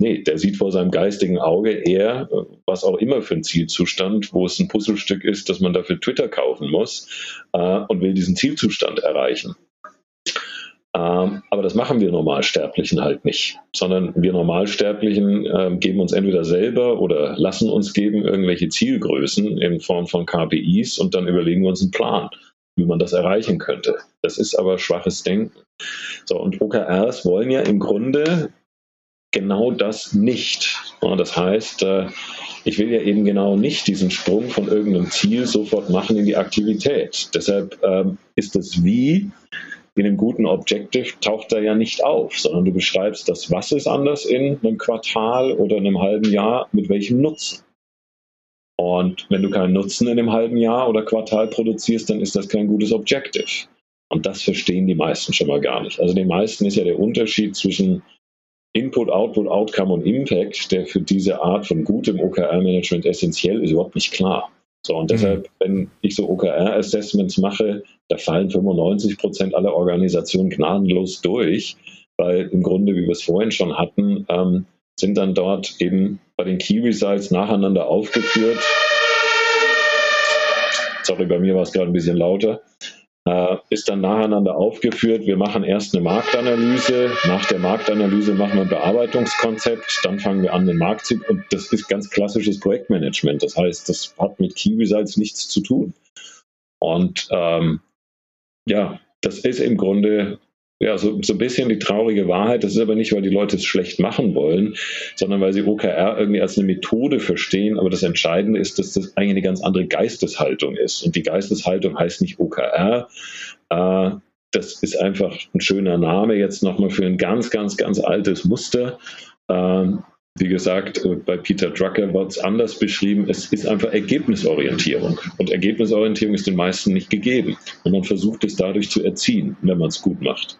Nee, 0.00 0.22
der 0.22 0.38
sieht 0.38 0.56
vor 0.56 0.72
seinem 0.72 0.90
geistigen 0.90 1.38
Auge 1.38 1.72
eher, 1.72 2.26
was 2.64 2.84
auch 2.84 2.96
immer 2.96 3.20
für 3.20 3.34
ein 3.34 3.44
Zielzustand, 3.44 4.32
wo 4.32 4.46
es 4.46 4.58
ein 4.58 4.66
Puzzlestück 4.66 5.24
ist, 5.24 5.50
dass 5.50 5.60
man 5.60 5.74
dafür 5.74 6.00
Twitter 6.00 6.26
kaufen 6.26 6.70
muss 6.70 7.06
äh, 7.52 7.80
und 7.86 8.00
will 8.00 8.14
diesen 8.14 8.34
Zielzustand 8.34 9.00
erreichen. 9.00 9.54
Ähm, 10.96 11.42
aber 11.50 11.62
das 11.62 11.74
machen 11.74 12.00
wir 12.00 12.10
Normalsterblichen 12.10 13.02
halt 13.02 13.26
nicht, 13.26 13.58
sondern 13.76 14.14
wir 14.16 14.32
Normalsterblichen 14.32 15.44
äh, 15.44 15.76
geben 15.78 16.00
uns 16.00 16.12
entweder 16.12 16.44
selber 16.44 16.98
oder 16.98 17.38
lassen 17.38 17.68
uns 17.68 17.92
geben 17.92 18.24
irgendwelche 18.24 18.70
Zielgrößen 18.70 19.58
in 19.58 19.80
Form 19.80 20.06
von 20.06 20.24
KPIs 20.24 20.98
und 20.98 21.14
dann 21.14 21.28
überlegen 21.28 21.60
wir 21.60 21.68
uns 21.68 21.82
einen 21.82 21.90
Plan, 21.90 22.30
wie 22.74 22.86
man 22.86 22.98
das 22.98 23.12
erreichen 23.12 23.58
könnte. 23.58 23.98
Das 24.22 24.38
ist 24.38 24.54
aber 24.54 24.78
schwaches 24.78 25.22
Denken. 25.22 25.60
So, 26.24 26.40
und 26.40 26.58
OKRs 26.58 27.26
wollen 27.26 27.50
ja 27.50 27.60
im 27.60 27.78
Grunde 27.78 28.50
genau 29.32 29.70
das 29.70 30.12
nicht. 30.12 30.78
Das 31.00 31.36
heißt, 31.36 31.82
äh, 31.82 32.06
ich 32.64 32.78
will 32.78 32.90
ja 32.90 33.00
eben 33.00 33.24
genau 33.24 33.56
nicht 33.56 33.86
diesen 33.86 34.10
Sprung 34.10 34.48
von 34.48 34.68
irgendeinem 34.68 35.10
Ziel 35.10 35.46
sofort 35.46 35.90
machen 35.90 36.16
in 36.16 36.26
die 36.26 36.36
Aktivität. 36.36 37.30
Deshalb 37.34 37.78
ähm, 37.82 38.18
ist 38.36 38.54
das 38.54 38.84
Wie 38.84 39.30
in 39.96 40.06
einem 40.06 40.16
guten 40.16 40.46
Objective 40.46 41.08
taucht 41.20 41.52
da 41.52 41.58
ja 41.58 41.74
nicht 41.74 42.02
auf, 42.04 42.38
sondern 42.38 42.64
du 42.64 42.72
beschreibst 42.72 43.28
das 43.28 43.50
Was 43.50 43.72
ist 43.72 43.86
anders 43.86 44.24
in 44.24 44.58
einem 44.62 44.78
Quartal 44.78 45.52
oder 45.52 45.76
einem 45.76 46.00
halben 46.00 46.30
Jahr 46.30 46.68
mit 46.72 46.88
welchem 46.88 47.20
Nutzen. 47.20 47.64
Und 48.76 49.26
wenn 49.28 49.42
du 49.42 49.50
keinen 49.50 49.74
Nutzen 49.74 50.08
in 50.08 50.18
einem 50.18 50.32
halben 50.32 50.56
Jahr 50.56 50.88
oder 50.88 51.02
Quartal 51.02 51.48
produzierst, 51.48 52.08
dann 52.08 52.20
ist 52.20 52.34
das 52.34 52.48
kein 52.48 52.66
gutes 52.66 52.92
Objective. 52.92 53.66
Und 54.08 54.24
das 54.24 54.42
verstehen 54.42 54.86
die 54.86 54.94
meisten 54.94 55.34
schon 55.34 55.48
mal 55.48 55.60
gar 55.60 55.82
nicht. 55.82 56.00
Also 56.00 56.14
den 56.14 56.28
meisten 56.28 56.64
ist 56.64 56.76
ja 56.76 56.84
der 56.84 56.98
Unterschied 56.98 57.54
zwischen 57.54 58.02
Input, 58.72 59.10
Output, 59.10 59.48
Outcome 59.48 59.94
und 59.94 60.06
Impact, 60.06 60.70
der 60.70 60.86
für 60.86 61.00
diese 61.00 61.42
Art 61.42 61.66
von 61.66 61.84
gutem 61.84 62.20
OKR-Management 62.20 63.04
essentiell 63.04 63.62
ist, 63.64 63.72
überhaupt 63.72 63.96
nicht 63.96 64.12
klar. 64.12 64.50
So, 64.86 64.96
und 64.96 65.10
deshalb, 65.10 65.42
mhm. 65.42 65.48
wenn 65.58 65.90
ich 66.02 66.14
so 66.14 66.28
OKR-Assessments 66.28 67.38
mache, 67.38 67.82
da 68.08 68.16
fallen 68.16 68.50
95 68.50 69.18
Prozent 69.18 69.54
aller 69.54 69.74
Organisationen 69.74 70.50
gnadenlos 70.50 71.20
durch, 71.20 71.76
weil 72.16 72.48
im 72.52 72.62
Grunde, 72.62 72.94
wie 72.94 73.02
wir 73.02 73.10
es 73.10 73.22
vorhin 73.22 73.50
schon 73.50 73.76
hatten, 73.76 74.24
ähm, 74.28 74.66
sind 74.98 75.16
dann 75.16 75.34
dort 75.34 75.76
eben 75.80 76.20
bei 76.36 76.44
den 76.44 76.58
Key 76.58 76.80
Results 76.80 77.30
nacheinander 77.30 77.88
aufgeführt. 77.88 78.58
Sorry, 81.02 81.26
bei 81.26 81.38
mir 81.38 81.54
war 81.54 81.62
es 81.62 81.72
gerade 81.72 81.90
ein 81.90 81.92
bisschen 81.92 82.16
lauter 82.16 82.62
ist 83.68 83.88
dann 83.88 84.00
nacheinander 84.00 84.56
aufgeführt. 84.56 85.26
Wir 85.26 85.36
machen 85.36 85.62
erst 85.62 85.94
eine 85.94 86.02
Marktanalyse. 86.02 87.10
Nach 87.26 87.44
der 87.46 87.58
Marktanalyse 87.58 88.34
machen 88.34 88.54
wir 88.54 88.62
ein 88.62 88.68
Bearbeitungskonzept. 88.68 90.00
Dann 90.02 90.18
fangen 90.18 90.42
wir 90.42 90.54
an, 90.54 90.66
den 90.66 90.78
Markt 90.78 91.06
zu. 91.06 91.20
Und 91.28 91.44
das 91.50 91.72
ist 91.72 91.88
ganz 91.88 92.08
klassisches 92.10 92.58
Projektmanagement. 92.60 93.42
Das 93.42 93.56
heißt, 93.56 93.88
das 93.88 94.14
hat 94.18 94.40
mit 94.40 94.56
Key 94.56 94.74
Results 94.76 95.16
nichts 95.16 95.48
zu 95.48 95.60
tun. 95.60 95.94
Und 96.80 97.28
ähm, 97.30 97.80
ja, 98.66 98.98
das 99.20 99.40
ist 99.40 99.60
im 99.60 99.76
Grunde 99.76 100.38
ja, 100.82 100.96
so, 100.96 101.20
so 101.22 101.34
ein 101.34 101.38
bisschen 101.38 101.68
die 101.68 101.78
traurige 101.78 102.26
Wahrheit. 102.26 102.64
Das 102.64 102.72
ist 102.72 102.80
aber 102.80 102.94
nicht, 102.94 103.12
weil 103.12 103.20
die 103.20 103.28
Leute 103.28 103.56
es 103.56 103.64
schlecht 103.64 104.00
machen 104.00 104.34
wollen, 104.34 104.76
sondern 105.14 105.42
weil 105.42 105.52
sie 105.52 105.62
OKR 105.62 106.18
irgendwie 106.18 106.40
als 106.40 106.56
eine 106.56 106.66
Methode 106.66 107.20
verstehen. 107.20 107.78
Aber 107.78 107.90
das 107.90 108.02
Entscheidende 108.02 108.58
ist, 108.58 108.78
dass 108.78 108.94
das 108.94 109.14
eigentlich 109.16 109.30
eine 109.32 109.42
ganz 109.42 109.62
andere 109.62 109.86
Geisteshaltung 109.86 110.76
ist. 110.76 111.02
Und 111.02 111.16
die 111.16 111.22
Geisteshaltung 111.22 111.98
heißt 111.98 112.22
nicht 112.22 112.40
OKR. 112.40 113.08
Äh, 113.68 114.10
das 114.52 114.82
ist 114.82 114.98
einfach 114.98 115.36
ein 115.54 115.60
schöner 115.60 115.98
Name 115.98 116.34
jetzt 116.34 116.62
nochmal 116.62 116.90
für 116.90 117.04
ein 117.04 117.18
ganz, 117.18 117.50
ganz, 117.50 117.76
ganz 117.76 118.00
altes 118.00 118.46
Muster. 118.46 118.98
Ähm, 119.50 120.02
wie 120.38 120.48
gesagt, 120.48 121.04
äh, 121.04 121.16
bei 121.16 121.36
Peter 121.36 121.68
Drucker 121.68 122.14
wird 122.14 122.30
es 122.30 122.38
anders 122.38 122.78
beschrieben. 122.78 123.26
Es 123.28 123.52
ist 123.52 123.66
einfach 123.66 123.92
Ergebnisorientierung. 123.92 125.20
Und 125.36 125.50
Ergebnisorientierung 125.50 126.34
ist 126.34 126.46
den 126.46 126.56
meisten 126.56 126.94
nicht 126.94 127.10
gegeben. 127.10 127.58
Und 127.84 127.92
man 127.92 128.04
versucht 128.04 128.44
es 128.44 128.56
dadurch 128.56 128.88
zu 128.88 129.04
erziehen, 129.04 129.58
wenn 129.60 129.76
man 129.76 129.88
es 129.88 130.00
gut 130.00 130.22
macht. 130.22 130.58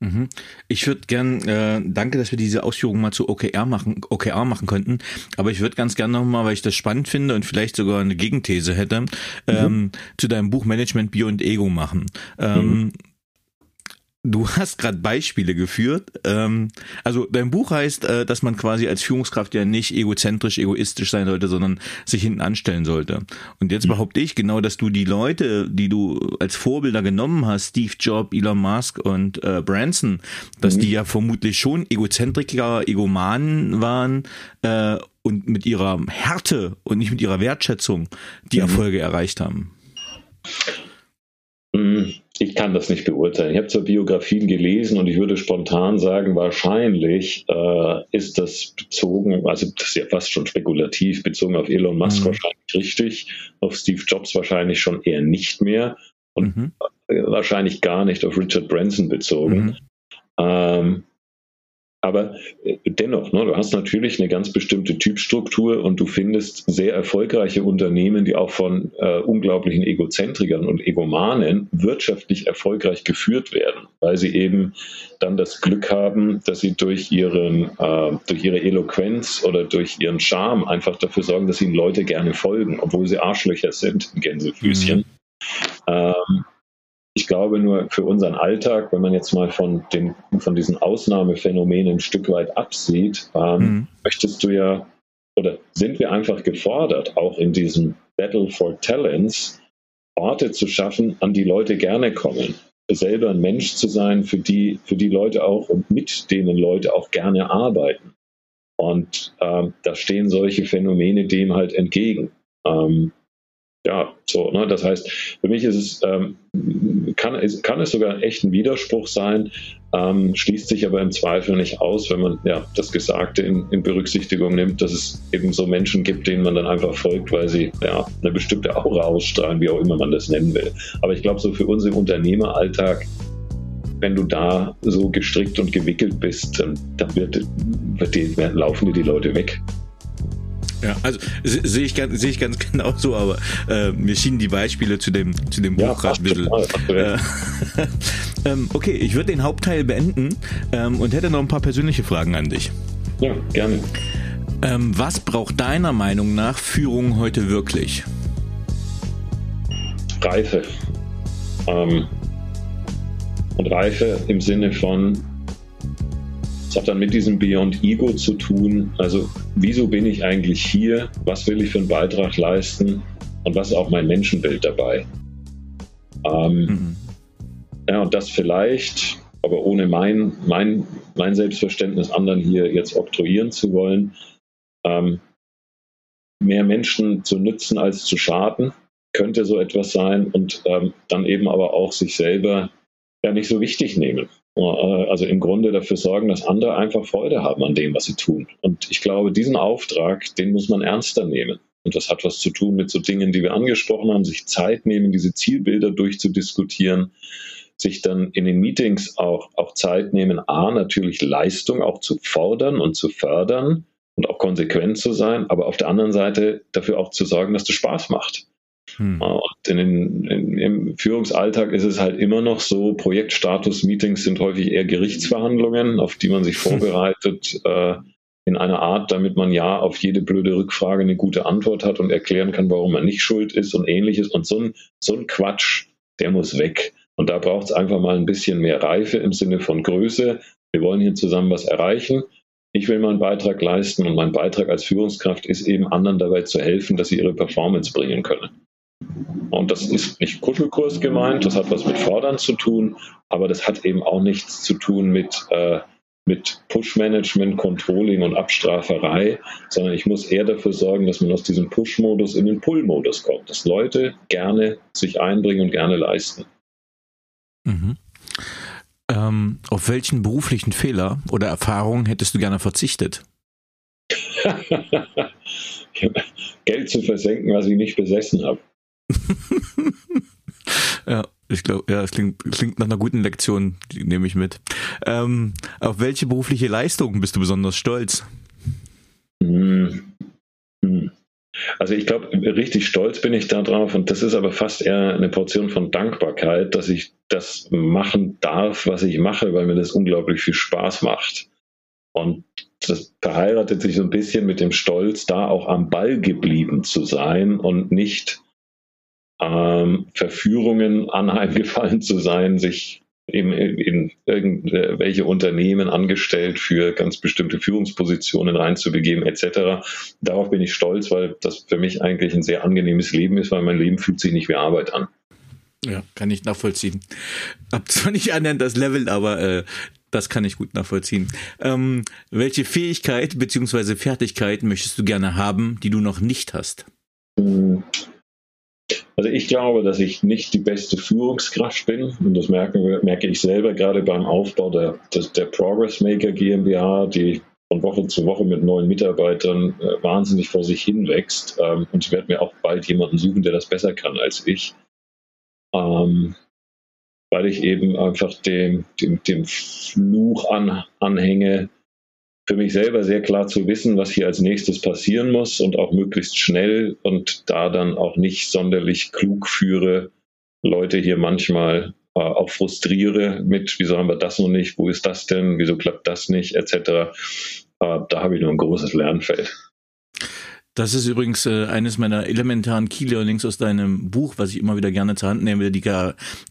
Mhm. 0.00 0.28
Ich 0.68 0.86
würde 0.86 1.02
gern, 1.06 1.46
äh, 1.48 1.80
danke, 1.84 2.18
dass 2.18 2.30
wir 2.30 2.38
diese 2.38 2.62
Ausführungen 2.62 3.00
mal 3.00 3.12
zu 3.12 3.28
OKR 3.28 3.66
machen, 3.66 4.00
OKR 4.08 4.44
machen 4.44 4.66
könnten, 4.66 4.98
aber 5.36 5.50
ich 5.50 5.60
würde 5.60 5.76
ganz 5.76 5.94
gerne 5.94 6.12
nochmal, 6.12 6.44
weil 6.44 6.54
ich 6.54 6.62
das 6.62 6.74
spannend 6.74 7.08
finde 7.08 7.34
und 7.34 7.44
vielleicht 7.44 7.76
sogar 7.76 8.00
eine 8.00 8.16
Gegenthese 8.16 8.74
hätte, 8.74 9.02
mhm. 9.02 9.06
ähm, 9.46 9.92
zu 10.16 10.28
deinem 10.28 10.50
Buch 10.50 10.64
Management 10.64 11.10
Bio 11.10 11.28
und 11.28 11.42
Ego 11.42 11.68
machen. 11.68 12.06
Ähm, 12.38 12.66
mhm 12.66 12.92
Du 14.26 14.48
hast 14.48 14.78
gerade 14.78 14.96
Beispiele 14.96 15.54
geführt. 15.54 16.10
Ähm, 16.24 16.68
also 17.04 17.26
dein 17.30 17.50
Buch 17.50 17.70
heißt, 17.70 18.06
äh, 18.06 18.24
dass 18.24 18.42
man 18.42 18.56
quasi 18.56 18.88
als 18.88 19.02
Führungskraft 19.02 19.54
ja 19.54 19.66
nicht 19.66 19.94
egozentrisch, 19.94 20.56
egoistisch 20.56 21.10
sein 21.10 21.26
sollte, 21.26 21.46
sondern 21.46 21.78
sich 22.06 22.22
hinten 22.22 22.40
anstellen 22.40 22.86
sollte. 22.86 23.20
Und 23.60 23.70
jetzt 23.70 23.84
mhm. 23.84 23.90
behaupte 23.90 24.20
ich 24.20 24.34
genau, 24.34 24.62
dass 24.62 24.78
du 24.78 24.88
die 24.88 25.04
Leute, 25.04 25.68
die 25.68 25.90
du 25.90 26.18
als 26.40 26.56
Vorbilder 26.56 27.02
genommen 27.02 27.44
hast, 27.44 27.68
Steve 27.68 27.92
Jobs, 28.00 28.34
Elon 28.34 28.56
Musk 28.56 28.98
und 28.98 29.44
äh, 29.44 29.60
Branson, 29.60 30.20
dass 30.58 30.76
mhm. 30.76 30.80
die 30.80 30.90
ja 30.92 31.04
vermutlich 31.04 31.58
schon 31.58 31.84
Egozentriker, 31.90 32.88
Egomanen 32.88 33.82
waren 33.82 34.22
äh, 34.62 34.96
und 35.20 35.48
mit 35.48 35.66
ihrer 35.66 36.00
Härte 36.08 36.78
und 36.82 36.96
nicht 36.96 37.10
mit 37.10 37.20
ihrer 37.20 37.40
Wertschätzung 37.40 38.08
die 38.50 38.56
mhm. 38.56 38.62
Erfolge 38.62 39.00
erreicht 39.00 39.40
haben. 39.40 39.72
Mhm. 41.74 42.14
Ich 42.38 42.56
kann 42.56 42.74
das 42.74 42.90
nicht 42.90 43.04
beurteilen. 43.04 43.52
Ich 43.52 43.58
habe 43.58 43.68
zwar 43.68 43.82
Biografien 43.82 44.48
gelesen 44.48 44.98
und 44.98 45.06
ich 45.06 45.16
würde 45.16 45.36
spontan 45.36 46.00
sagen, 46.00 46.34
wahrscheinlich 46.34 47.44
äh, 47.48 48.00
ist 48.10 48.38
das 48.38 48.74
bezogen, 48.76 49.46
also 49.46 49.70
das 49.76 49.88
ist 49.88 49.94
ja 49.94 50.06
fast 50.06 50.32
schon 50.32 50.46
spekulativ, 50.46 51.22
bezogen 51.22 51.54
auf 51.54 51.68
Elon 51.68 51.96
Musk 51.96 52.22
mhm. 52.22 52.26
wahrscheinlich 52.26 52.74
richtig, 52.74 53.54
auf 53.60 53.76
Steve 53.76 54.02
Jobs 54.04 54.34
wahrscheinlich 54.34 54.80
schon 54.80 55.00
eher 55.02 55.22
nicht 55.22 55.62
mehr 55.62 55.96
und 56.32 56.56
mhm. 56.56 56.72
wahrscheinlich 57.06 57.80
gar 57.80 58.04
nicht 58.04 58.24
auf 58.24 58.36
Richard 58.36 58.66
Branson 58.66 59.08
bezogen. 59.08 59.64
Mhm. 59.64 59.76
Ähm, 60.38 61.04
aber 62.04 62.34
äh, 62.64 62.76
dennoch, 62.84 63.32
ne, 63.32 63.46
du 63.46 63.56
hast 63.56 63.72
natürlich 63.72 64.20
eine 64.20 64.28
ganz 64.28 64.52
bestimmte 64.52 64.98
Typstruktur 64.98 65.82
und 65.82 65.98
du 65.98 66.06
findest 66.06 66.64
sehr 66.70 66.94
erfolgreiche 66.94 67.62
Unternehmen, 67.62 68.26
die 68.26 68.36
auch 68.36 68.50
von 68.50 68.92
äh, 68.98 69.20
unglaublichen 69.20 69.82
Egozentrikern 69.82 70.66
und 70.66 70.86
Egomanen 70.86 71.68
wirtschaftlich 71.72 72.46
erfolgreich 72.46 73.04
geführt 73.04 73.54
werden, 73.54 73.88
weil 74.00 74.18
sie 74.18 74.36
eben 74.36 74.74
dann 75.18 75.38
das 75.38 75.62
Glück 75.62 75.90
haben, 75.90 76.42
dass 76.44 76.60
sie 76.60 76.74
durch, 76.76 77.10
ihren, 77.10 77.70
äh, 77.78 78.18
durch 78.26 78.44
ihre 78.44 78.60
Eloquenz 78.60 79.42
oder 79.42 79.64
durch 79.64 79.96
ihren 79.98 80.20
Charme 80.20 80.64
einfach 80.64 80.96
dafür 80.96 81.22
sorgen, 81.22 81.46
dass 81.46 81.62
ihnen 81.62 81.74
Leute 81.74 82.04
gerne 82.04 82.34
folgen, 82.34 82.80
obwohl 82.80 83.06
sie 83.06 83.18
Arschlöcher 83.18 83.72
sind, 83.72 84.12
Gänsefüßchen. 84.16 84.98
Mhm. 84.98 85.04
Ähm, 85.86 86.44
ich 87.14 87.26
glaube 87.28 87.60
nur 87.60 87.88
für 87.90 88.04
unseren 88.04 88.34
Alltag, 88.34 88.92
wenn 88.92 89.00
man 89.00 89.12
jetzt 89.12 89.32
mal 89.32 89.50
von, 89.50 89.84
den, 89.92 90.14
von 90.38 90.54
diesen 90.54 90.76
Ausnahmephänomenen 90.76 91.94
ein 91.94 92.00
Stück 92.00 92.28
weit 92.28 92.56
absieht, 92.56 93.30
ähm, 93.34 93.58
mhm. 93.58 93.86
möchtest 94.02 94.42
du 94.42 94.50
ja 94.50 94.86
oder 95.36 95.58
sind 95.72 95.98
wir 95.98 96.12
einfach 96.12 96.42
gefordert, 96.42 97.16
auch 97.16 97.38
in 97.38 97.52
diesem 97.52 97.94
Battle 98.16 98.50
for 98.50 98.80
Talents 98.80 99.60
Orte 100.16 100.52
zu 100.52 100.66
schaffen, 100.66 101.16
an 101.20 101.32
die 101.32 101.44
Leute 101.44 101.76
gerne 101.76 102.14
kommen. 102.14 102.54
Selber 102.90 103.30
ein 103.30 103.40
Mensch 103.40 103.74
zu 103.74 103.88
sein, 103.88 104.24
für 104.24 104.38
die, 104.38 104.78
für 104.84 104.94
die 104.94 105.08
Leute 105.08 105.44
auch 105.44 105.68
und 105.68 105.90
mit 105.90 106.30
denen 106.30 106.56
Leute 106.56 106.94
auch 106.94 107.10
gerne 107.10 107.50
arbeiten. 107.50 108.14
Und 108.76 109.34
ähm, 109.40 109.72
da 109.82 109.94
stehen 109.94 110.28
solche 110.28 110.66
Phänomene 110.66 111.26
dem 111.26 111.54
halt 111.54 111.72
entgegen. 111.72 112.30
Ähm, 112.66 113.12
ja, 113.86 114.12
so, 114.26 114.50
ne? 114.50 114.66
Das 114.66 114.82
heißt, 114.82 115.10
für 115.40 115.48
mich 115.48 115.62
ist 115.64 115.76
es, 115.76 116.00
ähm, 116.04 116.36
kann, 117.16 117.34
es, 117.34 117.62
kann 117.62 117.80
es 117.80 117.90
sogar 117.90 118.22
echt 118.22 118.42
ein 118.42 118.52
Widerspruch 118.52 119.06
sein, 119.06 119.50
ähm, 119.94 120.34
schließt 120.34 120.68
sich 120.68 120.86
aber 120.86 121.00
im 121.02 121.12
Zweifel 121.12 121.56
nicht 121.56 121.80
aus, 121.80 122.10
wenn 122.10 122.20
man 122.20 122.38
ja 122.44 122.66
das 122.76 122.90
Gesagte 122.90 123.42
in, 123.42 123.66
in, 123.70 123.82
Berücksichtigung 123.82 124.54
nimmt, 124.54 124.80
dass 124.80 124.92
es 124.92 125.22
eben 125.32 125.52
so 125.52 125.66
Menschen 125.66 126.02
gibt, 126.02 126.26
denen 126.26 126.42
man 126.42 126.54
dann 126.54 126.66
einfach 126.66 126.94
folgt, 126.94 127.30
weil 127.30 127.48
sie 127.48 127.70
ja 127.82 128.06
eine 128.22 128.32
bestimmte 128.32 128.74
Aura 128.74 129.02
ausstrahlen, 129.02 129.60
wie 129.60 129.68
auch 129.68 129.80
immer 129.80 129.96
man 129.96 130.10
das 130.10 130.28
nennen 130.28 130.54
will. 130.54 130.72
Aber 131.02 131.12
ich 131.12 131.22
glaube, 131.22 131.40
so 131.40 131.52
für 131.52 131.66
uns 131.66 131.84
im 131.84 131.94
Unternehmeralltag 131.94 133.04
wenn 134.00 134.16
du 134.16 134.24
da 134.24 134.76
so 134.82 135.08
gestrickt 135.08 135.58
und 135.58 135.72
gewickelt 135.72 136.20
bist, 136.20 136.60
dann, 136.60 136.78
dann 136.98 137.14
wird, 137.16 137.40
wird 137.96 138.14
die, 138.14 138.34
laufen 138.36 138.86
dir 138.86 138.92
die 138.92 139.02
Leute 139.02 139.34
weg. 139.34 139.62
Ja, 140.84 140.96
also 141.02 141.18
sehe 141.42 141.84
ich, 141.84 141.94
seh 141.94 142.28
ich 142.28 142.38
ganz 142.38 142.58
genau 142.72 142.92
so, 142.96 143.16
aber 143.16 143.38
äh, 143.68 143.92
mir 143.92 144.14
schienen 144.14 144.38
die 144.38 144.48
Beispiele 144.48 144.98
zu 144.98 145.10
dem, 145.10 145.34
zu 145.50 145.62
dem 145.62 145.76
Buch 145.76 145.82
ja, 145.82 145.94
gerade 145.94 146.20
ein 146.20 146.22
bisschen. 146.22 146.48
Äh, 146.88 147.16
ähm, 148.44 148.68
okay, 148.74 148.92
ich 148.92 149.14
würde 149.14 149.32
den 149.32 149.42
Hauptteil 149.42 149.84
beenden 149.84 150.36
ähm, 150.72 151.00
und 151.00 151.14
hätte 151.14 151.30
noch 151.30 151.40
ein 151.40 151.48
paar 151.48 151.60
persönliche 151.60 152.04
Fragen 152.04 152.34
an 152.34 152.50
dich. 152.50 152.70
Ja, 153.20 153.34
gerne. 153.52 153.80
Ähm, 154.62 154.96
was 154.96 155.20
braucht 155.20 155.58
deiner 155.58 155.92
Meinung 155.92 156.34
nach 156.34 156.58
Führung 156.58 157.18
heute 157.18 157.48
wirklich? 157.48 158.04
Reife. 160.20 160.62
Ähm, 161.66 162.06
und 163.56 163.66
Reife 163.72 164.20
im 164.28 164.40
Sinne 164.40 164.72
von, 164.72 165.18
es 166.74 166.80
hat 166.80 166.88
dann 166.88 166.98
mit 166.98 167.14
diesem 167.14 167.38
Beyond 167.38 167.84
Ego 167.84 168.12
zu 168.14 168.34
tun. 168.34 168.92
Also, 168.98 169.30
wieso 169.54 169.86
bin 169.86 170.06
ich 170.06 170.24
eigentlich 170.24 170.60
hier? 170.60 171.08
Was 171.24 171.46
will 171.46 171.62
ich 171.62 171.70
für 171.70 171.78
einen 171.78 171.86
Beitrag 171.86 172.36
leisten? 172.36 173.00
Und 173.44 173.54
was 173.54 173.68
ist 173.68 173.76
auch 173.76 173.90
mein 173.90 174.08
Menschenbild 174.08 174.64
dabei? 174.64 175.06
Ähm, 176.24 176.56
mhm. 176.66 176.96
Ja, 177.88 178.02
und 178.02 178.12
das 178.12 178.28
vielleicht, 178.28 179.18
aber 179.42 179.60
ohne 179.62 179.86
mein, 179.86 180.32
mein, 180.48 180.84
mein 181.14 181.36
Selbstverständnis 181.36 182.10
anderen 182.10 182.40
hier 182.40 182.72
jetzt 182.72 182.96
oktroyieren 182.96 183.52
zu 183.52 183.72
wollen, 183.72 184.16
ähm, 184.84 185.20
mehr 186.42 186.64
Menschen 186.64 187.22
zu 187.22 187.38
nützen 187.38 187.78
als 187.78 188.04
zu 188.04 188.16
schaden, 188.16 188.72
könnte 189.12 189.44
so 189.44 189.60
etwas 189.60 189.92
sein 189.92 190.26
und 190.26 190.60
ähm, 190.64 190.92
dann 191.06 191.24
eben 191.24 191.46
aber 191.46 191.72
auch 191.72 191.92
sich 191.92 192.16
selber 192.16 192.70
ja 193.24 193.30
nicht 193.30 193.46
so 193.46 193.60
wichtig 193.60 193.96
nehmen. 193.96 194.28
Äh, 194.56 194.60
also 194.60 195.26
im 195.26 195.40
Grunde 195.40 195.72
dafür 195.72 195.96
sorgen, 195.96 196.28
dass 196.28 196.46
andere 196.46 196.76
einfach 196.76 197.04
Freude 197.04 197.42
haben 197.42 197.64
an 197.64 197.74
dem, 197.74 197.94
was 197.94 198.04
sie 198.04 198.14
tun. 198.14 198.46
Und 198.60 198.90
ich 198.90 199.00
glaube, 199.00 199.32
diesen 199.32 199.56
Auftrag, 199.56 200.34
den 200.36 200.52
muss 200.52 200.68
man 200.68 200.82
ernster 200.82 201.24
nehmen. 201.24 201.58
Und 201.84 201.94
das 201.94 202.08
hat 202.08 202.24
was 202.24 202.38
zu 202.38 202.50
tun 202.50 202.76
mit 202.76 202.90
so 202.90 202.98
Dingen, 202.98 203.32
die 203.32 203.42
wir 203.42 203.52
angesprochen 203.52 204.10
haben, 204.10 204.24
sich 204.24 204.46
Zeit 204.46 204.86
nehmen, 204.86 205.12
diese 205.12 205.34
Zielbilder 205.34 205.90
durchzudiskutieren, 205.90 207.12
sich 207.76 208.00
dann 208.00 208.30
in 208.32 208.46
den 208.46 208.60
Meetings 208.60 209.18
auch, 209.18 209.50
auch 209.54 209.74
Zeit 209.74 210.14
nehmen, 210.14 210.40
a, 210.46 210.70
natürlich 210.70 211.20
Leistung 211.20 211.82
auch 211.82 212.00
zu 212.00 212.18
fordern 212.22 212.80
und 212.80 212.96
zu 212.96 213.10
fördern 213.10 213.84
und 214.14 214.30
auch 214.30 214.38
konsequent 214.38 214.96
zu 214.96 215.12
sein, 215.12 215.50
aber 215.50 215.66
auf 215.66 215.76
der 215.76 215.88
anderen 215.88 216.12
Seite 216.12 216.64
dafür 216.72 216.98
auch 216.98 217.10
zu 217.10 217.26
sorgen, 217.26 217.52
dass 217.52 217.64
das 217.64 217.74
Spaß 217.74 218.08
macht. 218.08 218.46
Hm. 218.96 219.20
Und 219.20 219.68
in 219.68 219.78
in, 219.78 220.58
im 220.58 220.98
Führungsalltag 220.98 221.72
ist 221.72 221.84
es 221.84 222.00
halt 222.00 222.18
immer 222.18 222.40
noch 222.42 222.60
so, 222.60 222.94
Projektstatus-Meetings 222.94 224.24
sind 224.24 224.40
häufig 224.40 224.70
eher 224.70 224.84
Gerichtsverhandlungen, 224.84 226.00
auf 226.00 226.16
die 226.16 226.28
man 226.28 226.44
sich 226.44 226.56
vorbereitet, 226.58 227.60
äh, 227.64 227.94
in 228.46 228.56
einer 228.56 228.80
Art, 228.80 229.10
damit 229.10 229.36
man 229.36 229.52
ja 229.52 229.78
auf 229.78 229.96
jede 230.02 230.20
blöde 230.20 230.54
Rückfrage 230.54 231.02
eine 231.02 231.16
gute 231.16 231.46
Antwort 231.46 231.84
hat 231.84 231.98
und 231.98 232.10
erklären 232.10 232.52
kann, 232.52 232.70
warum 232.70 232.92
man 232.92 233.04
nicht 233.04 233.22
schuld 233.22 233.52
ist 233.52 233.74
und 233.74 233.88
ähnliches. 233.88 234.28
Und 234.28 234.46
so 234.46 234.60
ein, 234.60 234.74
so 235.00 235.16
ein 235.16 235.26
Quatsch, 235.26 235.86
der 236.20 236.30
muss 236.30 236.58
weg. 236.58 236.92
Und 237.16 237.30
da 237.30 237.38
braucht 237.38 237.64
es 237.64 237.72
einfach 237.72 238.00
mal 238.00 238.16
ein 238.16 238.26
bisschen 238.26 238.58
mehr 238.58 238.82
Reife 238.82 239.18
im 239.18 239.32
Sinne 239.32 239.60
von 239.60 239.82
Größe. 239.82 240.40
Wir 240.72 240.82
wollen 240.82 241.00
hier 241.00 241.14
zusammen 241.14 241.50
was 241.50 241.64
erreichen. 241.64 242.22
Ich 242.72 242.88
will 242.88 242.98
meinen 242.98 243.20
Beitrag 243.20 243.62
leisten 243.62 244.06
und 244.06 244.16
mein 244.16 244.32
Beitrag 244.32 244.68
als 244.68 244.84
Führungskraft 244.84 245.46
ist 245.46 245.66
eben 245.66 245.86
anderen 245.86 246.18
dabei 246.18 246.42
zu 246.42 246.60
helfen, 246.60 246.96
dass 246.96 247.08
sie 247.08 247.18
ihre 247.18 247.32
Performance 247.32 247.92
bringen 247.92 248.24
können. 248.24 248.63
Und 249.50 249.70
das 249.70 249.82
ist 249.82 250.20
nicht 250.20 250.40
Kuschelkurs 250.40 251.00
gemeint, 251.00 251.44
das 251.44 251.56
hat 251.56 251.70
was 251.70 251.84
mit 251.84 251.98
Fordern 251.98 252.38
zu 252.38 252.54
tun, 252.54 252.96
aber 253.28 253.48
das 253.48 253.66
hat 253.66 253.84
eben 253.84 254.02
auch 254.02 254.22
nichts 254.22 254.62
zu 254.62 254.74
tun 254.74 255.10
mit, 255.10 255.46
äh, 255.50 255.80
mit 256.26 256.62
Push-Management, 256.68 257.56
Controlling 257.56 258.22
und 258.22 258.36
Abstraferei, 258.36 259.38
sondern 259.68 259.94
ich 259.94 260.06
muss 260.06 260.26
eher 260.26 260.44
dafür 260.44 260.72
sorgen, 260.72 261.06
dass 261.06 261.20
man 261.20 261.32
aus 261.32 261.42
diesem 261.42 261.68
Push-Modus 261.70 262.34
in 262.34 262.46
den 262.46 262.60
Pull-Modus 262.60 263.22
kommt, 263.22 263.48
dass 263.50 263.64
Leute 263.64 264.14
gerne 264.28 264.78
sich 264.92 265.20
einbringen 265.20 265.62
und 265.62 265.70
gerne 265.70 265.96
leisten. 265.96 266.44
Mhm. 267.64 267.96
Ähm, 269.10 269.58
auf 269.70 269.88
welchen 269.88 270.22
beruflichen 270.22 270.72
Fehler 270.72 271.18
oder 271.30 271.46
Erfahrungen 271.46 272.06
hättest 272.06 272.34
du 272.34 272.38
gerne 272.38 272.58
verzichtet? 272.58 273.22
Geld 276.64 276.90
zu 276.90 277.02
versenken, 277.02 277.52
was 277.54 277.66
ich 277.66 277.76
nicht 277.76 277.96
besessen 277.96 278.44
habe. 278.44 278.58
ja, 281.06 281.26
ich 281.48 281.62
glaube, 281.62 281.92
ja, 281.92 282.02
es 282.02 282.10
klingt, 282.10 282.42
klingt 282.50 282.78
nach 282.78 282.86
einer 282.86 282.96
guten 282.96 283.22
Lektion, 283.22 283.76
die 283.92 284.04
nehme 284.04 284.26
ich 284.26 284.34
mit. 284.34 284.60
Ähm, 285.06 285.54
auf 285.80 286.00
welche 286.00 286.26
berufliche 286.26 286.68
Leistung 286.68 287.20
bist 287.20 287.36
du 287.36 287.40
besonders 287.40 287.76
stolz? 287.76 288.24
Hm. 289.42 290.12
Hm. 290.84 291.10
Also 291.78 291.94
ich 291.94 292.06
glaube, 292.06 292.32
richtig 292.32 292.86
stolz 292.86 293.20
bin 293.20 293.32
ich 293.32 293.46
darauf 293.46 293.94
und 293.94 294.10
das 294.10 294.22
ist 294.22 294.34
aber 294.34 294.52
fast 294.52 294.82
eher 294.82 295.14
eine 295.14 295.28
Portion 295.28 295.70
von 295.70 295.90
Dankbarkeit, 295.90 296.74
dass 296.74 296.88
ich 296.88 297.12
das 297.28 297.68
machen 297.70 298.38
darf, 298.40 298.86
was 298.86 299.02
ich 299.02 299.18
mache, 299.18 299.52
weil 299.54 299.66
mir 299.66 299.76
das 299.76 299.92
unglaublich 299.92 300.42
viel 300.42 300.54
Spaß 300.54 301.02
macht. 301.02 301.48
Und 302.12 302.44
das 302.80 303.14
verheiratet 303.20 303.82
sich 303.82 303.96
so 303.96 304.02
ein 304.02 304.10
bisschen 304.10 304.46
mit 304.46 304.60
dem 304.60 304.72
Stolz, 304.72 305.26
da 305.26 305.48
auch 305.48 305.68
am 305.68 305.90
Ball 305.90 306.20
geblieben 306.20 306.84
zu 306.84 307.04
sein 307.04 307.58
und 307.58 307.90
nicht 307.90 308.40
ähm, 309.40 310.06
Verführungen 310.14 311.10
anheimgefallen 311.10 312.02
zu 312.02 312.18
sein, 312.18 312.58
sich 312.58 313.02
eben 313.26 313.52
in 313.52 314.12
irgendwelche 314.26 315.24
Unternehmen 315.24 315.88
angestellt 315.88 316.58
für 316.58 316.92
ganz 316.92 317.16
bestimmte 317.16 317.58
Führungspositionen 317.58 318.54
reinzubegeben 318.54 319.24
etc. 319.24 319.82
Darauf 320.20 320.50
bin 320.50 320.60
ich 320.60 320.74
stolz, 320.74 321.10
weil 321.10 321.36
das 321.40 321.64
für 321.66 321.78
mich 321.78 322.02
eigentlich 322.02 322.34
ein 322.34 322.42
sehr 322.42 322.64
angenehmes 322.64 323.12
Leben 323.12 323.38
ist, 323.38 323.50
weil 323.50 323.62
mein 323.62 323.78
Leben 323.78 323.98
fühlt 323.98 324.20
sich 324.20 324.32
nicht 324.32 324.48
wie 324.48 324.56
Arbeit 324.56 324.92
an. 324.92 325.08
Ja, 325.86 326.02
kann 326.14 326.30
ich 326.30 326.44
nachvollziehen. 326.44 327.00
Hab 327.72 327.90
zwar 327.90 328.12
nicht 328.12 328.32
annähernd 328.32 328.60
das 328.60 328.76
Level, 328.76 329.08
aber 329.08 329.40
äh, 329.40 329.64
das 330.10 330.28
kann 330.28 330.44
ich 330.44 330.56
gut 330.56 330.74
nachvollziehen. 330.74 331.28
Ähm, 331.60 332.04
welche 332.30 332.64
Fähigkeit 332.64 333.38
bzw. 333.38 333.96
Fertigkeit 333.96 334.62
möchtest 334.62 334.98
du 334.98 335.04
gerne 335.04 335.34
haben, 335.34 335.78
die 335.82 335.90
du 335.90 336.00
noch 336.00 336.20
nicht 336.20 336.54
hast? 336.54 336.86
Hm. 337.38 337.82
Also 339.16 339.30
ich 339.30 339.46
glaube, 339.46 339.82
dass 339.82 340.00
ich 340.00 340.22
nicht 340.22 340.54
die 340.54 340.58
beste 340.58 340.96
Führungskraft 340.96 341.86
bin 341.86 342.16
und 342.18 342.34
das 342.34 342.48
merken, 342.48 342.98
merke 343.02 343.28
ich 343.28 343.40
selber 343.40 343.72
gerade 343.72 344.02
beim 344.02 344.24
Aufbau 344.24 344.70
der, 344.70 344.98
der, 345.14 345.22
der 345.36 345.44
Progress 345.46 346.00
Maker 346.00 346.32
GmbH, 346.32 347.06
die 347.06 347.40
von 347.68 347.82
Woche 347.82 348.06
zu 348.06 348.26
Woche 348.26 348.44
mit 348.44 348.62
neuen 348.62 348.88
Mitarbeitern 348.88 349.74
äh, 349.80 350.02
wahnsinnig 350.02 350.48
vor 350.48 350.64
sich 350.64 350.82
hin 350.82 351.06
wächst. 351.06 351.58
Ähm, 351.62 351.86
und 351.92 352.04
ich 352.04 352.12
werde 352.12 352.26
mir 352.28 352.42
auch 352.42 352.52
bald 352.62 352.86
jemanden 352.86 353.18
suchen, 353.18 353.42
der 353.42 353.52
das 353.52 353.66
besser 353.66 353.94
kann 353.94 354.18
als 354.18 354.46
ich. 354.46 354.74
Ähm, 355.72 356.34
weil 357.30 357.46
ich 357.46 357.62
eben 357.62 357.96
einfach 357.96 358.34
dem, 358.42 358.84
dem, 359.00 359.20
dem 359.22 359.44
Fluch 359.44 360.50
an, 360.50 360.84
anhänge, 361.00 361.68
für 362.46 362.56
mich 362.56 362.72
selber 362.72 363.02
sehr 363.02 363.22
klar 363.22 363.46
zu 363.46 363.66
wissen, 363.66 363.96
was 363.96 364.10
hier 364.10 364.26
als 364.26 364.40
nächstes 364.40 364.80
passieren 364.80 365.30
muss 365.30 365.60
und 365.60 365.78
auch 365.78 365.92
möglichst 365.92 366.38
schnell 366.38 366.96
und 367.02 367.48
da 367.48 367.70
dann 367.70 367.96
auch 367.96 368.16
nicht 368.16 368.50
sonderlich 368.50 369.12
klug 369.12 369.48
führe, 369.48 370.10
Leute 370.62 370.98
hier 370.98 371.16
manchmal 371.16 371.94
äh, 372.14 372.20
auch 372.20 372.50
frustriere 372.50 373.42
mit, 373.42 373.76
wieso 373.78 373.96
haben 373.96 374.08
wir 374.08 374.16
das 374.16 374.38
noch 374.38 374.48
nicht, 374.48 374.78
wo 374.78 374.88
ist 374.88 375.06
das 375.06 375.26
denn, 375.26 375.58
wieso 375.58 375.76
klappt 375.76 376.06
das 376.06 376.28
nicht, 376.28 376.54
etc. 376.54 376.74
Äh, 376.74 378.00
da 378.08 378.22
habe 378.22 378.36
ich 378.36 378.42
nur 378.42 378.50
ein 378.50 378.58
großes 378.58 378.94
Lernfeld. 378.94 379.52
Das 380.74 380.92
ist 380.92 381.06
übrigens 381.06 381.46
äh, 381.46 381.66
eines 381.66 381.98
meiner 381.98 382.26
elementaren 382.26 382.88
Key 382.88 383.04
Learnings 383.04 383.44
aus 383.44 383.58
deinem 383.58 384.10
Buch, 384.10 384.34
was 384.38 384.50
ich 384.50 384.58
immer 384.58 384.76
wieder 384.76 384.90
gerne 384.90 385.14
zur 385.14 385.28
Hand 385.28 385.44
nehme, 385.44 385.70
die, 385.70 385.82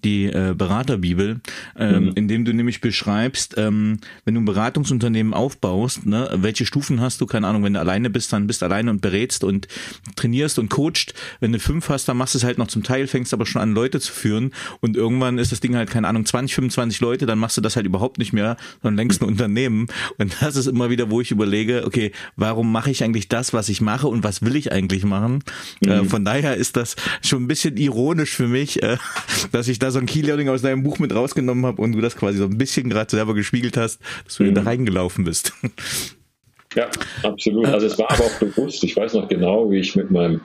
die 0.06 0.26
äh, 0.28 0.54
Beraterbibel, 0.58 1.42
ähm, 1.78 2.06
mhm. 2.06 2.12
in 2.16 2.28
dem 2.30 2.46
du 2.46 2.54
nämlich 2.54 2.80
beschreibst, 2.80 3.56
ähm, 3.58 4.00
wenn 4.24 4.36
du 4.36 4.42
ein 4.42 4.46
Beratungsunternehmen 4.46 5.34
aufbaust, 5.34 6.06
ne, 6.06 6.30
welche 6.36 6.66
Stufen 6.66 7.02
hast 7.02 7.20
du, 7.20 7.26
keine 7.26 7.48
Ahnung, 7.48 7.66
wenn 7.66 7.74
du 7.74 7.82
alleine 7.82 8.10
bist, 8.10 8.32
dann 8.32 8.48
bist 8.48 8.62
du 8.62 8.66
alleine 8.66 8.92
und 8.92 9.02
berätst 9.02 9.44
und 9.44 9.68
trainierst 10.16 10.58
und 10.58 10.70
coacht. 10.70 11.14
Wenn 11.42 11.52
du 11.52 11.60
fünf 11.60 11.90
hast, 11.90 12.08
dann 12.08 12.16
machst 12.16 12.34
du 12.34 12.38
es 12.38 12.46
halt 12.46 12.58
noch 12.58 12.68
zum 12.68 12.84
Teil, 12.84 13.08
fängst 13.08 13.34
aber 13.34 13.46
schon 13.46 13.62
an, 13.62 13.74
Leute 13.74 14.00
zu 14.00 14.14
führen 14.14 14.52
und 14.80 14.96
irgendwann 14.96 15.38
ist 15.38 15.52
das 15.52 15.60
Ding 15.60 15.76
halt, 15.76 15.90
keine 15.90 16.08
Ahnung, 16.08 16.26
20, 16.26 16.56
25 16.56 17.02
Leute, 17.02 17.26
dann 17.26 17.40
machst 17.40 17.58
du 17.58 17.62
das 17.62 17.76
halt 17.76 17.86
überhaupt 17.86 18.20
nicht 18.20 18.32
mehr, 18.32 18.56
sondern 18.82 18.96
längst 18.96 19.22
ein 19.22 19.28
Unternehmen. 19.28 19.88
Und 20.18 20.38
das 20.40 20.56
ist 20.56 20.68
immer 20.68 20.90
wieder, 20.90 21.10
wo 21.10 21.20
ich 21.20 21.32
überlege, 21.32 21.84
okay, 21.86 22.14
warum 22.38 22.72
mache 22.72 22.90
ich 22.90 23.04
eigentlich 23.04 23.28
das, 23.28 23.52
was 23.52 23.68
ich 23.68 23.82
mache 23.82 24.13
und 24.14 24.24
was 24.24 24.42
will 24.42 24.56
ich 24.56 24.72
eigentlich 24.72 25.04
machen. 25.04 25.44
Äh, 25.84 25.88
mhm. 25.88 25.92
Äh, 25.92 26.04
von 26.06 26.24
daher 26.26 26.56
ist 26.56 26.78
das 26.78 26.96
schon 27.22 27.44
ein 27.44 27.48
bisschen 27.48 27.78
ironisch 27.78 28.36
für 28.36 28.48
mich, 28.48 28.82
äh, 28.82 28.98
dass 29.52 29.68
ich 29.68 29.80
da 29.80 29.92
so 29.92 30.00
ein 30.00 30.06
Key 30.06 30.22
Learning 30.22 30.50
aus 30.50 30.62
deinem 30.62 30.84
Buch 30.84 31.00
mit 31.00 31.14
rausgenommen 31.14 31.66
habe 31.66 31.82
und 31.82 31.92
du 31.94 32.02
das 32.02 32.16
quasi 32.16 32.38
so 32.38 32.46
ein 32.46 32.58
bisschen 32.58 32.90
gerade 32.90 33.12
selber 33.12 33.34
gespiegelt 33.34 33.76
hast, 33.76 34.00
dass 34.26 34.38
du 34.38 34.44
mhm. 34.44 34.56
da 34.56 34.62
reingelaufen 34.62 35.26
bist. 35.26 35.54
Ja, 36.76 36.90
absolut. 37.22 37.68
Also 37.68 37.86
es 37.86 38.00
war 38.00 38.10
aber 38.10 38.24
auch 38.24 38.40
bewusst. 38.40 38.84
Ich 38.84 38.96
weiß 38.96 39.14
noch 39.14 39.28
genau, 39.28 39.70
wie 39.70 39.80
ich 39.80 39.96
mit 39.96 40.10
meinem 40.10 40.42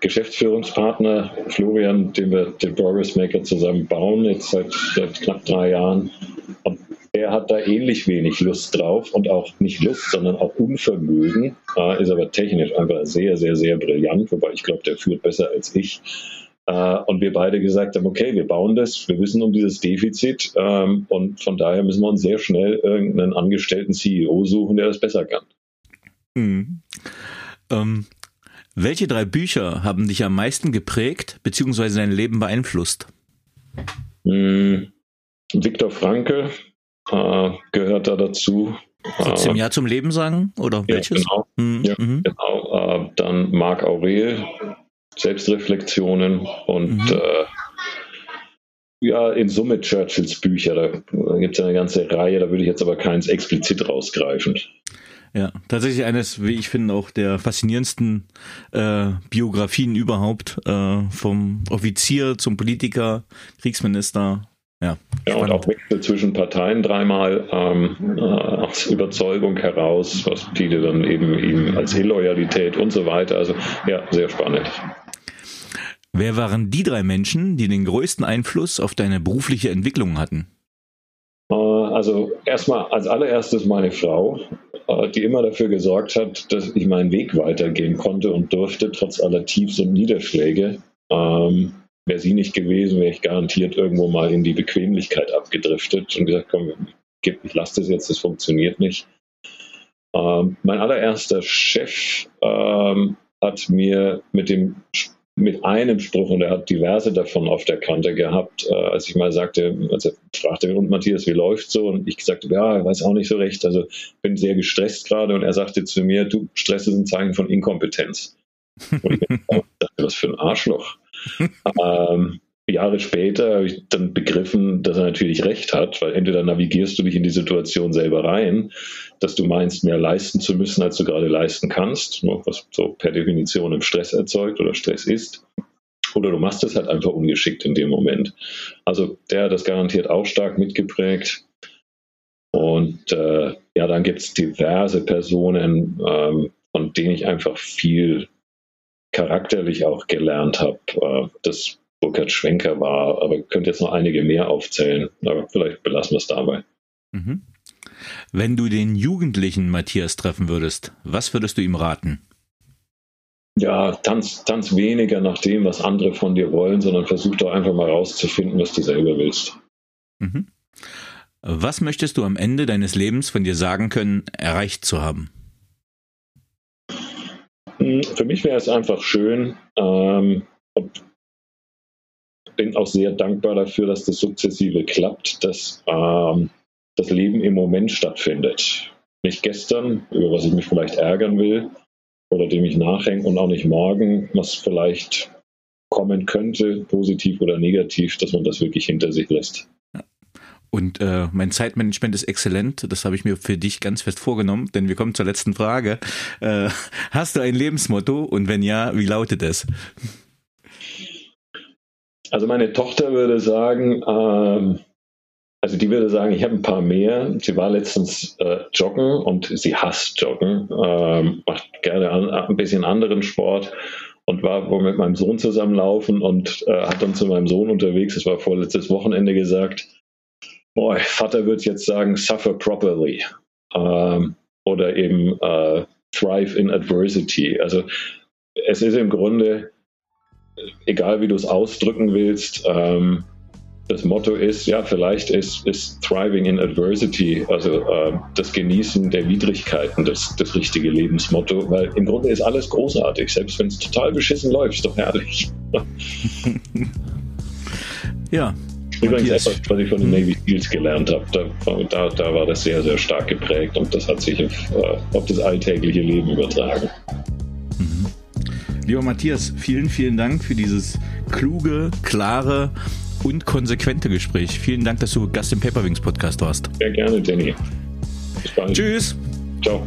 Geschäftsführungspartner 0.00 1.30
Florian, 1.48 2.12
den 2.12 2.30
wir 2.30 2.52
den 2.52 2.74
Progress 2.74 3.16
Maker 3.16 3.42
zusammen 3.42 3.86
bauen, 3.86 4.24
jetzt 4.24 4.50
seit, 4.50 4.72
seit 4.94 5.20
knapp 5.20 5.44
drei 5.44 5.70
Jahren. 5.70 6.10
Und 6.62 6.77
er 7.18 7.32
hat 7.32 7.50
da 7.50 7.58
ähnlich 7.58 8.06
wenig 8.06 8.40
Lust 8.40 8.78
drauf 8.78 9.12
und 9.12 9.28
auch 9.28 9.52
nicht 9.58 9.82
Lust, 9.82 10.10
sondern 10.10 10.36
auch 10.36 10.54
Unvermögen. 10.56 11.56
Äh, 11.76 12.02
ist 12.02 12.10
aber 12.10 12.30
technisch 12.30 12.74
einfach 12.76 13.04
sehr, 13.04 13.36
sehr, 13.36 13.56
sehr 13.56 13.76
brillant, 13.76 14.30
wobei 14.30 14.52
ich 14.52 14.62
glaube, 14.62 14.82
der 14.84 14.96
führt 14.96 15.22
besser 15.22 15.50
als 15.54 15.74
ich. 15.74 16.00
Äh, 16.66 16.98
und 17.06 17.20
wir 17.20 17.32
beide 17.32 17.60
gesagt 17.60 17.96
haben, 17.96 18.06
okay, 18.06 18.34
wir 18.34 18.46
bauen 18.46 18.76
das, 18.76 19.08
wir 19.08 19.18
wissen 19.18 19.42
um 19.42 19.52
dieses 19.52 19.80
Defizit 19.80 20.52
ähm, 20.56 21.06
und 21.08 21.42
von 21.42 21.56
daher 21.56 21.82
müssen 21.82 22.02
wir 22.02 22.08
uns 22.08 22.22
sehr 22.22 22.38
schnell 22.38 22.80
irgendeinen 22.82 23.32
angestellten 23.32 23.92
CEO 23.92 24.44
suchen, 24.44 24.76
der 24.76 24.86
das 24.86 25.00
besser 25.00 25.24
kann. 25.24 25.44
Mhm. 26.34 26.82
Ähm, 27.70 28.06
welche 28.74 29.08
drei 29.08 29.24
Bücher 29.24 29.82
haben 29.82 30.06
dich 30.06 30.22
am 30.22 30.34
meisten 30.34 30.70
geprägt 30.70 31.40
bzw. 31.42 31.88
dein 31.96 32.12
Leben 32.12 32.38
beeinflusst? 32.38 33.06
Mhm. 34.24 34.92
Viktor 35.52 35.90
Frankl 35.90 36.50
äh, 37.10 37.50
gehört 37.72 38.06
da 38.06 38.16
dazu. 38.16 38.76
So 39.18 39.32
zehn 39.34 39.56
Jahr 39.56 39.70
zum 39.70 39.86
Leben 39.86 40.10
sagen? 40.10 40.52
Oder 40.58 40.86
welches? 40.86 41.24
Ja, 41.24 41.24
genau. 41.24 41.46
Mhm. 41.56 41.84
Ja, 41.84 41.94
mhm. 41.98 42.22
genau. 42.22 43.06
Äh, 43.06 43.10
dann 43.16 43.50
Marc 43.52 43.84
Aurel, 43.84 44.44
Selbstreflexionen 45.16 46.46
und 46.66 46.96
mhm. 46.96 47.12
äh, 47.12 47.44
ja, 49.00 49.32
in 49.32 49.48
Summe 49.48 49.80
Churchills 49.80 50.40
Bücher. 50.40 50.74
Da 50.74 51.38
gibt 51.38 51.58
es 51.58 51.64
eine 51.64 51.74
ganze 51.74 52.10
Reihe, 52.10 52.40
da 52.40 52.50
würde 52.50 52.62
ich 52.62 52.68
jetzt 52.68 52.82
aber 52.82 52.96
keins 52.96 53.28
explizit 53.28 53.88
rausgreifen. 53.88 54.58
Ja, 55.34 55.52
tatsächlich 55.68 56.04
eines, 56.04 56.42
wie 56.42 56.54
ich 56.54 56.68
finde, 56.68 56.94
auch 56.94 57.10
der 57.10 57.38
faszinierendsten 57.38 58.26
äh, 58.72 59.10
Biografien 59.30 59.94
überhaupt, 59.94 60.58
äh, 60.66 61.02
vom 61.10 61.64
Offizier 61.70 62.38
zum 62.38 62.56
Politiker, 62.56 63.24
Kriegsminister. 63.60 64.48
Ja, 64.82 64.96
ja 65.26 65.36
und 65.36 65.50
auch 65.50 65.66
Wechsel 65.66 66.00
zwischen 66.00 66.32
Parteien 66.32 66.82
dreimal 66.82 67.48
ähm, 67.50 67.96
äh, 68.16 68.20
aus 68.20 68.86
Überzeugung 68.86 69.56
heraus, 69.56 70.24
was 70.26 70.48
viele 70.54 70.80
dann 70.80 71.04
eben 71.04 71.38
ihm 71.38 71.76
als 71.76 71.94
Illoyalität 71.94 72.76
und 72.76 72.92
so 72.92 73.04
weiter. 73.04 73.38
Also 73.38 73.54
ja, 73.86 74.02
sehr 74.10 74.28
spannend. 74.28 74.70
Wer 76.12 76.36
waren 76.36 76.70
die 76.70 76.84
drei 76.84 77.02
Menschen, 77.02 77.56
die 77.56 77.68
den 77.68 77.84
größten 77.84 78.24
Einfluss 78.24 78.80
auf 78.80 78.94
deine 78.94 79.20
berufliche 79.20 79.70
Entwicklung 79.70 80.18
hatten? 80.18 80.46
Äh, 81.50 81.54
also 81.54 82.32
erstmal 82.44 82.86
als 82.92 83.06
allererstes 83.06 83.66
meine 83.66 83.90
Frau, 83.90 84.38
äh, 84.86 85.08
die 85.10 85.24
immer 85.24 85.42
dafür 85.42 85.68
gesorgt 85.68 86.14
hat, 86.16 86.52
dass 86.52 86.74
ich 86.74 86.86
meinen 86.86 87.10
Weg 87.10 87.36
weitergehen 87.36 87.96
konnte 87.96 88.32
und 88.32 88.52
durfte, 88.52 88.92
trotz 88.92 89.20
aller 89.20 89.44
Tiefs 89.44 89.80
und 89.80 89.92
Niederschläge. 89.92 90.82
Ähm, 91.10 91.74
wäre 92.08 92.18
sie 92.18 92.34
nicht 92.34 92.54
gewesen, 92.54 93.00
wäre 93.00 93.12
ich 93.12 93.22
garantiert 93.22 93.76
irgendwo 93.76 94.08
mal 94.08 94.32
in 94.32 94.42
die 94.42 94.54
Bequemlichkeit 94.54 95.32
abgedriftet 95.32 96.16
und 96.16 96.26
gesagt, 96.26 96.48
komm, 96.50 96.72
ich 97.22 97.54
lasse 97.54 97.80
das 97.80 97.88
jetzt, 97.88 98.10
das 98.10 98.18
funktioniert 98.18 98.80
nicht. 98.80 99.06
Ähm, 100.14 100.56
mein 100.62 100.78
allererster 100.78 101.42
Chef 101.42 102.26
ähm, 102.42 103.16
hat 103.42 103.68
mir 103.68 104.22
mit 104.32 104.48
dem 104.48 104.76
mit 105.38 105.64
einem 105.64 106.00
Spruch, 106.00 106.30
und 106.30 106.42
er 106.42 106.50
hat 106.50 106.68
diverse 106.68 107.12
davon 107.12 107.48
auf 107.48 107.64
der 107.64 107.78
Kante 107.78 108.14
gehabt, 108.14 108.66
äh, 108.68 108.74
als 108.74 109.08
ich 109.08 109.14
mal 109.14 109.32
sagte, 109.32 109.88
als 109.92 110.04
er 110.04 110.12
fragte, 110.34 110.74
und 110.74 110.90
Matthias, 110.90 111.26
wie 111.26 111.32
läuft 111.32 111.70
so? 111.70 111.88
Und 111.88 112.08
ich 112.08 112.24
sagte, 112.24 112.48
ja, 112.48 112.78
ich 112.78 112.84
weiß 112.84 113.02
auch 113.02 113.12
nicht 113.12 113.28
so 113.28 113.36
recht, 113.36 113.64
also 113.64 113.86
bin 114.20 114.36
sehr 114.36 114.54
gestresst 114.54 115.08
gerade. 115.08 115.34
Und 115.34 115.42
er 115.42 115.52
sagte 115.52 115.84
zu 115.84 116.02
mir, 116.02 116.24
du, 116.24 116.48
Stress 116.54 116.86
ist 116.86 116.94
ein 116.94 117.06
Zeichen 117.06 117.34
von 117.34 117.48
Inkompetenz. 117.48 118.36
Und 119.02 119.22
ich 119.22 119.28
dachte, 119.78 120.02
was 120.02 120.14
für 120.14 120.28
ein 120.28 120.38
Arschloch. 120.38 120.98
ähm, 121.82 122.40
Jahre 122.70 123.00
später 123.00 123.56
habe 123.56 123.66
ich 123.66 123.88
dann 123.88 124.12
begriffen, 124.12 124.82
dass 124.82 124.98
er 124.98 125.04
natürlich 125.04 125.44
recht 125.44 125.72
hat, 125.72 126.00
weil 126.02 126.14
entweder 126.14 126.42
navigierst 126.42 126.98
du 126.98 127.02
dich 127.02 127.14
in 127.14 127.22
die 127.22 127.30
Situation 127.30 127.92
selber 127.92 128.24
rein, 128.24 128.72
dass 129.20 129.34
du 129.34 129.46
meinst, 129.46 129.84
mehr 129.84 129.98
leisten 129.98 130.40
zu 130.40 130.54
müssen, 130.54 130.82
als 130.82 130.96
du 130.96 131.04
gerade 131.04 131.28
leisten 131.28 131.68
kannst, 131.68 132.22
was 132.22 132.68
so 132.70 132.90
per 132.90 133.10
Definition 133.10 133.72
im 133.72 133.82
Stress 133.82 134.12
erzeugt 134.12 134.60
oder 134.60 134.74
Stress 134.74 135.06
ist. 135.06 135.46
Oder 136.14 136.30
du 136.30 136.38
machst 136.38 136.64
es 136.64 136.76
halt 136.76 136.88
einfach 136.88 137.10
ungeschickt 137.10 137.64
in 137.64 137.74
dem 137.74 137.90
Moment. 137.90 138.34
Also 138.84 139.18
der 139.30 139.44
hat 139.44 139.52
das 139.52 139.64
garantiert 139.64 140.08
auch 140.08 140.26
stark 140.26 140.58
mitgeprägt. 140.58 141.44
Und 142.50 143.12
äh, 143.12 143.54
ja, 143.76 143.86
dann 143.86 144.02
gibt 144.02 144.20
es 144.20 144.34
diverse 144.34 145.04
Personen, 145.04 146.00
ähm, 146.06 146.50
von 146.72 146.92
denen 146.94 147.12
ich 147.12 147.26
einfach 147.26 147.58
viel 147.58 148.28
charakterlich 149.12 149.84
auch 149.84 150.06
gelernt 150.06 150.60
habe. 150.60 150.78
Äh, 151.00 151.28
das 151.42 151.78
Burkhard 152.00 152.30
Schwenker 152.30 152.78
war, 152.80 153.22
aber 153.22 153.36
ich 153.36 153.48
könnte 153.48 153.70
jetzt 153.70 153.80
noch 153.80 153.92
einige 153.92 154.22
mehr 154.22 154.48
aufzählen, 154.48 155.08
aber 155.24 155.48
vielleicht 155.48 155.82
belassen 155.82 156.12
wir 156.12 156.18
es 156.18 156.26
dabei. 156.26 156.64
Mhm. 157.12 157.42
Wenn 158.32 158.56
du 158.56 158.68
den 158.68 158.94
jugendlichen 158.94 159.68
Matthias 159.70 160.16
treffen 160.16 160.48
würdest, 160.48 160.92
was 161.04 161.34
würdest 161.34 161.58
du 161.58 161.62
ihm 161.62 161.74
raten? 161.74 162.22
Ja, 163.58 163.92
tanz, 163.92 164.44
tanz 164.44 164.76
weniger 164.76 165.20
nach 165.20 165.38
dem, 165.38 165.64
was 165.64 165.80
andere 165.80 166.14
von 166.14 166.36
dir 166.36 166.52
wollen, 166.52 166.80
sondern 166.80 167.06
versuch 167.06 167.34
doch 167.36 167.50
einfach 167.50 167.74
mal 167.74 167.90
rauszufinden, 167.90 168.60
was 168.60 168.72
du 168.72 168.82
selber 168.82 169.18
willst. 169.18 169.58
Mhm. 170.20 170.46
Was 171.42 171.80
möchtest 171.80 172.18
du 172.18 172.24
am 172.24 172.36
Ende 172.36 172.66
deines 172.66 172.94
Lebens 172.94 173.30
von 173.30 173.42
dir 173.42 173.56
sagen 173.56 173.88
können, 173.88 174.24
erreicht 174.36 174.84
zu 174.84 175.00
haben? 175.00 175.30
Hm, 177.88 178.02
für 178.02 178.24
mich 178.24 178.44
wäre 178.44 178.56
es 178.56 178.68
einfach 178.68 179.00
schön, 179.00 179.56
ähm, 179.76 180.42
und 180.74 181.04
bin 182.56 182.76
auch 182.76 182.86
sehr 182.86 183.12
dankbar 183.12 183.54
dafür, 183.54 183.86
dass 183.86 184.04
das 184.04 184.18
sukzessive 184.18 184.84
klappt, 184.84 185.42
dass 185.44 185.82
ähm, 185.86 186.50
das 186.96 187.10
Leben 187.10 187.42
im 187.42 187.54
Moment 187.54 187.90
stattfindet. 187.90 188.92
Nicht 189.24 189.42
gestern, 189.42 190.06
über 190.10 190.32
was 190.32 190.44
ich 190.44 190.52
mich 190.52 190.66
vielleicht 190.66 190.96
ärgern 190.96 191.38
will 191.38 191.70
oder 192.30 192.46
dem 192.46 192.64
ich 192.64 192.76
nachhänge 192.76 193.26
und 193.26 193.38
auch 193.38 193.46
nicht 193.46 193.64
morgen, 193.64 194.28
was 194.34 194.54
vielleicht 194.54 195.30
kommen 195.90 196.26
könnte, 196.26 196.84
positiv 196.84 197.40
oder 197.40 197.58
negativ, 197.58 198.18
dass 198.18 198.32
man 198.32 198.44
das 198.44 198.60
wirklich 198.60 198.86
hinter 198.86 199.12
sich 199.12 199.30
lässt. 199.30 199.68
Und 200.70 201.00
äh, 201.00 201.28
mein 201.32 201.50
Zeitmanagement 201.50 202.14
ist 202.14 202.24
exzellent. 202.24 202.90
Das 202.90 203.04
habe 203.04 203.14
ich 203.14 203.24
mir 203.24 203.36
für 203.36 203.56
dich 203.56 203.80
ganz 203.80 204.02
fest 204.02 204.20
vorgenommen, 204.20 204.70
denn 204.74 204.88
wir 204.88 204.96
kommen 204.96 205.14
zur 205.14 205.26
letzten 205.26 205.54
Frage. 205.54 205.98
Äh, 206.40 206.68
hast 207.10 207.36
du 207.36 207.40
ein 207.40 207.54
Lebensmotto 207.54 208.24
und 208.24 208.48
wenn 208.48 208.62
ja, 208.62 208.96
wie 208.96 209.06
lautet 209.06 209.42
es? 209.42 209.66
Also 212.30 212.46
meine 212.46 212.72
Tochter 212.72 213.12
würde 213.12 213.40
sagen, 213.40 214.02
ähm, 214.06 214.80
also 215.60 215.76
die 215.76 215.90
würde 215.90 216.08
sagen, 216.08 216.32
ich 216.32 216.44
habe 216.44 216.54
ein 216.54 216.62
paar 216.62 216.82
mehr. 216.82 217.34
Sie 217.38 217.56
war 217.56 217.70
letztens 217.70 218.36
äh, 218.38 218.60
joggen 218.72 219.10
und 219.22 219.46
sie 219.46 219.74
hasst 219.74 220.20
joggen, 220.20 220.68
ähm, 220.84 221.42
macht 221.46 221.68
gerne 221.82 222.10
an, 222.10 222.30
ein 222.30 222.56
bisschen 222.56 222.84
anderen 222.84 223.22
Sport 223.22 223.72
und 224.24 224.42
war 224.42 224.70
wohl 224.70 224.82
mit 224.82 224.98
meinem 224.98 225.16
Sohn 225.16 225.38
zusammenlaufen 225.38 226.20
und 226.22 226.62
äh, 226.68 226.82
hat 226.82 227.02
dann 227.02 227.14
zu 227.14 227.26
meinem 227.26 227.48
Sohn 227.48 227.70
unterwegs, 227.70 228.14
das 228.14 228.26
war 228.26 228.38
vorletztes 228.38 228.90
Wochenende 228.90 229.34
gesagt, 229.34 229.88
boah, 230.74 230.96
Vater 230.96 231.46
würde 231.46 231.62
jetzt 231.62 231.86
sagen, 231.86 232.16
suffer 232.16 232.54
properly 232.54 233.24
ähm, 233.74 234.34
oder 234.64 234.96
eben 234.96 235.38
äh, 235.40 235.84
thrive 236.12 236.58
in 236.58 236.70
adversity. 236.70 237.60
Also 237.60 237.84
es 238.66 238.82
ist 238.82 238.96
im 238.96 239.10
Grunde 239.10 239.70
egal 240.86 241.20
wie 241.20 241.28
du 241.28 241.34
es 241.34 241.44
ausdrücken 241.44 242.12
willst, 242.12 242.64
ähm, 242.66 243.24
das 243.88 244.04
Motto 244.04 244.34
ist, 244.34 244.66
ja, 244.66 244.82
vielleicht 244.82 245.30
ist, 245.30 245.66
ist 245.66 246.02
Thriving 246.02 246.44
in 246.44 246.60
Adversity, 246.60 247.46
also 247.48 247.80
äh, 247.88 248.12
das 248.34 248.52
Genießen 248.52 249.10
der 249.10 249.26
Widrigkeiten, 249.26 250.04
das, 250.04 250.36
das 250.36 250.54
richtige 250.54 250.90
Lebensmotto, 250.90 251.70
weil 251.70 251.90
im 251.96 252.04
Grunde 252.04 252.28
ist 252.28 252.42
alles 252.42 252.68
großartig, 252.68 253.32
selbst 253.32 253.58
wenn 253.58 253.68
es 253.68 253.78
total 253.78 254.12
beschissen 254.12 254.52
läuft, 254.52 254.74
ist 254.74 254.84
doch 254.84 254.96
herrlich. 254.96 255.50
ja. 258.30 258.54
Übrigens 259.02 259.30
etwas, 259.30 259.60
was 259.68 259.78
ich 259.78 259.88
von 259.88 260.00
den 260.00 260.10
Navy 260.10 260.36
Seals 260.46 260.68
gelernt 260.70 261.10
habe, 261.10 261.24
da, 261.32 261.78
da, 261.90 262.08
da 262.08 262.34
war 262.34 262.46
das 262.46 262.62
sehr, 262.62 262.82
sehr 262.82 262.98
stark 262.98 263.28
geprägt 263.28 263.76
und 263.76 263.94
das 263.94 264.08
hat 264.08 264.20
sich 264.20 264.44
auf, 264.44 264.52
äh, 264.72 265.16
auf 265.16 265.26
das 265.26 265.38
alltägliche 265.38 266.00
Leben 266.00 266.30
übertragen. 266.30 266.88
Lieber 268.86 269.02
Matthias, 269.02 269.52
vielen, 269.58 269.90
vielen 269.90 270.16
Dank 270.16 270.42
für 270.42 270.54
dieses 270.54 270.98
kluge, 271.30 271.90
klare 272.02 272.70
und 273.22 273.44
konsequente 273.44 274.08
Gespräch. 274.08 274.58
Vielen 274.58 274.82
Dank, 274.82 275.00
dass 275.00 275.12
du 275.12 275.28
Gast 275.30 275.52
im 275.52 275.60
Paperwings 275.60 276.00
Podcast 276.00 276.40
warst. 276.40 276.70
Sehr 276.78 276.90
gerne, 276.92 277.20
Danny. 277.20 277.54
Bis 278.42 278.52
bald. 278.52 278.74
Tschüss. 278.74 279.14
Ciao. 279.62 279.86